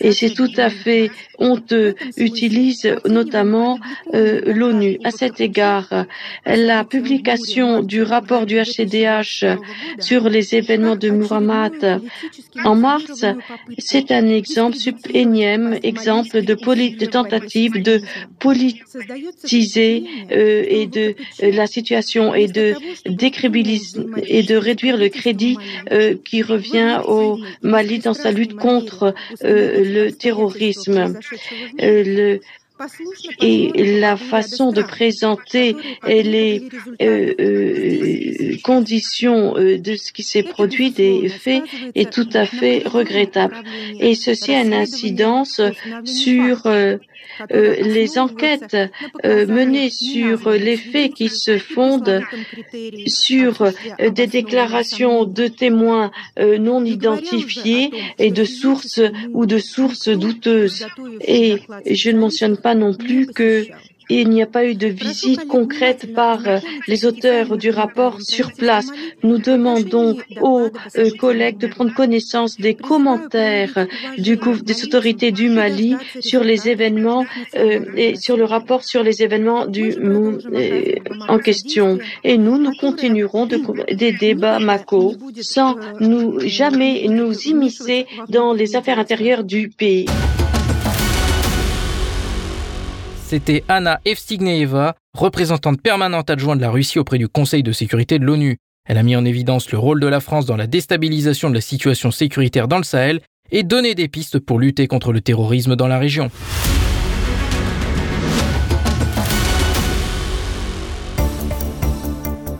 et 0.00 0.12
c'est 0.12 0.30
tout 0.30 0.54
à 0.56 0.70
fait 0.70 1.10
honteux, 1.38 1.94
utilisent 2.16 2.96
notamment 3.06 3.78
euh, 4.14 4.40
l'ONU. 4.58 4.98
À 5.04 5.10
cet 5.10 5.40
égard, 5.40 5.88
la 6.46 6.84
publication 6.84 7.82
du 7.82 8.02
rapport 8.02 8.46
du 8.46 8.56
HCDH 8.56 9.44
sur 9.98 10.28
les 10.28 10.54
événements 10.54 10.96
de 10.96 11.10
Muhammad 11.10 12.00
en 12.64 12.74
mars, 12.74 13.24
c'est 13.78 14.10
un 14.10 14.28
exemple, 14.28 14.76
énième 15.12 15.78
exemple 15.82 16.42
de, 16.42 16.54
de 16.64 17.06
tentative 17.06 17.82
de 17.82 18.00
politiser 18.38 20.04
et 20.30 20.86
de 20.86 21.14
la 21.40 21.66
situation 21.66 22.34
et 22.34 22.48
de 22.48 22.74
et 24.26 24.42
de 24.42 24.56
réduire 24.56 24.96
le 24.96 25.08
crédit 25.08 25.56
qui 26.24 26.42
revient 26.42 27.00
au 27.06 27.38
Mali 27.62 27.98
dans 27.98 28.14
sa 28.14 28.30
lutte 28.30 28.54
contre 28.54 29.14
le 29.42 30.10
terrorisme. 30.10 31.18
le 31.78 32.40
et 33.40 34.00
la 34.00 34.16
façon 34.16 34.72
de 34.72 34.82
présenter 34.82 35.76
les 36.06 36.68
euh, 37.00 37.34
euh, 37.40 38.56
conditions 38.62 39.56
euh, 39.56 39.78
de 39.78 39.96
ce 39.96 40.12
qui 40.12 40.22
s'est 40.22 40.42
produit, 40.42 40.90
des 40.90 41.28
faits, 41.28 41.62
est 41.94 42.12
tout 42.12 42.28
à 42.34 42.46
fait 42.46 42.82
regrettable. 42.86 43.56
Et 43.98 44.14
ceci 44.14 44.54
a 44.54 44.62
une 44.62 44.74
incidence 44.74 45.60
sur 46.04 46.66
euh, 47.50 47.74
les 47.76 48.18
enquêtes 48.18 48.76
euh, 49.24 49.46
menées 49.46 49.90
sur 49.90 50.50
les 50.50 50.76
faits 50.76 51.14
qui 51.14 51.28
se 51.28 51.58
fondent 51.58 52.22
sur 53.06 53.62
euh, 53.62 54.10
des 54.10 54.26
déclarations 54.26 55.24
de 55.24 55.46
témoins 55.48 56.10
non 56.38 56.84
identifiés 56.84 57.90
et 58.18 58.30
de 58.30 58.44
sources 58.44 59.00
ou 59.32 59.46
de 59.46 59.58
sources 59.58 60.08
douteuses. 60.08 60.86
Et 61.20 61.58
je 61.90 62.10
ne 62.10 62.18
mentionne 62.18 62.56
pas 62.56 62.74
non 62.74 62.94
plus 62.94 63.26
que 63.26 63.66
il 64.20 64.28
n'y 64.30 64.42
a 64.42 64.46
pas 64.46 64.64
eu 64.64 64.74
de 64.74 64.86
visite 64.86 65.46
concrète 65.46 66.12
par 66.14 66.46
euh, 66.46 66.58
les 66.88 67.06
auteurs 67.06 67.56
du 67.56 67.70
rapport 67.70 68.20
sur 68.20 68.52
place. 68.52 68.86
Nous 69.22 69.38
demandons 69.38 70.16
aux 70.40 70.68
euh, 70.96 71.10
collègues 71.18 71.58
de 71.58 71.66
prendre 71.66 71.94
connaissance 71.94 72.58
des 72.58 72.74
commentaires 72.74 73.86
du, 74.18 74.36
des 74.36 74.84
autorités 74.84 75.32
du 75.32 75.48
Mali 75.48 75.96
sur 76.20 76.42
les 76.44 76.68
événements 76.68 77.24
euh, 77.56 77.80
et 77.96 78.16
sur 78.16 78.36
le 78.36 78.44
rapport 78.44 78.84
sur 78.84 79.02
les 79.02 79.22
événements 79.22 79.66
du 79.66 79.96
en 81.28 81.38
question. 81.38 81.98
Et 82.24 82.36
nous, 82.38 82.58
nous 82.58 82.72
continuerons 82.80 83.46
de, 83.46 83.58
des 83.94 84.12
débats 84.12 84.58
MACO 84.58 85.14
sans 85.40 85.76
nous 86.00 86.40
jamais 86.40 87.06
nous 87.08 87.32
immiscer 87.52 88.06
dans 88.28 88.52
les 88.52 88.76
affaires 88.76 88.98
intérieures 88.98 89.44
du 89.44 89.68
pays. 89.68 90.06
C'était 93.32 93.64
Anna 93.66 93.98
Evstigneeva, 94.04 94.94
représentante 95.14 95.80
permanente 95.80 96.28
adjointe 96.28 96.58
de 96.58 96.64
la 96.64 96.70
Russie 96.70 96.98
auprès 96.98 97.16
du 97.16 97.28
Conseil 97.28 97.62
de 97.62 97.72
sécurité 97.72 98.18
de 98.18 98.26
l'ONU. 98.26 98.58
Elle 98.86 98.98
a 98.98 99.02
mis 99.02 99.16
en 99.16 99.24
évidence 99.24 99.72
le 99.72 99.78
rôle 99.78 100.00
de 100.00 100.06
la 100.06 100.20
France 100.20 100.44
dans 100.44 100.58
la 100.58 100.66
déstabilisation 100.66 101.48
de 101.48 101.54
la 101.54 101.62
situation 101.62 102.10
sécuritaire 102.10 102.68
dans 102.68 102.76
le 102.76 102.82
Sahel 102.82 103.22
et 103.50 103.62
donné 103.62 103.94
des 103.94 104.06
pistes 104.06 104.38
pour 104.38 104.58
lutter 104.58 104.86
contre 104.86 105.14
le 105.14 105.22
terrorisme 105.22 105.76
dans 105.76 105.86
la 105.88 105.98
région. 105.98 106.30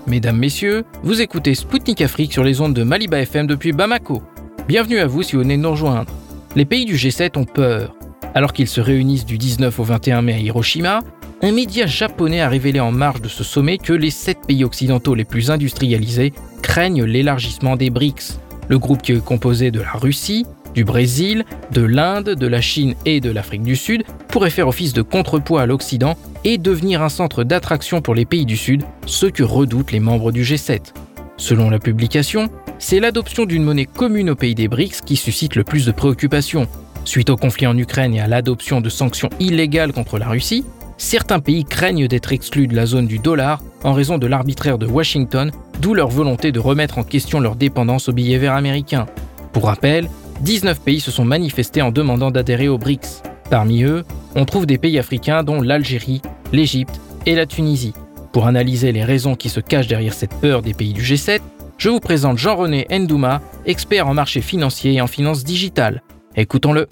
Mesdames, 0.06 0.38
Messieurs, 0.38 0.84
vous 1.02 1.20
écoutez 1.20 1.54
Spoutnik 1.54 2.00
Afrique 2.00 2.32
sur 2.32 2.44
les 2.44 2.62
ondes 2.62 2.72
de 2.72 2.82
Maliba 2.82 3.20
FM 3.20 3.46
depuis 3.46 3.72
Bamako. 3.72 4.22
Bienvenue 4.68 5.00
à 5.00 5.06
vous 5.06 5.22
si 5.22 5.36
vous 5.36 5.42
venez 5.42 5.58
de 5.58 5.62
nous 5.62 5.72
rejoindre. 5.72 6.10
Les 6.56 6.64
pays 6.64 6.86
du 6.86 6.96
G7 6.96 7.38
ont 7.38 7.44
peur. 7.44 7.94
Alors 8.34 8.52
qu'ils 8.52 8.68
se 8.68 8.80
réunissent 8.80 9.26
du 9.26 9.38
19 9.38 9.78
au 9.78 9.84
21 9.84 10.22
mai 10.22 10.34
à 10.34 10.38
Hiroshima, 10.38 11.00
un 11.42 11.52
média 11.52 11.86
japonais 11.86 12.40
a 12.40 12.48
révélé 12.48 12.80
en 12.80 12.92
marge 12.92 13.20
de 13.20 13.28
ce 13.28 13.44
sommet 13.44 13.78
que 13.78 13.92
les 13.92 14.10
sept 14.10 14.38
pays 14.46 14.64
occidentaux 14.64 15.14
les 15.14 15.24
plus 15.24 15.50
industrialisés 15.50 16.32
craignent 16.62 17.04
l'élargissement 17.04 17.76
des 17.76 17.90
BRICS, 17.90 18.38
le 18.68 18.78
groupe 18.78 19.02
qui 19.02 19.12
est 19.12 19.24
composé 19.24 19.70
de 19.70 19.80
la 19.80 19.92
Russie, 19.92 20.46
du 20.74 20.84
Brésil, 20.84 21.44
de 21.72 21.82
l'Inde, 21.82 22.30
de 22.30 22.46
la 22.46 22.60
Chine 22.60 22.94
et 23.04 23.20
de 23.20 23.30
l'Afrique 23.30 23.62
du 23.62 23.76
Sud 23.76 24.04
pourrait 24.28 24.50
faire 24.50 24.68
office 24.68 24.92
de 24.92 25.02
contrepoids 25.02 25.62
à 25.62 25.66
l'Occident 25.66 26.16
et 26.44 26.58
devenir 26.58 27.02
un 27.02 27.08
centre 27.08 27.44
d'attraction 27.44 28.00
pour 28.00 28.14
les 28.14 28.24
pays 28.24 28.46
du 28.46 28.56
Sud, 28.56 28.84
ce 29.06 29.26
que 29.26 29.42
redoutent 29.42 29.92
les 29.92 30.00
membres 30.00 30.32
du 30.32 30.42
G7. 30.42 30.94
Selon 31.36 31.70
la 31.70 31.78
publication, 31.78 32.50
c'est 32.82 32.98
l'adoption 33.00 33.46
d'une 33.46 33.62
monnaie 33.62 33.86
commune 33.86 34.28
aux 34.28 34.34
pays 34.34 34.56
des 34.56 34.66
BRICS 34.66 35.02
qui 35.06 35.16
suscite 35.16 35.54
le 35.54 35.62
plus 35.62 35.86
de 35.86 35.92
préoccupations, 35.92 36.66
Suite 37.04 37.30
au 37.30 37.36
conflit 37.36 37.66
en 37.66 37.76
Ukraine 37.78 38.14
et 38.14 38.20
à 38.20 38.28
l'adoption 38.28 38.80
de 38.80 38.88
sanctions 38.88 39.30
illégales 39.40 39.92
contre 39.92 40.18
la 40.18 40.28
Russie, 40.28 40.64
certains 40.98 41.40
pays 41.40 41.64
craignent 41.64 42.06
d'être 42.06 42.32
exclus 42.32 42.66
de 42.66 42.76
la 42.76 42.86
zone 42.86 43.06
du 43.06 43.18
dollar 43.18 43.60
en 43.82 43.92
raison 43.92 44.18
de 44.18 44.26
l'arbitraire 44.26 44.78
de 44.78 44.86
Washington, 44.86 45.50
d'où 45.80 45.94
leur 45.94 46.08
volonté 46.08 46.52
de 46.52 46.60
remettre 46.60 46.98
en 46.98 47.02
question 47.02 47.40
leur 47.40 47.56
dépendance 47.56 48.08
au 48.08 48.12
billet 48.12 48.38
vert 48.38 48.54
américain. 48.54 49.06
Pour 49.52 49.66
rappel, 49.66 50.08
19 50.40 50.80
pays 50.80 51.00
se 51.00 51.10
sont 51.10 51.24
manifestés 51.24 51.82
en 51.82 51.90
demandant 51.90 52.30
d'adhérer 52.30 52.68
aux 52.68 52.78
BRICS. 52.78 53.22
Parmi 53.50 53.82
eux, 53.82 54.04
on 54.34 54.44
trouve 54.44 54.66
des 54.66 54.78
pays 54.78 54.98
africains 54.98 55.42
dont 55.44 55.60
l'Algérie, 55.60 56.22
l'Égypte 56.52 57.00
et 57.26 57.34
la 57.34 57.46
Tunisie. 57.46 57.94
Pour 58.32 58.46
analyser 58.46 58.92
les 58.92 59.04
raisons 59.04 59.34
qui 59.34 59.48
se 59.50 59.60
cachent 59.60 59.88
derrière 59.88 60.14
cette 60.14 60.34
peur 60.34 60.62
des 60.62 60.72
pays 60.72 60.92
du 60.92 61.02
G7, 61.02 61.40
je 61.82 61.88
vous 61.88 61.98
présente 61.98 62.38
Jean-René 62.38 62.86
Ndouma, 62.92 63.42
expert 63.66 64.06
en 64.06 64.14
marché 64.14 64.40
financier 64.40 64.92
et 64.92 65.00
en 65.00 65.08
finance 65.08 65.42
digitale. 65.42 66.04
Écoutons-le. 66.36 66.86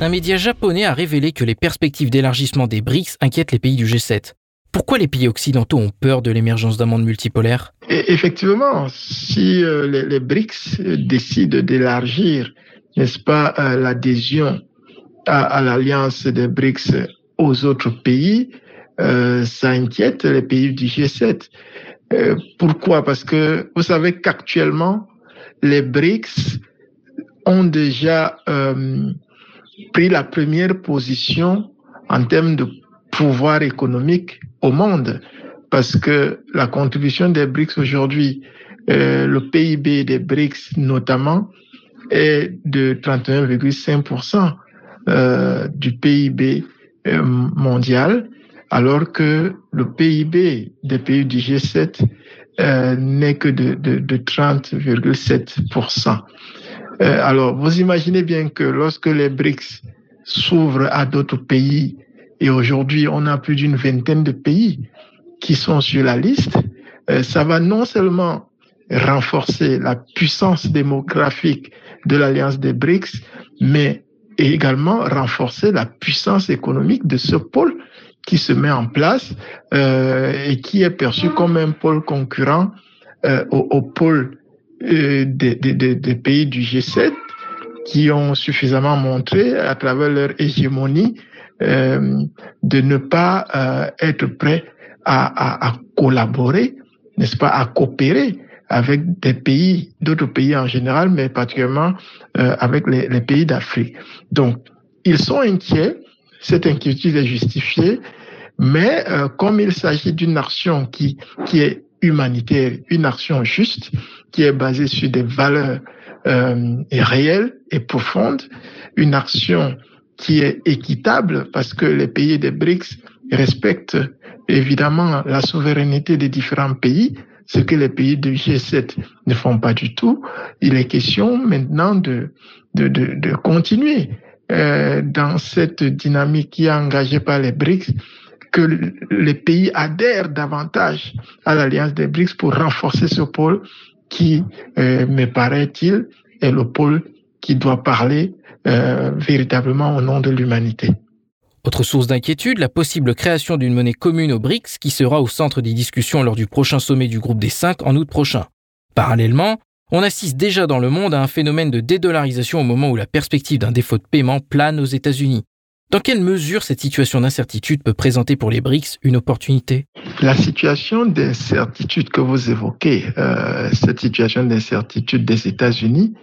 Un 0.00 0.08
média 0.08 0.36
japonais 0.36 0.84
a 0.84 0.92
révélé 0.92 1.30
que 1.30 1.44
les 1.44 1.54
perspectives 1.54 2.10
d'élargissement 2.10 2.66
des 2.66 2.80
BRICS 2.80 3.18
inquiètent 3.20 3.52
les 3.52 3.60
pays 3.60 3.76
du 3.76 3.86
G7. 3.86 4.32
Pourquoi 4.72 4.98
les 4.98 5.06
pays 5.06 5.28
occidentaux 5.28 5.78
ont 5.78 5.92
peur 6.00 6.22
de 6.22 6.32
l'émergence 6.32 6.76
d'un 6.76 6.86
monde 6.86 7.04
multipolaire 7.04 7.72
Effectivement, 7.88 8.88
si 8.88 9.62
euh, 9.62 9.86
les, 9.86 10.18
BRICS 10.18 10.80
décident 10.80 11.60
d'élargir, 11.60 12.52
n'est-ce 12.96 13.20
pas, 13.20 13.54
euh, 13.60 13.76
l'adhésion 13.76 14.60
à, 15.28 15.62
l'alliance 15.62 16.26
des 16.26 16.48
BRICS 16.48 17.06
aux 17.38 17.64
autres 17.64 17.90
pays, 17.90 18.50
euh, 19.00 19.44
ça 19.44 19.70
inquiète 19.70 20.24
les 20.24 20.42
pays 20.42 20.72
du 20.72 20.86
G7. 20.86 21.48
pourquoi? 22.58 23.04
Parce 23.04 23.24
que 23.24 23.70
vous 23.76 23.82
savez 23.82 24.20
qu'actuellement, 24.20 25.06
les 25.62 25.82
BRICS 25.82 26.58
ont 27.46 27.64
déjà 27.64 28.38
euh, 28.48 29.12
pris 29.92 30.08
la 30.08 30.24
première 30.24 30.80
position 30.80 31.70
en 32.08 32.24
termes 32.24 32.56
de 32.56 32.66
pouvoir 33.10 33.62
économique 33.62 34.40
au 34.62 34.72
monde, 34.72 35.20
parce 35.70 35.96
que 35.96 36.40
la 36.54 36.66
contribution 36.66 37.28
des 37.28 37.46
BRICS 37.46 37.78
aujourd'hui, 37.78 38.42
euh, 38.90 39.26
le 39.26 39.50
PIB 39.50 40.04
des 40.04 40.18
BRICS 40.18 40.76
notamment, 40.76 41.48
est 42.10 42.52
de 42.64 42.94
31,5% 42.94 44.52
euh, 45.08 45.68
du 45.68 45.92
PIB 45.92 46.64
euh, 47.06 47.22
mondial, 47.22 48.28
alors 48.70 49.12
que 49.12 49.54
le 49.72 49.92
PIB 49.92 50.72
des 50.84 50.98
pays 50.98 51.24
du 51.24 51.38
G7 51.38 52.02
euh, 52.60 52.94
n'est 52.96 53.34
que 53.34 53.48
de, 53.48 53.74
de, 53.74 54.16
30,7%. 54.16 56.18
Euh, 57.02 57.20
alors, 57.24 57.56
vous 57.56 57.80
imaginez 57.80 58.22
bien 58.22 58.48
que 58.48 58.64
lorsque 58.64 59.06
les 59.06 59.28
BRICS 59.28 59.82
s'ouvrent 60.24 60.88
à 60.92 61.06
d'autres 61.06 61.36
pays, 61.36 61.96
et 62.40 62.50
aujourd'hui 62.50 63.06
on 63.08 63.26
a 63.26 63.38
plus 63.38 63.56
d'une 63.56 63.76
vingtaine 63.76 64.24
de 64.24 64.32
pays 64.32 64.88
qui 65.40 65.56
sont 65.56 65.80
sur 65.80 66.04
la 66.04 66.16
liste, 66.16 66.58
euh, 67.10 67.22
ça 67.22 67.44
va 67.44 67.60
non 67.60 67.84
seulement 67.84 68.48
renforcer 68.90 69.78
la 69.78 69.96
puissance 69.96 70.66
démographique 70.66 71.70
de 72.06 72.16
l'alliance 72.16 72.58
des 72.58 72.72
BRICS, 72.72 73.22
mais 73.60 74.04
également 74.38 75.00
renforcer 75.00 75.72
la 75.72 75.86
puissance 75.86 76.50
économique 76.50 77.06
de 77.06 77.16
ce 77.16 77.36
pôle 77.36 77.74
qui 78.26 78.38
se 78.38 78.52
met 78.52 78.70
en 78.70 78.86
place 78.86 79.32
euh, 79.74 80.32
et 80.46 80.60
qui 80.60 80.82
est 80.82 80.90
perçu 80.90 81.30
comme 81.30 81.56
un 81.56 81.70
pôle 81.70 82.02
concurrent 82.04 82.70
euh, 83.24 83.44
au, 83.50 83.66
au, 83.70 83.82
pôle 83.82 84.38
euh, 84.82 85.24
des, 85.26 85.54
des, 85.54 85.74
des, 85.74 86.14
pays 86.14 86.46
du 86.46 86.60
G7 86.60 87.12
qui 87.86 88.10
ont 88.10 88.34
suffisamment 88.34 88.96
montré 88.96 89.58
à 89.58 89.74
travers 89.74 90.10
leur 90.10 90.30
hégémonie 90.38 91.16
euh, 91.62 92.22
de 92.62 92.80
ne 92.80 92.96
pas 92.96 93.46
euh, 93.54 93.90
être 94.00 94.26
prêts 94.26 94.64
à, 95.04 95.66
à, 95.66 95.68
à 95.68 95.76
collaborer, 95.96 96.76
n'est-ce 97.18 97.36
pas, 97.36 97.48
à 97.48 97.66
coopérer 97.66 98.38
avec 98.70 99.18
des 99.20 99.34
pays, 99.34 99.92
d'autres 100.00 100.26
pays 100.26 100.56
en 100.56 100.66
général, 100.66 101.10
mais 101.10 101.28
particulièrement 101.28 101.92
euh, 102.38 102.56
avec 102.60 102.86
les, 102.86 103.08
les 103.08 103.20
pays 103.20 103.44
d'Afrique. 103.44 103.96
Donc, 104.30 104.56
ils 105.04 105.18
sont 105.18 105.40
inquiets 105.40 105.99
cette 106.40 106.66
inquiétude 106.66 107.16
est 107.16 107.26
justifiée, 107.26 108.00
mais 108.58 109.04
euh, 109.08 109.28
comme 109.28 109.60
il 109.60 109.72
s'agit 109.72 110.12
d'une 110.12 110.36
action 110.36 110.86
qui, 110.86 111.16
qui 111.46 111.60
est 111.60 111.84
humanitaire, 112.02 112.72
une 112.88 113.04
action 113.04 113.44
juste, 113.44 113.90
qui 114.32 114.42
est 114.42 114.52
basée 114.52 114.86
sur 114.86 115.10
des 115.10 115.22
valeurs 115.22 115.80
euh, 116.26 116.76
réelles 116.92 117.54
et 117.70 117.80
profondes, 117.80 118.42
une 118.96 119.14
action 119.14 119.76
qui 120.16 120.40
est 120.40 120.60
équitable 120.66 121.50
parce 121.52 121.72
que 121.72 121.86
les 121.86 122.08
pays 122.08 122.38
des 122.38 122.50
BRICS 122.50 122.98
respectent 123.32 123.98
évidemment 124.48 125.22
la 125.24 125.40
souveraineté 125.40 126.16
des 126.16 126.28
différents 126.28 126.74
pays, 126.74 127.14
ce 127.46 127.60
que 127.60 127.74
les 127.74 127.88
pays 127.88 128.16
du 128.16 128.32
G7 128.32 128.96
ne 129.26 129.34
font 129.34 129.58
pas 129.58 129.72
du 129.72 129.94
tout. 129.94 130.22
Il 130.60 130.74
est 130.74 130.84
question 130.84 131.38
maintenant 131.38 131.94
de, 131.94 132.32
de, 132.74 132.88
de, 132.88 133.14
de 133.14 133.34
continuer 133.34 134.10
euh, 134.50 135.02
dans 135.02 135.38
cette 135.38 135.82
dynamique 135.82 136.50
qui 136.50 136.66
est 136.66 136.72
engagée 136.72 137.20
par 137.20 137.38
les 137.38 137.52
BRICS 137.52 137.92
que 138.52 138.92
les 139.10 139.34
pays 139.34 139.70
adhèrent 139.74 140.28
davantage 140.28 141.14
à 141.44 141.54
l'alliance 141.54 141.94
des 141.94 142.08
BRICS 142.08 142.34
pour 142.34 142.54
renforcer 142.54 143.06
ce 143.06 143.22
pôle 143.22 143.62
qui, 144.08 144.42
euh, 144.78 145.06
me 145.06 145.26
paraît-il, 145.26 146.08
est 146.40 146.50
le 146.50 146.64
pôle 146.64 147.02
qui 147.40 147.54
doit 147.54 147.82
parler 147.82 148.34
euh, 148.66 149.12
véritablement 149.16 149.96
au 149.96 150.00
nom 150.00 150.20
de 150.20 150.30
l'humanité. 150.30 150.90
Autre 151.64 151.82
source 151.82 152.06
d'inquiétude, 152.06 152.58
la 152.58 152.68
possible 152.68 153.14
création 153.14 153.56
d'une 153.56 153.74
monnaie 153.74 153.92
commune 153.92 154.32
aux 154.32 154.38
BRICS 154.38 154.78
qui 154.80 154.90
sera 154.90 155.20
au 155.20 155.28
centre 155.28 155.60
des 155.60 155.74
discussions 155.74 156.22
lors 156.22 156.34
du 156.34 156.46
prochain 156.46 156.78
sommet 156.78 157.06
du 157.06 157.20
groupe 157.20 157.38
des 157.38 157.50
cinq 157.50 157.86
en 157.86 157.94
août 157.96 158.08
prochain. 158.08 158.46
Parallèlement, 158.94 159.58
on 159.92 160.02
assiste 160.02 160.36
déjà 160.36 160.66
dans 160.66 160.78
le 160.78 160.90
monde 160.90 161.14
à 161.14 161.22
un 161.22 161.26
phénomène 161.26 161.70
de 161.70 161.80
dédollarisation 161.80 162.60
au 162.60 162.64
moment 162.64 162.90
où 162.90 162.96
la 162.96 163.06
perspective 163.06 163.58
d'un 163.58 163.72
défaut 163.72 163.98
de 163.98 164.04
paiement 164.10 164.40
plane 164.40 164.80
aux 164.80 164.84
États-Unis. 164.84 165.44
Dans 165.90 165.98
quelle 165.98 166.20
mesure 166.20 166.62
cette 166.62 166.80
situation 166.80 167.20
d'incertitude 167.20 167.82
peut 167.82 167.94
présenter 167.94 168.36
pour 168.36 168.52
les 168.52 168.60
BRICS 168.60 168.98
une 169.02 169.16
opportunité? 169.16 169.86
La 170.22 170.36
situation 170.36 171.04
d'incertitude 171.04 172.10
que 172.10 172.20
vous 172.20 172.48
évoquez, 172.48 173.06
euh, 173.18 173.68
cette 173.72 173.98
situation 173.98 174.44
d'incertitude 174.44 175.24
des 175.24 175.48
États-Unis, 175.48 176.14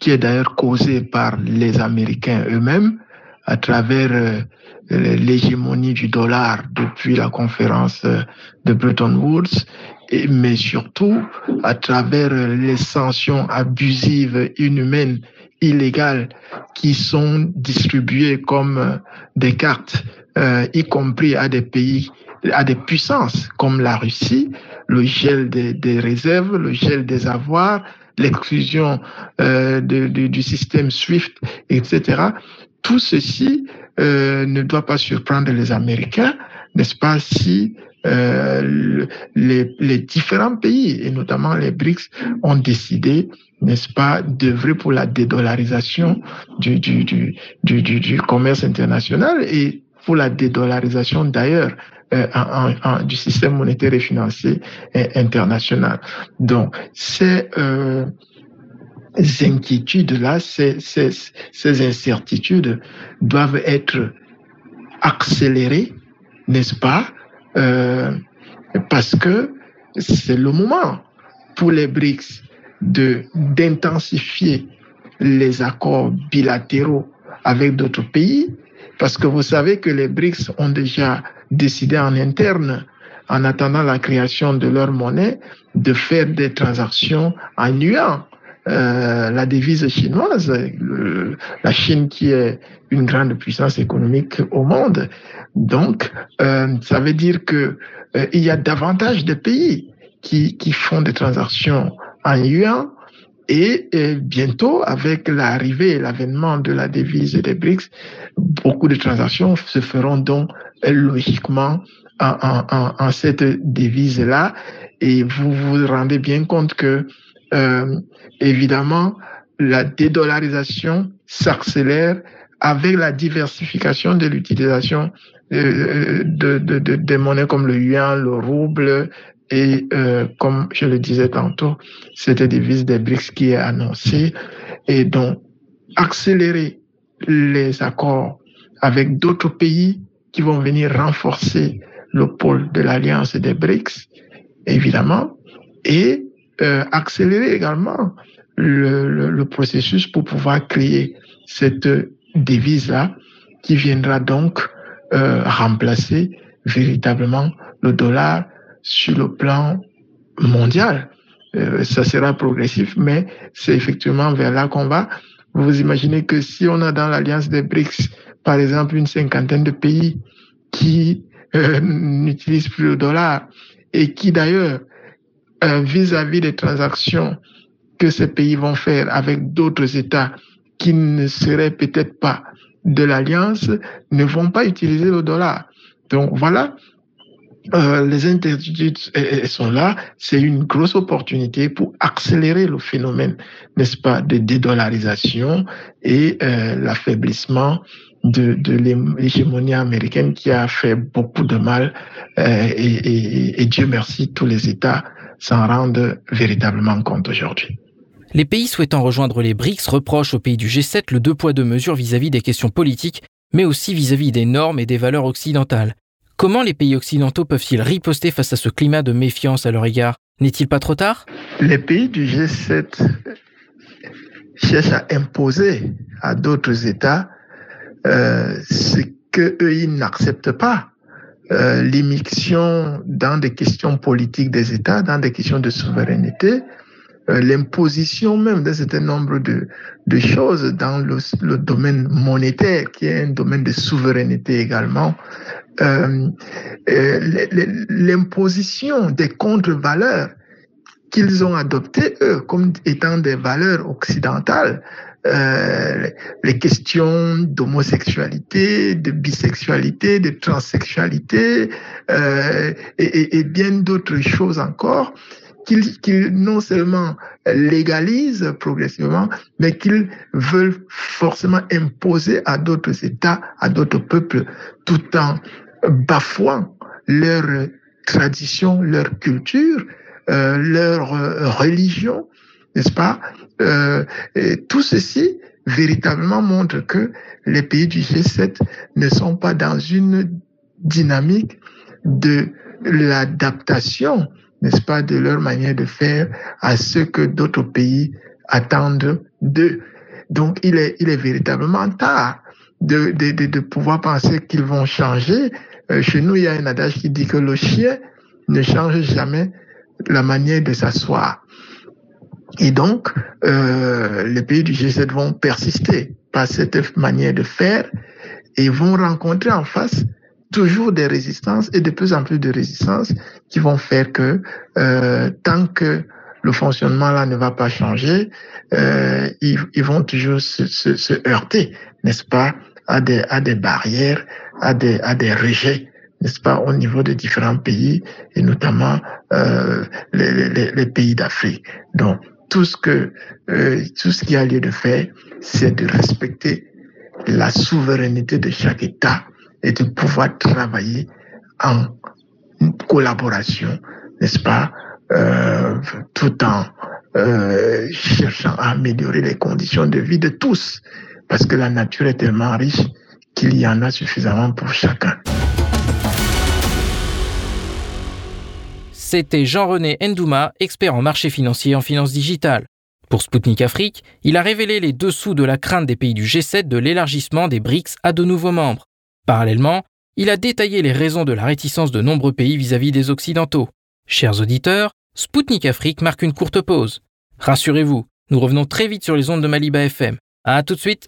qui 0.00 0.10
est 0.10 0.18
d'ailleurs 0.18 0.54
causée 0.54 1.00
par 1.00 1.38
les 1.40 1.80
Américains 1.80 2.44
eux-mêmes, 2.50 2.98
à 3.46 3.56
travers 3.56 4.12
euh, 4.12 4.42
l'hégémonie 4.90 5.94
du 5.94 6.08
dollar 6.08 6.64
depuis 6.72 7.16
la 7.16 7.30
conférence 7.30 8.04
euh, 8.04 8.20
de 8.66 8.74
Bretton 8.74 9.14
Woods, 9.14 9.64
mais 10.28 10.56
surtout 10.56 11.22
à 11.62 11.74
travers 11.74 12.30
les 12.30 12.76
sanctions 12.76 13.48
abusives, 13.48 14.52
inhumaines, 14.58 15.20
illégales 15.60 16.28
qui 16.74 16.94
sont 16.94 17.50
distribuées 17.54 18.40
comme 18.40 19.00
des 19.36 19.56
cartes, 19.56 20.04
euh, 20.38 20.66
y 20.74 20.84
compris 20.84 21.34
à 21.34 21.48
des 21.48 21.62
pays, 21.62 22.10
à 22.52 22.62
des 22.62 22.74
puissances 22.74 23.48
comme 23.56 23.80
la 23.80 23.96
Russie, 23.96 24.50
le 24.86 25.02
gel 25.02 25.48
des, 25.48 26.00
réserves, 26.00 26.56
le 26.56 26.72
gel 26.72 27.06
des 27.06 27.26
avoirs, 27.26 27.82
l'exclusion 28.18 29.00
euh, 29.40 29.80
du 29.80 30.42
système 30.42 30.90
SWIFT, 30.90 31.40
etc. 31.70 32.22
Tout 32.82 32.98
ceci 32.98 33.66
euh, 33.98 34.44
ne 34.46 34.62
doit 34.62 34.84
pas 34.84 34.98
surprendre 34.98 35.50
les 35.50 35.72
Américains, 35.72 36.34
n'est-ce 36.74 36.96
pas, 36.96 37.18
si 37.18 37.74
euh, 38.06 39.06
les, 39.34 39.74
les, 39.78 39.98
différents 39.98 40.56
pays, 40.56 41.00
et 41.02 41.10
notamment 41.10 41.54
les 41.54 41.70
BRICS, 41.70 42.10
ont 42.42 42.56
décidé, 42.56 43.28
n'est-ce 43.60 43.92
pas, 43.92 44.22
d'œuvrer 44.22 44.74
pour 44.74 44.92
la 44.92 45.06
dédollarisation 45.06 46.20
du, 46.58 46.78
du, 46.78 47.04
du, 47.04 47.36
du, 47.64 47.82
du 48.00 48.20
commerce 48.22 48.64
international 48.64 49.42
et 49.42 49.82
pour 50.04 50.16
la 50.16 50.30
dédollarisation 50.30 51.24
d'ailleurs 51.24 51.72
euh, 52.14 53.02
du 53.02 53.16
système 53.16 53.54
monétaire 53.54 53.92
et 53.92 53.98
financier 53.98 54.60
international. 55.16 56.00
Donc, 56.38 56.76
c'est 56.92 57.50
euh, 57.58 58.06
inquiétudes-là, 59.18 60.40
ces, 60.40 60.80
ces, 60.80 61.10
ces, 61.52 61.86
incertitudes 61.86 62.80
doivent 63.20 63.60
être 63.64 64.12
accélérées, 65.00 65.92
n'est-ce 66.48 66.74
pas 66.74 67.08
euh, 67.56 68.12
Parce 68.90 69.14
que 69.16 69.54
c'est 69.98 70.36
le 70.36 70.52
moment 70.52 70.98
pour 71.56 71.70
les 71.72 71.86
BRICS 71.86 72.42
d'intensifier 72.82 74.68
les 75.20 75.62
accords 75.62 76.10
bilatéraux 76.30 77.10
avec 77.44 77.76
d'autres 77.76 78.02
pays, 78.10 78.54
parce 78.98 79.16
que 79.16 79.26
vous 79.26 79.42
savez 79.42 79.80
que 79.80 79.90
les 79.90 80.08
BRICS 80.08 80.50
ont 80.58 80.68
déjà 80.68 81.22
décidé 81.50 81.98
en 81.98 82.14
interne, 82.14 82.84
en 83.28 83.44
attendant 83.44 83.82
la 83.82 83.98
création 83.98 84.54
de 84.54 84.68
leur 84.68 84.92
monnaie, 84.92 85.40
de 85.74 85.92
faire 85.92 86.26
des 86.26 86.52
transactions 86.52 87.34
en 87.56 87.80
euh, 88.68 89.30
la 89.30 89.46
devise 89.46 89.86
chinoise, 89.86 90.52
la 91.62 91.72
Chine 91.72 92.08
qui 92.08 92.32
est 92.32 92.58
une 92.90 93.06
grande 93.06 93.34
puissance 93.34 93.78
économique 93.78 94.40
au 94.50 94.64
monde. 94.64 95.08
Donc, 95.54 96.10
euh, 96.40 96.74
ça 96.82 96.98
veut 96.98 97.12
dire 97.12 97.44
que 97.44 97.78
euh, 98.16 98.26
il 98.32 98.40
y 98.40 98.50
a 98.50 98.56
davantage 98.56 99.24
de 99.24 99.34
pays 99.34 99.92
qui, 100.20 100.56
qui 100.56 100.72
font 100.72 101.00
des 101.00 101.12
transactions 101.12 101.92
en 102.24 102.34
yuan 102.34 102.88
et, 103.48 103.88
bientôt, 104.20 104.82
avec 104.84 105.28
l'arrivée 105.28 105.90
et 105.92 105.98
l'avènement 106.00 106.58
de 106.58 106.72
la 106.72 106.88
devise 106.88 107.34
des 107.34 107.54
BRICS, 107.54 107.90
beaucoup 108.36 108.88
de 108.88 108.96
transactions 108.96 109.54
se 109.54 109.78
feront 109.78 110.18
donc 110.18 110.50
logiquement 110.82 111.84
en, 112.18 112.64
en, 112.68 112.94
en 112.98 113.10
cette 113.12 113.44
devise-là. 113.72 114.54
Et 115.00 115.22
vous 115.22 115.52
vous 115.52 115.86
rendez 115.86 116.18
bien 116.18 116.44
compte 116.44 116.74
que 116.74 117.06
euh, 117.54 118.00
évidemment, 118.40 119.16
la 119.58 119.84
dédollarisation 119.84 121.10
s'accélère 121.26 122.20
avec 122.60 122.96
la 122.96 123.12
diversification 123.12 124.14
de 124.14 124.26
l'utilisation 124.26 125.12
de, 125.50 126.22
de, 126.24 126.58
de, 126.58 126.78
de, 126.78 126.96
des 126.96 127.18
monnaies 127.18 127.46
comme 127.46 127.66
le 127.66 127.76
yuan, 127.76 128.20
le 128.20 128.34
rouble 128.34 129.10
et 129.50 129.86
euh, 129.92 130.26
comme 130.38 130.68
je 130.72 130.86
le 130.86 130.98
disais 130.98 131.28
tantôt, 131.28 131.76
cette 132.14 132.42
devise 132.42 132.84
des 132.84 132.98
BRICS 132.98 133.30
qui 133.30 133.50
est 133.50 133.56
annoncée. 133.56 134.34
Et 134.88 135.04
donc 135.04 135.38
accélérer 135.96 136.80
les 137.28 137.82
accords 137.82 138.38
avec 138.82 139.18
d'autres 139.18 139.48
pays 139.48 140.02
qui 140.32 140.42
vont 140.42 140.58
venir 140.58 140.92
renforcer 140.92 141.80
le 142.12 142.36
pôle 142.36 142.70
de 142.72 142.80
l'alliance 142.80 143.36
des 143.36 143.54
BRICS, 143.54 144.08
évidemment, 144.66 145.36
et 145.84 146.25
euh, 146.62 146.84
accélérer 146.92 147.54
également 147.54 148.14
le, 148.56 149.08
le, 149.08 149.30
le, 149.30 149.44
processus 149.44 150.06
pour 150.06 150.24
pouvoir 150.24 150.66
créer 150.68 151.14
cette 151.46 151.88
devise-là 152.34 153.14
qui 153.62 153.76
viendra 153.76 154.20
donc 154.20 154.60
euh, 155.12 155.42
remplacer 155.44 156.30
véritablement 156.64 157.52
le 157.82 157.92
dollar 157.92 158.44
sur 158.82 159.16
le 159.18 159.34
plan 159.34 159.80
mondial. 160.40 161.10
Euh, 161.54 161.84
ça 161.84 162.04
sera 162.04 162.34
progressif, 162.34 162.96
mais 162.96 163.26
c'est 163.54 163.74
effectivement 163.74 164.32
vers 164.32 164.50
là 164.50 164.68
qu'on 164.68 164.88
va. 164.88 165.08
Vous 165.54 165.80
imaginez 165.80 166.24
que 166.24 166.40
si 166.40 166.68
on 166.68 166.82
a 166.82 166.92
dans 166.92 167.08
l'alliance 167.08 167.48
des 167.48 167.62
BRICS, 167.62 168.10
par 168.44 168.58
exemple, 168.58 168.96
une 168.96 169.06
cinquantaine 169.06 169.64
de 169.64 169.70
pays 169.70 170.20
qui 170.70 171.24
euh, 171.54 171.80
n'utilisent 171.80 172.68
plus 172.68 172.84
le 172.84 172.96
dollar 172.96 173.48
et 173.92 174.12
qui 174.12 174.32
d'ailleurs 174.32 174.80
vis-à-vis 175.62 176.38
-vis 176.38 176.42
des 176.42 176.54
transactions 176.54 177.36
que 177.98 178.10
ces 178.10 178.28
pays 178.28 178.56
vont 178.56 178.74
faire 178.74 179.06
avec 179.10 179.52
d'autres 179.52 179.96
États 179.96 180.32
qui 180.78 180.92
ne 180.92 181.26
seraient 181.26 181.70
peut-être 181.70 182.20
pas 182.20 182.44
de 182.84 183.02
l'alliance, 183.02 183.70
ne 184.12 184.24
vont 184.24 184.50
pas 184.50 184.64
utiliser 184.64 185.10
le 185.10 185.22
dollar. 185.22 185.68
Donc 186.10 186.30
voilà, 186.34 186.76
euh, 187.74 188.06
les 188.06 188.26
incertitudes 188.26 188.98
sont 189.44 189.70
là. 189.70 189.96
C'est 190.18 190.40
une 190.40 190.64
grosse 190.64 190.94
opportunité 190.94 191.68
pour 191.68 191.94
accélérer 191.98 192.66
le 192.66 192.78
phénomène, 192.78 193.36
n'est-ce 193.76 193.96
pas, 193.96 194.20
de 194.20 194.38
dédollarisation 194.38 195.64
et 196.02 196.38
euh, 196.42 196.76
l'affaiblissement 196.76 197.82
de, 198.22 198.56
l'hégémonie 199.18 199.74
américaine 199.74 200.34
qui 200.34 200.50
a 200.50 200.68
fait 200.68 200.94
beaucoup 200.94 201.44
de 201.44 201.56
mal. 201.56 201.92
Euh, 202.38 202.68
et 202.76 203.66
Dieu 203.66 203.86
merci, 203.86 204.32
tous 204.32 204.46
les 204.46 204.68
États 204.68 205.04
s'en 205.38 205.66
rendent 205.66 206.20
véritablement 206.30 207.02
compte 207.02 207.28
aujourd'hui. 207.28 207.78
Les 208.32 208.44
pays 208.44 208.66
souhaitant 208.66 209.02
rejoindre 209.02 209.42
les 209.42 209.54
BRICS 209.54 209.88
reprochent 209.88 210.34
aux 210.34 210.40
pays 210.40 210.56
du 210.56 210.66
G7 210.66 211.12
le 211.12 211.20
deux 211.20 211.34
poids 211.34 211.52
deux 211.52 211.64
mesures 211.64 211.94
vis-à-vis 211.94 212.30
des 212.30 212.40
questions 212.40 212.70
politiques, 212.70 213.22
mais 213.52 213.64
aussi 213.64 213.94
vis-à-vis 213.94 214.32
des 214.32 214.44
normes 214.44 214.78
et 214.78 214.86
des 214.86 214.98
valeurs 214.98 215.24
occidentales. 215.24 215.94
Comment 216.36 216.62
les 216.62 216.74
pays 216.74 216.96
occidentaux 216.96 217.44
peuvent-ils 217.44 217.80
riposter 217.80 218.30
face 218.30 218.52
à 218.52 218.56
ce 218.56 218.68
climat 218.68 219.02
de 219.02 219.12
méfiance 219.12 219.64
à 219.64 219.70
leur 219.70 219.86
égard? 219.86 220.16
N'est-il 220.40 220.68
pas 220.68 220.80
trop 220.80 220.94
tard? 220.94 221.24
Les 221.60 221.78
pays 221.78 222.10
du 222.10 222.26
G7 222.26 223.08
cherchent 224.56 224.92
à 224.92 225.06
imposer 225.10 225.94
à 226.20 226.34
d'autres 226.34 226.86
États 226.86 227.30
euh, 228.06 228.58
ce 228.68 229.00
qu'eux, 229.32 229.74
ils 229.74 229.94
n'acceptent 229.94 230.52
pas. 230.52 230.90
Euh, 231.52 231.82
L'immixtion 231.82 233.02
dans 233.06 233.38
des 233.38 233.54
questions 233.54 233.96
politiques 233.98 234.50
des 234.50 234.74
États, 234.74 235.02
dans 235.02 235.18
des 235.18 235.30
questions 235.30 235.60
de 235.60 235.70
souveraineté, 235.70 236.62
euh, 237.30 237.40
l'imposition 237.40 238.36
même 238.36 238.64
d'un 238.64 238.72
certain 238.72 239.00
nombre 239.00 239.38
de, 239.38 239.68
choses 240.18 240.74
dans 240.74 240.98
le, 240.98 241.58
domaine 241.58 242.08
monétaire, 242.10 242.90
qui 242.90 243.06
est 243.06 243.22
un 243.22 243.30
domaine 243.30 243.62
de 243.62 243.72
souveraineté 243.72 244.60
également, 244.60 245.14
euh 245.80 246.28
l'imposition 247.88 249.10
des 249.10 249.28
contre-valeurs 249.28 250.30
qu'ils 251.10 251.44
ont 251.44 251.54
adoptées, 251.54 252.14
eux, 252.22 252.40
comme 252.40 252.72
étant 252.84 253.18
des 253.18 253.36
valeurs 253.36 253.88
occidentales, 253.88 254.82
euh, 255.26 256.08
les 256.44 256.58
questions 256.58 257.38
d'homosexualité, 257.38 258.94
de 258.94 259.10
bisexualité, 259.10 260.20
de 260.20 260.30
transsexualité 260.30 261.70
euh, 262.10 262.72
et, 262.98 263.38
et, 263.38 263.44
bien 263.44 263.70
d'autres 263.72 264.20
choses 264.20 264.58
encore 264.58 265.14
qu'ils 265.66 266.30
non 266.32 266.60
seulement 266.60 267.16
légalisent 267.44 268.54
progressivement, 268.60 269.28
mais 269.58 269.76
qu'ils 269.76 270.08
veulent 270.32 270.76
forcément 270.88 271.60
imposer 271.72 272.40
à 272.44 272.56
d'autres 272.56 273.04
États, 273.04 273.40
à 273.58 273.68
d'autres 273.68 273.98
peuples, 273.98 274.44
tout 274.84 275.16
en 275.16 275.34
bafouant 275.88 276.76
leur 277.08 277.68
tradition, 278.06 278.80
leur 278.80 279.18
culture, 279.18 279.84
euh, 280.30 280.56
leur 280.56 281.14
euh, 281.14 281.48
religion, 281.50 282.28
n'est-ce 282.74 282.92
pas? 282.92 283.20
Euh, 283.60 284.04
Tout 284.68 284.82
ceci 284.82 285.38
véritablement 285.66 286.42
montre 286.42 286.80
que 286.80 287.12
les 287.46 287.62
pays 287.62 287.86
du 287.88 288.00
G7 288.00 288.60
ne 288.96 289.08
sont 289.08 289.36
pas 289.36 289.54
dans 289.54 289.78
une 289.78 290.30
dynamique 290.78 291.58
de 292.04 292.48
l'adaptation, 292.84 294.28
n'est-ce 294.62 294.80
pas, 294.82 295.02
de 295.02 295.16
leur 295.16 295.40
manière 295.40 295.74
de 295.74 295.84
faire 295.84 296.28
à 296.60 296.76
ce 296.76 297.00
que 297.00 297.22
d'autres 297.22 297.62
pays 297.62 298.12
attendent 298.48 299.22
d'eux. 299.42 299.80
Donc, 300.30 300.58
il 300.62 300.76
est, 300.76 300.96
il 301.00 301.08
est 301.08 301.16
véritablement 301.16 301.88
tard 301.90 302.42
de, 302.80 303.10
de, 303.12 303.30
de, 303.32 303.46
de 303.46 303.60
pouvoir 303.60 304.00
penser 304.00 304.40
qu'ils 304.40 304.62
vont 304.62 304.86
changer. 304.86 305.50
Euh, 305.90 306.02
chez 306.02 306.20
nous, 306.20 306.36
il 306.36 306.42
y 306.42 306.48
a 306.48 306.52
un 306.52 306.66
adage 306.66 306.94
qui 306.94 307.10
dit 307.10 307.26
que 307.26 307.36
le 307.36 307.56
chien 307.56 307.98
ne 308.48 308.62
change 308.62 309.00
jamais 309.02 309.50
la 310.08 310.22
manière 310.22 310.62
de 310.62 310.72
s'asseoir. 310.72 311.44
Et 312.58 312.70
donc, 312.70 313.08
euh, 313.44 314.26
les 314.26 314.42
pays 314.42 314.62
du 314.62 314.72
G7 314.72 315.12
vont 315.12 315.32
persister 315.32 316.14
par 316.32 316.46
cette 316.46 316.96
manière 316.96 317.34
de 317.34 317.42
faire 317.42 317.90
et 318.56 318.68
vont 318.68 318.96
rencontrer 318.96 319.50
en 319.50 319.64
face 319.64 320.04
toujours 320.52 320.92
des 320.92 321.06
résistances 321.06 321.68
et 321.72 321.80
de 321.80 321.90
plus 321.90 322.12
en 322.12 322.24
plus 322.24 322.38
de 322.38 322.52
résistances 322.52 323.12
qui 323.48 323.58
vont 323.58 323.76
faire 323.76 324.12
que 324.12 324.40
euh, 324.78 325.30
tant 325.42 325.66
que 325.66 326.04
le 326.42 326.52
fonctionnement 326.52 327.10
là 327.10 327.26
ne 327.26 327.36
va 327.36 327.50
pas 327.50 327.68
changer, 327.68 328.30
euh, 328.72 329.28
ils, 329.40 329.82
vont 329.82 330.02
toujours 330.02 330.40
se, 330.40 330.66
se, 330.66 330.96
se 330.96 331.14
heurter, 331.28 331.72
n'est-ce 332.04 332.24
pas, 332.24 332.54
à 332.86 333.00
des, 333.00 333.24
à 333.28 333.40
des 333.40 333.56
barrières, 333.56 334.24
à 334.60 334.72
des, 334.72 335.00
à 335.00 335.14
des 335.14 335.34
rejets 335.34 335.88
n'est-ce 336.20 336.40
pas, 336.40 336.60
au 336.60 336.72
niveau 336.72 337.02
de 337.02 337.12
différents 337.12 337.58
pays 337.58 338.02
et 338.34 338.42
notamment 338.42 339.00
euh, 339.32 339.84
les, 340.12 340.48
les, 340.48 340.72
les, 340.72 340.86
pays 340.86 341.14
d'Afrique. 341.14 341.64
Donc, 341.94 342.20
tout 342.48 342.64
ce 342.64 342.76
que 342.76 343.12
euh, 343.50 343.84
tout 344.00 344.12
ce 344.12 344.24
qui 344.24 344.36
a 344.36 344.44
lieu 344.44 344.60
de 344.60 344.70
faire, 344.70 345.06
c'est 345.40 345.74
de 345.74 345.86
respecter 345.86 346.66
la 347.26 347.50
souveraineté 347.50 348.38
de 348.38 348.50
chaque 348.50 348.82
État 348.82 349.24
et 349.62 349.72
de 349.72 349.84
pouvoir 349.84 350.36
travailler 350.38 351.06
en 351.62 351.86
collaboration, 352.88 353.78
n'est-ce 354.20 354.38
pas, 354.38 354.72
euh, 355.12 355.78
tout 356.14 356.42
en 356.44 356.64
euh, 357.16 357.88
cherchant 357.92 358.54
à 358.56 358.70
améliorer 358.70 359.22
les 359.22 359.36
conditions 359.36 359.86
de 359.86 359.98
vie 359.98 360.18
de 360.18 360.28
tous, 360.28 360.82
parce 361.28 361.46
que 361.46 361.56
la 361.56 361.70
nature 361.70 362.06
est 362.06 362.18
tellement 362.18 362.56
riche 362.56 362.82
qu'il 363.34 363.56
y 363.56 363.66
en 363.66 363.82
a 363.82 363.90
suffisamment 363.90 364.52
pour 364.52 364.72
chacun. 364.72 365.16
C'était 369.08 369.46
Jean-René 369.46 369.96
Ndouma, 370.00 370.52
expert 370.58 370.96
en 370.96 371.00
marché 371.00 371.30
financier 371.30 371.70
et 371.70 371.74
en 371.76 371.80
finance 371.80 372.12
digitale. 372.12 372.66
Pour 373.08 373.22
Sputnik 373.22 373.60
Afrique, 373.60 374.02
il 374.24 374.36
a 374.36 374.42
révélé 374.42 374.80
les 374.80 374.92
dessous 374.92 375.34
de 375.34 375.44
la 375.44 375.58
crainte 375.58 375.86
des 375.86 375.94
pays 375.94 376.12
du 376.12 376.24
G7 376.24 376.66
de 376.66 376.76
l'élargissement 376.76 377.46
des 377.46 377.60
BRICS 377.60 377.94
à 378.02 378.12
de 378.12 378.24
nouveaux 378.24 378.50
membres. 378.50 378.86
Parallèlement, 379.24 379.84
il 380.16 380.28
a 380.28 380.36
détaillé 380.36 380.82
les 380.82 380.90
raisons 380.90 381.22
de 381.22 381.32
la 381.32 381.44
réticence 381.44 381.92
de 381.92 382.02
nombreux 382.02 382.32
pays 382.32 382.56
vis-à-vis 382.56 382.90
des 382.90 383.10
Occidentaux. 383.10 383.68
Chers 384.08 384.40
auditeurs, 384.40 384.90
Sputnik 385.14 385.66
Afrique 385.66 386.02
marque 386.02 386.22
une 386.22 386.32
courte 386.32 386.60
pause. 386.60 386.98
Rassurez-vous, 387.38 388.06
nous 388.32 388.40
revenons 388.40 388.64
très 388.64 388.88
vite 388.88 389.04
sur 389.04 389.14
les 389.14 389.30
ondes 389.30 389.40
de 389.40 389.46
Maliba 389.46 389.84
FM. 389.84 390.16
À 390.42 390.64
tout 390.64 390.74
de 390.74 390.80
suite! 390.80 391.06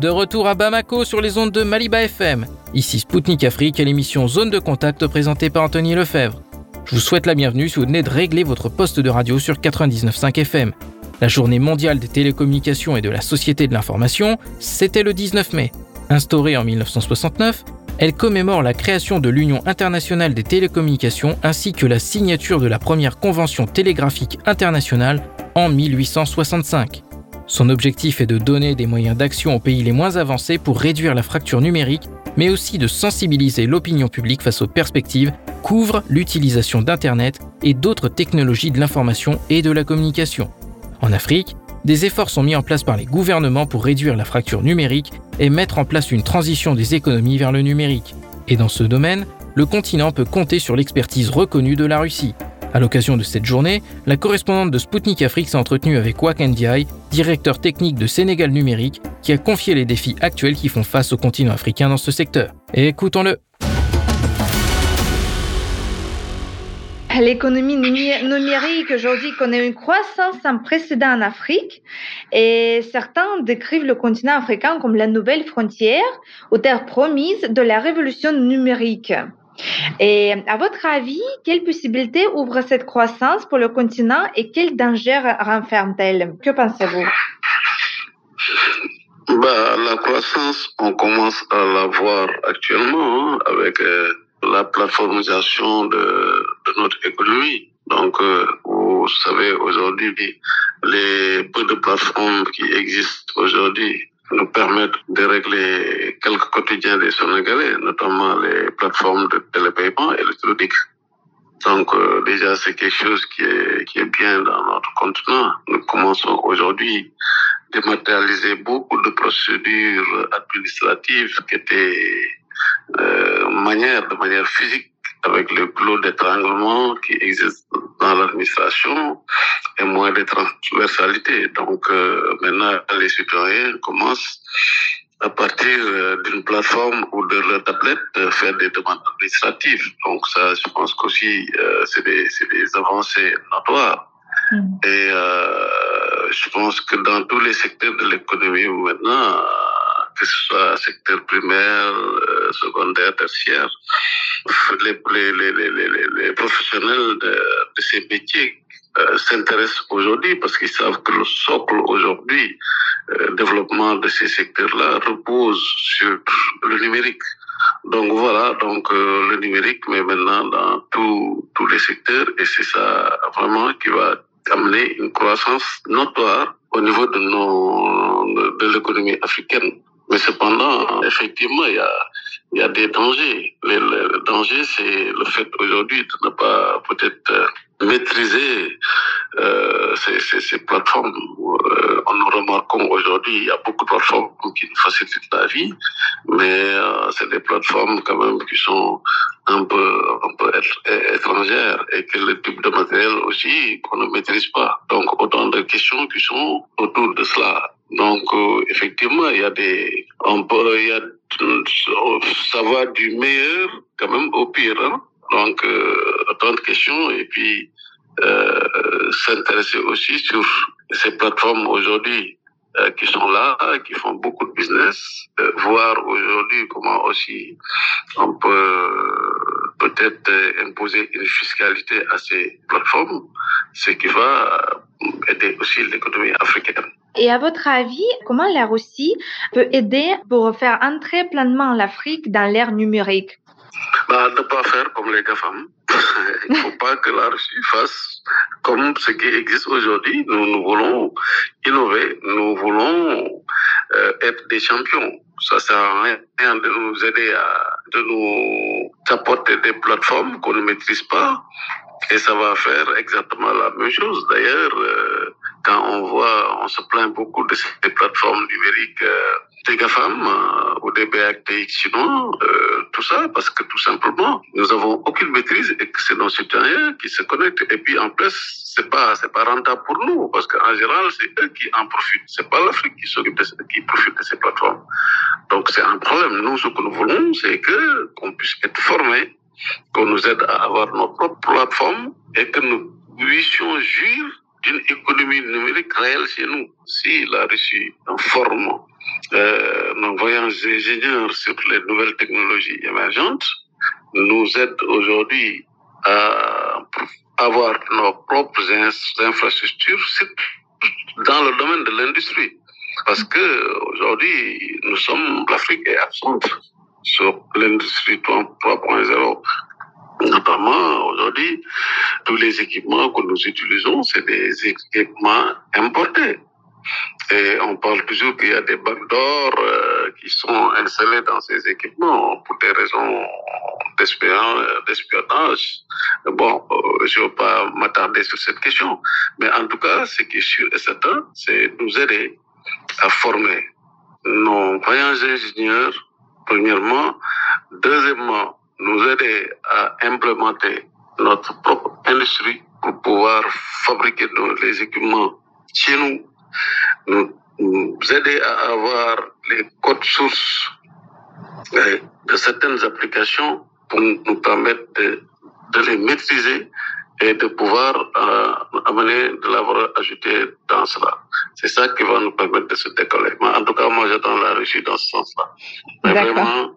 De 0.00 0.08
retour 0.08 0.48
à 0.48 0.54
Bamako 0.54 1.04
sur 1.04 1.20
les 1.20 1.36
ondes 1.36 1.50
de 1.50 1.62
Maliba 1.62 2.02
FM. 2.02 2.46
Ici 2.72 3.00
Spoutnik 3.00 3.44
Afrique 3.44 3.78
à 3.80 3.84
l'émission 3.84 4.26
Zone 4.28 4.48
de 4.48 4.58
contact 4.58 5.06
présentée 5.06 5.50
par 5.50 5.64
Anthony 5.64 5.94
Lefebvre. 5.94 6.40
Je 6.86 6.94
vous 6.94 7.02
souhaite 7.02 7.26
la 7.26 7.34
bienvenue 7.34 7.68
si 7.68 7.74
vous 7.74 7.84
venez 7.84 8.02
de 8.02 8.08
régler 8.08 8.42
votre 8.42 8.70
poste 8.70 8.98
de 8.98 9.10
radio 9.10 9.38
sur 9.38 9.56
99.5 9.56 10.40
FM. 10.40 10.72
La 11.20 11.28
journée 11.28 11.58
mondiale 11.58 11.98
des 11.98 12.08
télécommunications 12.08 12.96
et 12.96 13.02
de 13.02 13.10
la 13.10 13.20
société 13.20 13.68
de 13.68 13.74
l'information, 13.74 14.38
c'était 14.58 15.02
le 15.02 15.12
19 15.12 15.52
mai. 15.52 15.70
Instaurée 16.08 16.56
en 16.56 16.64
1969, 16.64 17.66
elle 17.98 18.14
commémore 18.14 18.62
la 18.62 18.72
création 18.72 19.20
de 19.20 19.28
l'Union 19.28 19.60
internationale 19.66 20.32
des 20.32 20.44
télécommunications 20.44 21.36
ainsi 21.42 21.74
que 21.74 21.84
la 21.84 21.98
signature 21.98 22.58
de 22.58 22.68
la 22.68 22.78
première 22.78 23.18
convention 23.18 23.66
télégraphique 23.66 24.38
internationale 24.46 25.22
en 25.54 25.68
1865. 25.68 27.02
Son 27.50 27.68
objectif 27.68 28.20
est 28.20 28.26
de 28.26 28.38
donner 28.38 28.76
des 28.76 28.86
moyens 28.86 29.16
d'action 29.16 29.56
aux 29.56 29.58
pays 29.58 29.82
les 29.82 29.90
moins 29.90 30.14
avancés 30.14 30.56
pour 30.56 30.78
réduire 30.78 31.16
la 31.16 31.24
fracture 31.24 31.60
numérique, 31.60 32.08
mais 32.36 32.48
aussi 32.48 32.78
de 32.78 32.86
sensibiliser 32.86 33.66
l'opinion 33.66 34.06
publique 34.06 34.42
face 34.42 34.62
aux 34.62 34.68
perspectives 34.68 35.32
qu'ouvre 35.64 36.04
l'utilisation 36.08 36.80
d'Internet 36.80 37.40
et 37.64 37.74
d'autres 37.74 38.08
technologies 38.08 38.70
de 38.70 38.78
l'information 38.78 39.40
et 39.50 39.62
de 39.62 39.72
la 39.72 39.82
communication. 39.82 40.48
En 41.00 41.12
Afrique, 41.12 41.56
des 41.84 42.04
efforts 42.06 42.30
sont 42.30 42.44
mis 42.44 42.54
en 42.54 42.62
place 42.62 42.84
par 42.84 42.96
les 42.96 43.04
gouvernements 43.04 43.66
pour 43.66 43.84
réduire 43.84 44.14
la 44.14 44.24
fracture 44.24 44.62
numérique 44.62 45.10
et 45.40 45.50
mettre 45.50 45.78
en 45.78 45.84
place 45.84 46.12
une 46.12 46.22
transition 46.22 46.76
des 46.76 46.94
économies 46.94 47.36
vers 47.36 47.50
le 47.50 47.62
numérique. 47.62 48.14
Et 48.46 48.56
dans 48.56 48.68
ce 48.68 48.84
domaine, 48.84 49.26
le 49.56 49.66
continent 49.66 50.12
peut 50.12 50.24
compter 50.24 50.60
sur 50.60 50.76
l'expertise 50.76 51.30
reconnue 51.30 51.74
de 51.74 51.84
la 51.84 51.98
Russie. 51.98 52.34
À 52.72 52.78
l'occasion 52.78 53.16
de 53.16 53.24
cette 53.24 53.44
journée, 53.44 53.82
la 54.06 54.16
correspondante 54.16 54.70
de 54.70 54.78
Sputnik 54.78 55.22
Afrique 55.22 55.48
s'est 55.48 55.56
entretenue 55.56 55.96
avec 55.96 56.22
Wak 56.22 56.38
Ndiaye, 56.38 56.86
directeur 57.10 57.60
technique 57.60 57.96
de 57.96 58.06
Sénégal 58.06 58.50
Numérique, 58.50 59.02
qui 59.22 59.32
a 59.32 59.38
confié 59.38 59.74
les 59.74 59.84
défis 59.84 60.14
actuels 60.20 60.54
qui 60.54 60.68
font 60.68 60.84
face 60.84 61.12
au 61.12 61.16
continent 61.16 61.52
africain 61.52 61.88
dans 61.88 61.96
ce 61.96 62.12
secteur. 62.12 62.52
Écoutons-le. 62.72 63.38
L'économie 67.20 67.76
numérique 67.76 68.90
aujourd'hui 68.94 69.32
connaît 69.36 69.66
une 69.66 69.74
croissance 69.74 70.36
sans 70.42 70.58
précédent 70.58 71.08
en 71.08 71.20
Afrique 71.20 71.82
et 72.32 72.82
certains 72.92 73.42
décrivent 73.42 73.84
le 73.84 73.96
continent 73.96 74.38
africain 74.38 74.78
comme 74.80 74.94
la 74.94 75.08
nouvelle 75.08 75.44
frontière 75.44 76.04
aux 76.52 76.58
terres 76.58 76.86
promises 76.86 77.42
de 77.50 77.62
la 77.62 77.80
révolution 77.80 78.32
numérique. 78.32 79.12
Et 79.98 80.32
à 80.46 80.56
votre 80.56 80.84
avis, 80.86 81.22
quelles 81.44 81.64
possibilités 81.64 82.26
ouvre 82.34 82.60
cette 82.62 82.86
croissance 82.86 83.46
pour 83.46 83.58
le 83.58 83.68
continent 83.68 84.28
et 84.34 84.50
quels 84.50 84.76
dangers 84.76 85.20
renferme-t-elle? 85.40 86.36
Que 86.42 86.50
pensez-vous? 86.50 87.06
Bah, 89.28 89.76
La 89.76 89.96
croissance, 89.96 90.74
on 90.78 90.92
commence 90.94 91.44
à 91.50 91.64
la 91.64 91.86
voir 91.86 92.28
actuellement 92.48 93.34
hein, 93.34 93.38
avec 93.46 93.80
euh, 93.80 94.12
la 94.42 94.64
plateformisation 94.64 95.86
de, 95.86 96.46
notre 96.78 96.98
économie. 97.06 97.68
Donc, 97.86 98.20
euh, 98.20 98.46
vous 98.64 99.06
savez, 99.24 99.52
aujourd'hui, 99.52 100.40
les 100.84 101.44
peu 101.44 101.64
de 101.64 101.74
plateformes 101.74 102.44
qui 102.52 102.64
existent 102.72 103.34
aujourd'hui 103.36 104.09
nous 104.32 104.46
permettre 104.46 104.98
de 105.08 105.24
régler 105.24 106.18
quelques 106.22 106.50
quotidiens 106.50 106.98
des 106.98 107.10
Sénégalais, 107.10 107.76
notamment 107.78 108.38
les 108.38 108.70
plateformes 108.72 109.28
de 109.28 109.38
télépaiement 109.52 110.12
électronique. 110.14 110.72
Donc 111.64 111.92
euh, 111.94 112.22
déjà, 112.24 112.56
c'est 112.56 112.74
quelque 112.74 112.94
chose 112.94 113.24
qui 113.26 113.42
est, 113.42 113.84
qui 113.86 113.98
est 113.98 114.18
bien 114.18 114.40
dans 114.42 114.64
notre 114.66 114.92
continent. 114.94 115.52
Nous 115.68 115.80
commençons 115.80 116.40
aujourd'hui 116.44 117.12
à 117.74 117.80
matérialiser 117.88 118.56
beaucoup 118.56 119.00
de 119.02 119.10
procédures 119.10 120.28
administratives 120.32 121.36
qui 121.48 121.54
étaient 121.56 122.28
euh, 122.98 123.48
manière, 123.50 124.08
de 124.08 124.14
manière 124.16 124.46
physique 124.46 124.90
avec 125.24 125.50
le 125.52 125.66
clos 125.68 125.98
d'étranglement 126.00 126.94
qui 126.96 127.14
existe 127.20 127.66
dans 128.00 128.14
l'administration 128.14 129.20
et 129.78 129.84
moins 129.84 130.12
de 130.12 130.22
transversalité. 130.22 131.48
Donc 131.48 131.88
euh, 131.90 132.36
maintenant, 132.40 132.78
les 132.98 133.08
citoyens 133.08 133.78
commencent 133.82 134.40
à 135.20 135.28
partir 135.28 135.78
euh, 135.78 136.22
d'une 136.24 136.42
plateforme 136.42 137.04
ou 137.12 137.26
de 137.26 137.38
leur 137.40 137.62
tablette 137.64 137.98
faire 138.30 138.56
des 138.56 138.70
demandes 138.70 139.00
administratives. 139.14 139.84
Donc 140.06 140.26
ça, 140.28 140.54
je 140.54 140.72
pense 140.72 140.94
qu'aussi, 140.94 141.50
euh, 141.58 141.84
c'est 141.86 142.04
des, 142.04 142.26
des 142.52 142.76
avancées 142.76 143.34
notoires. 143.52 144.10
Mm. 144.52 144.78
Et 144.84 145.08
euh, 145.12 146.30
je 146.30 146.48
pense 146.50 146.80
que 146.80 146.96
dans 146.96 147.24
tous 147.24 147.40
les 147.40 147.52
secteurs 147.52 147.96
de 147.96 148.06
l'économie 148.06 148.66
maintenant, 148.68 149.44
que 150.18 150.26
ce 150.26 150.36
soit 150.46 150.76
secteur 150.78 151.24
primaire, 151.26 151.92
secondaire, 152.52 153.14
tertiaire. 153.16 153.70
Les, 154.84 154.98
les, 155.12 155.52
les, 155.52 156.06
les 156.16 156.32
professionnels 156.32 157.18
de, 157.20 157.32
ces 157.78 158.06
métiers 158.10 158.62
euh, 158.98 159.16
s'intéressent 159.18 159.86
aujourd'hui 159.90 160.36
parce 160.36 160.56
qu'ils 160.58 160.68
savent 160.68 161.02
que 161.02 161.12
le 161.12 161.24
socle 161.24 161.76
aujourd'hui, 161.86 162.58
euh, 163.10 163.34
développement 163.34 163.96
de 163.96 164.08
ces 164.08 164.28
secteurs-là 164.28 165.00
repose 165.06 165.60
sur 165.76 166.18
le 166.62 166.78
numérique. 166.78 167.22
Donc 167.84 168.12
voilà, 168.12 168.54
donc 168.60 168.90
euh, 168.92 169.30
le 169.30 169.36
numérique, 169.36 169.84
mais 169.88 170.02
maintenant 170.02 170.44
dans 170.48 170.80
tous 170.92 171.48
tous 171.54 171.66
les 171.66 171.78
secteurs, 171.78 172.26
et 172.38 172.44
c'est 172.44 172.62
ça 172.62 173.18
vraiment 173.36 173.72
qui 173.74 173.88
va 173.90 174.16
amener 174.50 174.96
une 174.96 175.12
croissance 175.12 175.80
notoire 175.86 176.54
au 176.72 176.80
niveau 176.80 177.06
de 177.06 178.66
l'économie 178.72 179.18
africaine. 179.22 179.80
Mais 180.10 180.18
cependant, 180.18 181.02
effectivement, 181.02 181.64
il 181.66 181.74
y 181.74 181.78
a, 181.78 181.90
il 182.52 182.60
y 182.60 182.62
a 182.62 182.68
des 182.68 182.88
dangers. 182.88 183.56
Le, 183.62 183.78
le 183.78 184.22
danger, 184.26 184.64
c'est 184.64 185.12
le 185.12 185.24
fait 185.24 185.48
aujourd'hui 185.58 186.02
de 186.02 186.28
ne 186.28 186.30
pas 186.30 186.82
peut-être 186.88 187.30
euh, 187.30 187.46
maîtriser 187.86 188.78
euh, 189.38 189.94
ces, 189.96 190.18
ces, 190.20 190.40
ces, 190.40 190.58
plateformes. 190.58 191.14
Euh, 191.14 192.02
nous 192.12 192.30
remarquons 192.38 192.88
aujourd'hui, 192.90 193.36
il 193.36 193.44
y 193.44 193.50
a 193.50 193.58
beaucoup 193.64 193.84
de 193.84 193.90
plateformes 193.90 194.30
qui 194.56 194.66
nous 194.66 194.76
facilitent 194.76 195.32
la 195.32 195.46
vie, 195.46 195.72
mais 196.28 196.64
euh, 196.64 197.10
c'est 197.12 197.30
des 197.30 197.40
plateformes 197.40 198.00
quand 198.02 198.16
même 198.16 198.38
qui 198.46 198.56
sont 198.56 199.00
un 199.46 199.64
peu, 199.64 200.02
un 200.22 200.34
peu 200.36 200.52
étrangères 201.14 201.84
et 201.92 202.04
que 202.06 202.18
le 202.18 202.40
type 202.42 202.60
de 202.62 202.70
matériel 202.70 203.14
aussi 203.24 203.80
qu'on 203.82 203.98
ne 203.98 204.10
maîtrise 204.10 204.46
pas. 204.48 204.80
Donc 204.90 205.22
autant 205.22 205.48
de 205.48 205.62
questions 205.62 206.06
qui 206.08 206.20
sont 206.20 206.64
autour 206.78 207.14
de 207.14 207.24
cela. 207.24 207.72
Donc 207.92 208.22
euh, 208.32 208.64
effectivement, 208.68 209.28
il 209.28 209.40
y 209.40 209.44
a 209.44 209.50
des, 209.50 210.06
on 210.24 210.44
peut, 210.44 210.78
il 210.80 210.88
y 210.88 210.92
a, 210.92 211.00
ça 212.52 212.62
va 212.62 212.86
du 212.86 213.16
meilleur 213.16 213.68
quand 213.98 214.08
même 214.08 214.32
au 214.34 214.46
pire. 214.46 214.80
Hein? 214.80 215.02
Donc 215.30 215.64
euh, 215.64 216.24
autant 216.30 216.52
de 216.52 216.60
questions 216.60 217.10
et 217.10 217.24
puis 217.26 217.70
euh, 218.22 219.12
s'intéresser 219.12 219.78
aussi 219.78 220.18
sur 220.18 220.44
ces 220.90 221.16
plateformes 221.16 221.66
aujourd'hui 221.68 222.36
euh, 222.78 222.90
qui 222.92 223.06
sont 223.06 223.28
là, 223.30 223.56
qui 223.84 223.94
font 223.94 224.14
beaucoup 224.14 224.46
de 224.46 224.52
business, 224.52 225.26
voir 225.58 226.04
aujourd'hui 226.06 226.68
comment 226.68 227.04
aussi 227.04 227.56
on 228.16 228.34
peut 228.34 228.90
peut-être 229.78 230.30
imposer 230.64 231.08
une 231.14 231.26
fiscalité 231.26 232.04
à 232.12 232.18
ces 232.18 232.60
plateformes, 232.68 233.28
ce 233.72 233.92
qui 233.92 234.08
va 234.08 234.82
aider 235.28 235.56
aussi 235.60 235.84
l'économie 235.84 236.32
africaine. 236.40 236.99
Et 237.16 237.30
à 237.30 237.38
votre 237.38 237.66
avis, 237.66 238.06
comment 238.26 238.46
la 238.52 238.66
Russie 238.66 239.14
peut 239.52 239.68
aider 239.72 240.14
pour 240.28 240.56
faire 240.56 240.78
entrer 240.82 241.24
pleinement 241.28 241.74
l'Afrique 241.74 242.30
dans 242.30 242.50
l'ère 242.50 242.72
numérique? 242.72 243.38
Bah, 244.08 244.28
ne 244.36 244.42
pas 244.42 244.62
faire 244.64 244.92
comme 244.94 245.12
les 245.12 245.22
GAFAM. 245.22 245.68
Il 246.48 246.52
ne 246.52 246.56
faut 246.56 246.76
pas 246.78 246.96
que 246.96 247.10
la 247.10 247.28
Russie 247.28 247.62
fasse 247.70 248.22
comme 248.62 248.94
ce 248.96 249.12
qui 249.12 249.26
existe 249.26 249.68
aujourd'hui. 249.68 250.24
Nous, 250.26 250.46
nous 250.46 250.62
voulons 250.62 251.14
innover, 251.66 252.18
nous 252.22 252.56
voulons 252.56 253.42
euh, 253.94 254.12
être 254.22 254.46
des 254.48 254.60
champions. 254.60 255.12
Ça 255.40 255.58
sert 255.58 255.76
à 255.76 256.02
rien 256.38 256.54
de 256.56 256.68
nous 256.68 257.04
aider 257.04 257.32
à 257.32 257.70
de 257.92 258.02
nous 258.02 258.90
apporter 259.08 259.56
des 259.58 259.72
plateformes 259.72 260.40
qu'on 260.40 260.54
ne 260.54 260.62
maîtrise 260.62 261.02
pas. 261.04 261.42
Et 262.10 262.18
ça 262.18 262.34
va 262.34 262.54
faire 262.54 262.96
exactement 262.96 263.52
la 263.52 263.70
même 263.70 263.90
chose. 263.90 264.26
D'ailleurs, 264.30 264.76
euh, 264.76 265.09
quand 265.64 265.82
on 265.94 266.08
voit, 266.08 266.62
on 266.62 266.68
se 266.68 266.82
plaint 266.82 267.12
beaucoup 267.14 267.46
de 267.46 267.54
ces 267.54 267.90
plateformes 267.90 268.46
numériques 268.46 269.02
euh, 269.02 269.32
des 269.66 269.76
GAFAM 269.76 270.26
euh, 270.26 270.74
ou 270.82 270.90
des 270.92 271.06
BATX 271.06 271.68
chinois, 271.68 272.30
euh, 272.42 272.82
tout 272.92 273.02
ça, 273.02 273.28
parce 273.28 273.50
que 273.50 273.62
tout 273.64 273.78
simplement, 273.78 274.40
nous 274.54 274.72
avons 274.72 274.94
aucune 275.06 275.30
maîtrise 275.30 275.76
et 275.78 275.90
que 275.90 276.02
c'est 276.02 276.16
nos 276.16 276.30
citoyens 276.30 276.94
qui 276.94 277.08
se 277.08 277.22
connectent. 277.22 277.66
Et 277.70 277.78
puis 277.78 277.98
en 277.98 278.10
plus, 278.10 278.34
c'est 278.64 278.88
pas 278.88 279.14
c'est 279.16 279.32
pas 279.32 279.44
rentable 279.44 279.82
pour 279.86 279.98
nous 280.06 280.28
parce 280.28 280.46
qu'en 280.46 280.74
général, 280.74 281.04
c'est 281.10 281.30
eux 281.42 281.48
qui 281.48 281.68
en 281.74 281.86
profitent. 281.86 282.22
C'est 282.26 282.48
pas 282.48 282.64
l'Afrique 282.64 282.96
qui 282.96 283.06
s'occupe 283.06 283.40
qui 283.72 283.82
profite 283.82 284.16
de 284.16 284.22
ces 284.22 284.36
plateformes. 284.36 284.82
Donc 285.50 285.68
c'est 285.70 285.82
un 285.82 285.98
problème. 285.98 286.40
Nous, 286.40 286.56
ce 286.56 286.68
que 286.68 286.82
nous 286.82 286.92
voulons, 286.92 287.34
c'est 287.34 287.60
que 287.60 288.12
qu'on 288.16 288.32
puisse 288.32 288.56
être 288.62 288.80
formés, 288.80 289.36
qu'on 289.92 290.06
nous 290.06 290.26
aide 290.26 290.42
à 290.48 290.64
avoir 290.64 290.94
notre 290.94 291.14
propre 291.14 291.40
plateforme 291.40 292.14
et 292.34 292.50
que 292.50 292.60
nous 292.60 292.92
puissions 293.18 293.78
jouir 293.80 294.39
d'une 294.62 294.80
économie 294.88 295.40
numérique 295.40 295.92
réelle 295.94 296.26
chez 296.26 296.46
nous. 296.46 296.68
Si 296.86 297.26
la 297.26 297.46
Russie 297.46 297.92
forme 298.18 298.80
euh, 299.32 299.94
nos 299.94 300.16
voyants 300.16 300.44
ingénieurs 300.44 301.32
sur 301.32 301.54
les 301.70 301.80
nouvelles 301.88 302.16
technologies 302.16 302.80
émergentes, 302.82 303.46
nous 304.14 304.46
aide 304.58 304.76
aujourd'hui 304.88 305.64
à 306.04 306.82
avoir 307.38 307.78
nos 307.92 308.12
propres 308.28 308.72
infrastructures 309.20 310.06
dans 311.26 311.42
le 311.44 311.56
domaine 311.56 311.84
de 311.84 311.90
l'industrie. 311.90 312.52
Parce 313.06 313.24
que 313.24 313.44
aujourd'hui, 313.92 314.78
nous 314.84 314.96
sommes, 314.96 315.44
l'Afrique 315.48 315.86
est 315.86 315.98
absente 315.98 316.48
sur 317.02 317.42
l'industrie 317.54 318.18
3.0 318.18 319.42
Notamment, 320.20 321.06
aujourd'hui, 321.06 321.62
tous 322.26 322.36
les 322.36 322.60
équipements 322.60 323.10
que 323.10 323.22
nous 323.22 323.36
utilisons, 323.36 324.02
c'est 324.02 324.24
des 324.26 324.66
équipements 324.66 325.46
importés. 325.74 326.38
Et 327.30 327.58
on 327.60 327.76
parle 327.76 328.04
toujours 328.06 328.36
qu'il 328.36 328.48
y 328.48 328.54
a 328.54 328.62
des 328.62 328.76
backdoors 328.76 329.54
euh, 329.58 330.10
qui 330.20 330.28
sont 330.28 330.70
installés 330.72 331.22
dans 331.22 331.40
ces 331.40 331.68
équipements 331.68 332.38
pour 332.38 332.58
des 332.58 332.72
raisons 332.72 333.24
d'espionnage. 333.98 335.80
Bon, 336.26 336.64
euh, 336.70 337.06
je 337.06 337.20
ne 337.20 337.24
veux 337.26 337.34
pas 337.34 337.70
m'attarder 337.76 338.22
sur 338.24 338.38
cette 338.38 338.58
question. 338.60 339.00
Mais 339.38 339.50
en 339.52 339.66
tout 339.68 339.78
cas, 339.78 340.06
ce 340.06 340.22
qui 340.22 340.38
est 340.38 340.40
sûr 340.40 340.68
et 340.72 340.78
certain, 340.78 341.24
c'est 341.34 341.72
nous 341.80 341.98
aider 341.98 342.38
à 343.00 343.08
former 343.08 343.64
nos 344.24 344.80
voyants 344.80 345.14
ingénieurs, 345.14 345.94
premièrement. 346.46 347.16
Deuxièmement, 347.82 348.59
nous 348.80 349.08
aider 349.08 349.50
à 349.70 349.96
implémenter 350.02 350.86
notre 351.18 351.60
propre 351.62 351.98
industrie 352.06 352.62
pour 352.82 353.00
pouvoir 353.02 353.44
fabriquer 353.84 354.26
les 354.62 354.82
équipements 354.82 355.38
chez 355.74 355.96
nous, 355.96 356.26
nous, 357.58 357.98
aider 358.10 358.40
à 358.40 358.72
avoir 358.72 359.16
les 359.50 359.68
codes 359.82 360.02
sources 360.04 360.70
de 361.72 362.36
certaines 362.36 362.82
applications 362.82 363.64
pour 363.88 364.00
nous 364.00 364.40
permettre 364.40 364.82
de 364.94 365.80
les 365.86 365.98
maîtriser 365.98 366.70
et 367.20 367.34
de 367.34 367.46
pouvoir 367.48 367.94
euh, 368.16 368.80
amener 368.86 369.28
de 369.42 369.48
la 369.52 369.60
valeur 369.62 369.92
ajoutée 369.98 370.40
dans 370.68 370.86
cela. 370.86 371.18
C'est 371.54 371.68
ça 371.68 371.88
qui 371.88 372.02
va 372.02 372.18
nous 372.20 372.32
permettre 372.32 372.68
de 372.68 372.74
se 372.74 372.88
décoller. 372.94 373.32
Mais 373.40 373.48
en 373.48 373.62
tout 373.64 373.74
cas, 373.74 373.88
moi, 373.90 374.06
j'attends 374.08 374.38
la 374.38 374.54
réussite 374.54 374.86
dans 374.86 374.96
ce 374.96 375.08
sens-là. 375.08 375.44
Mais 376.04 376.12
vraiment, 376.12 376.70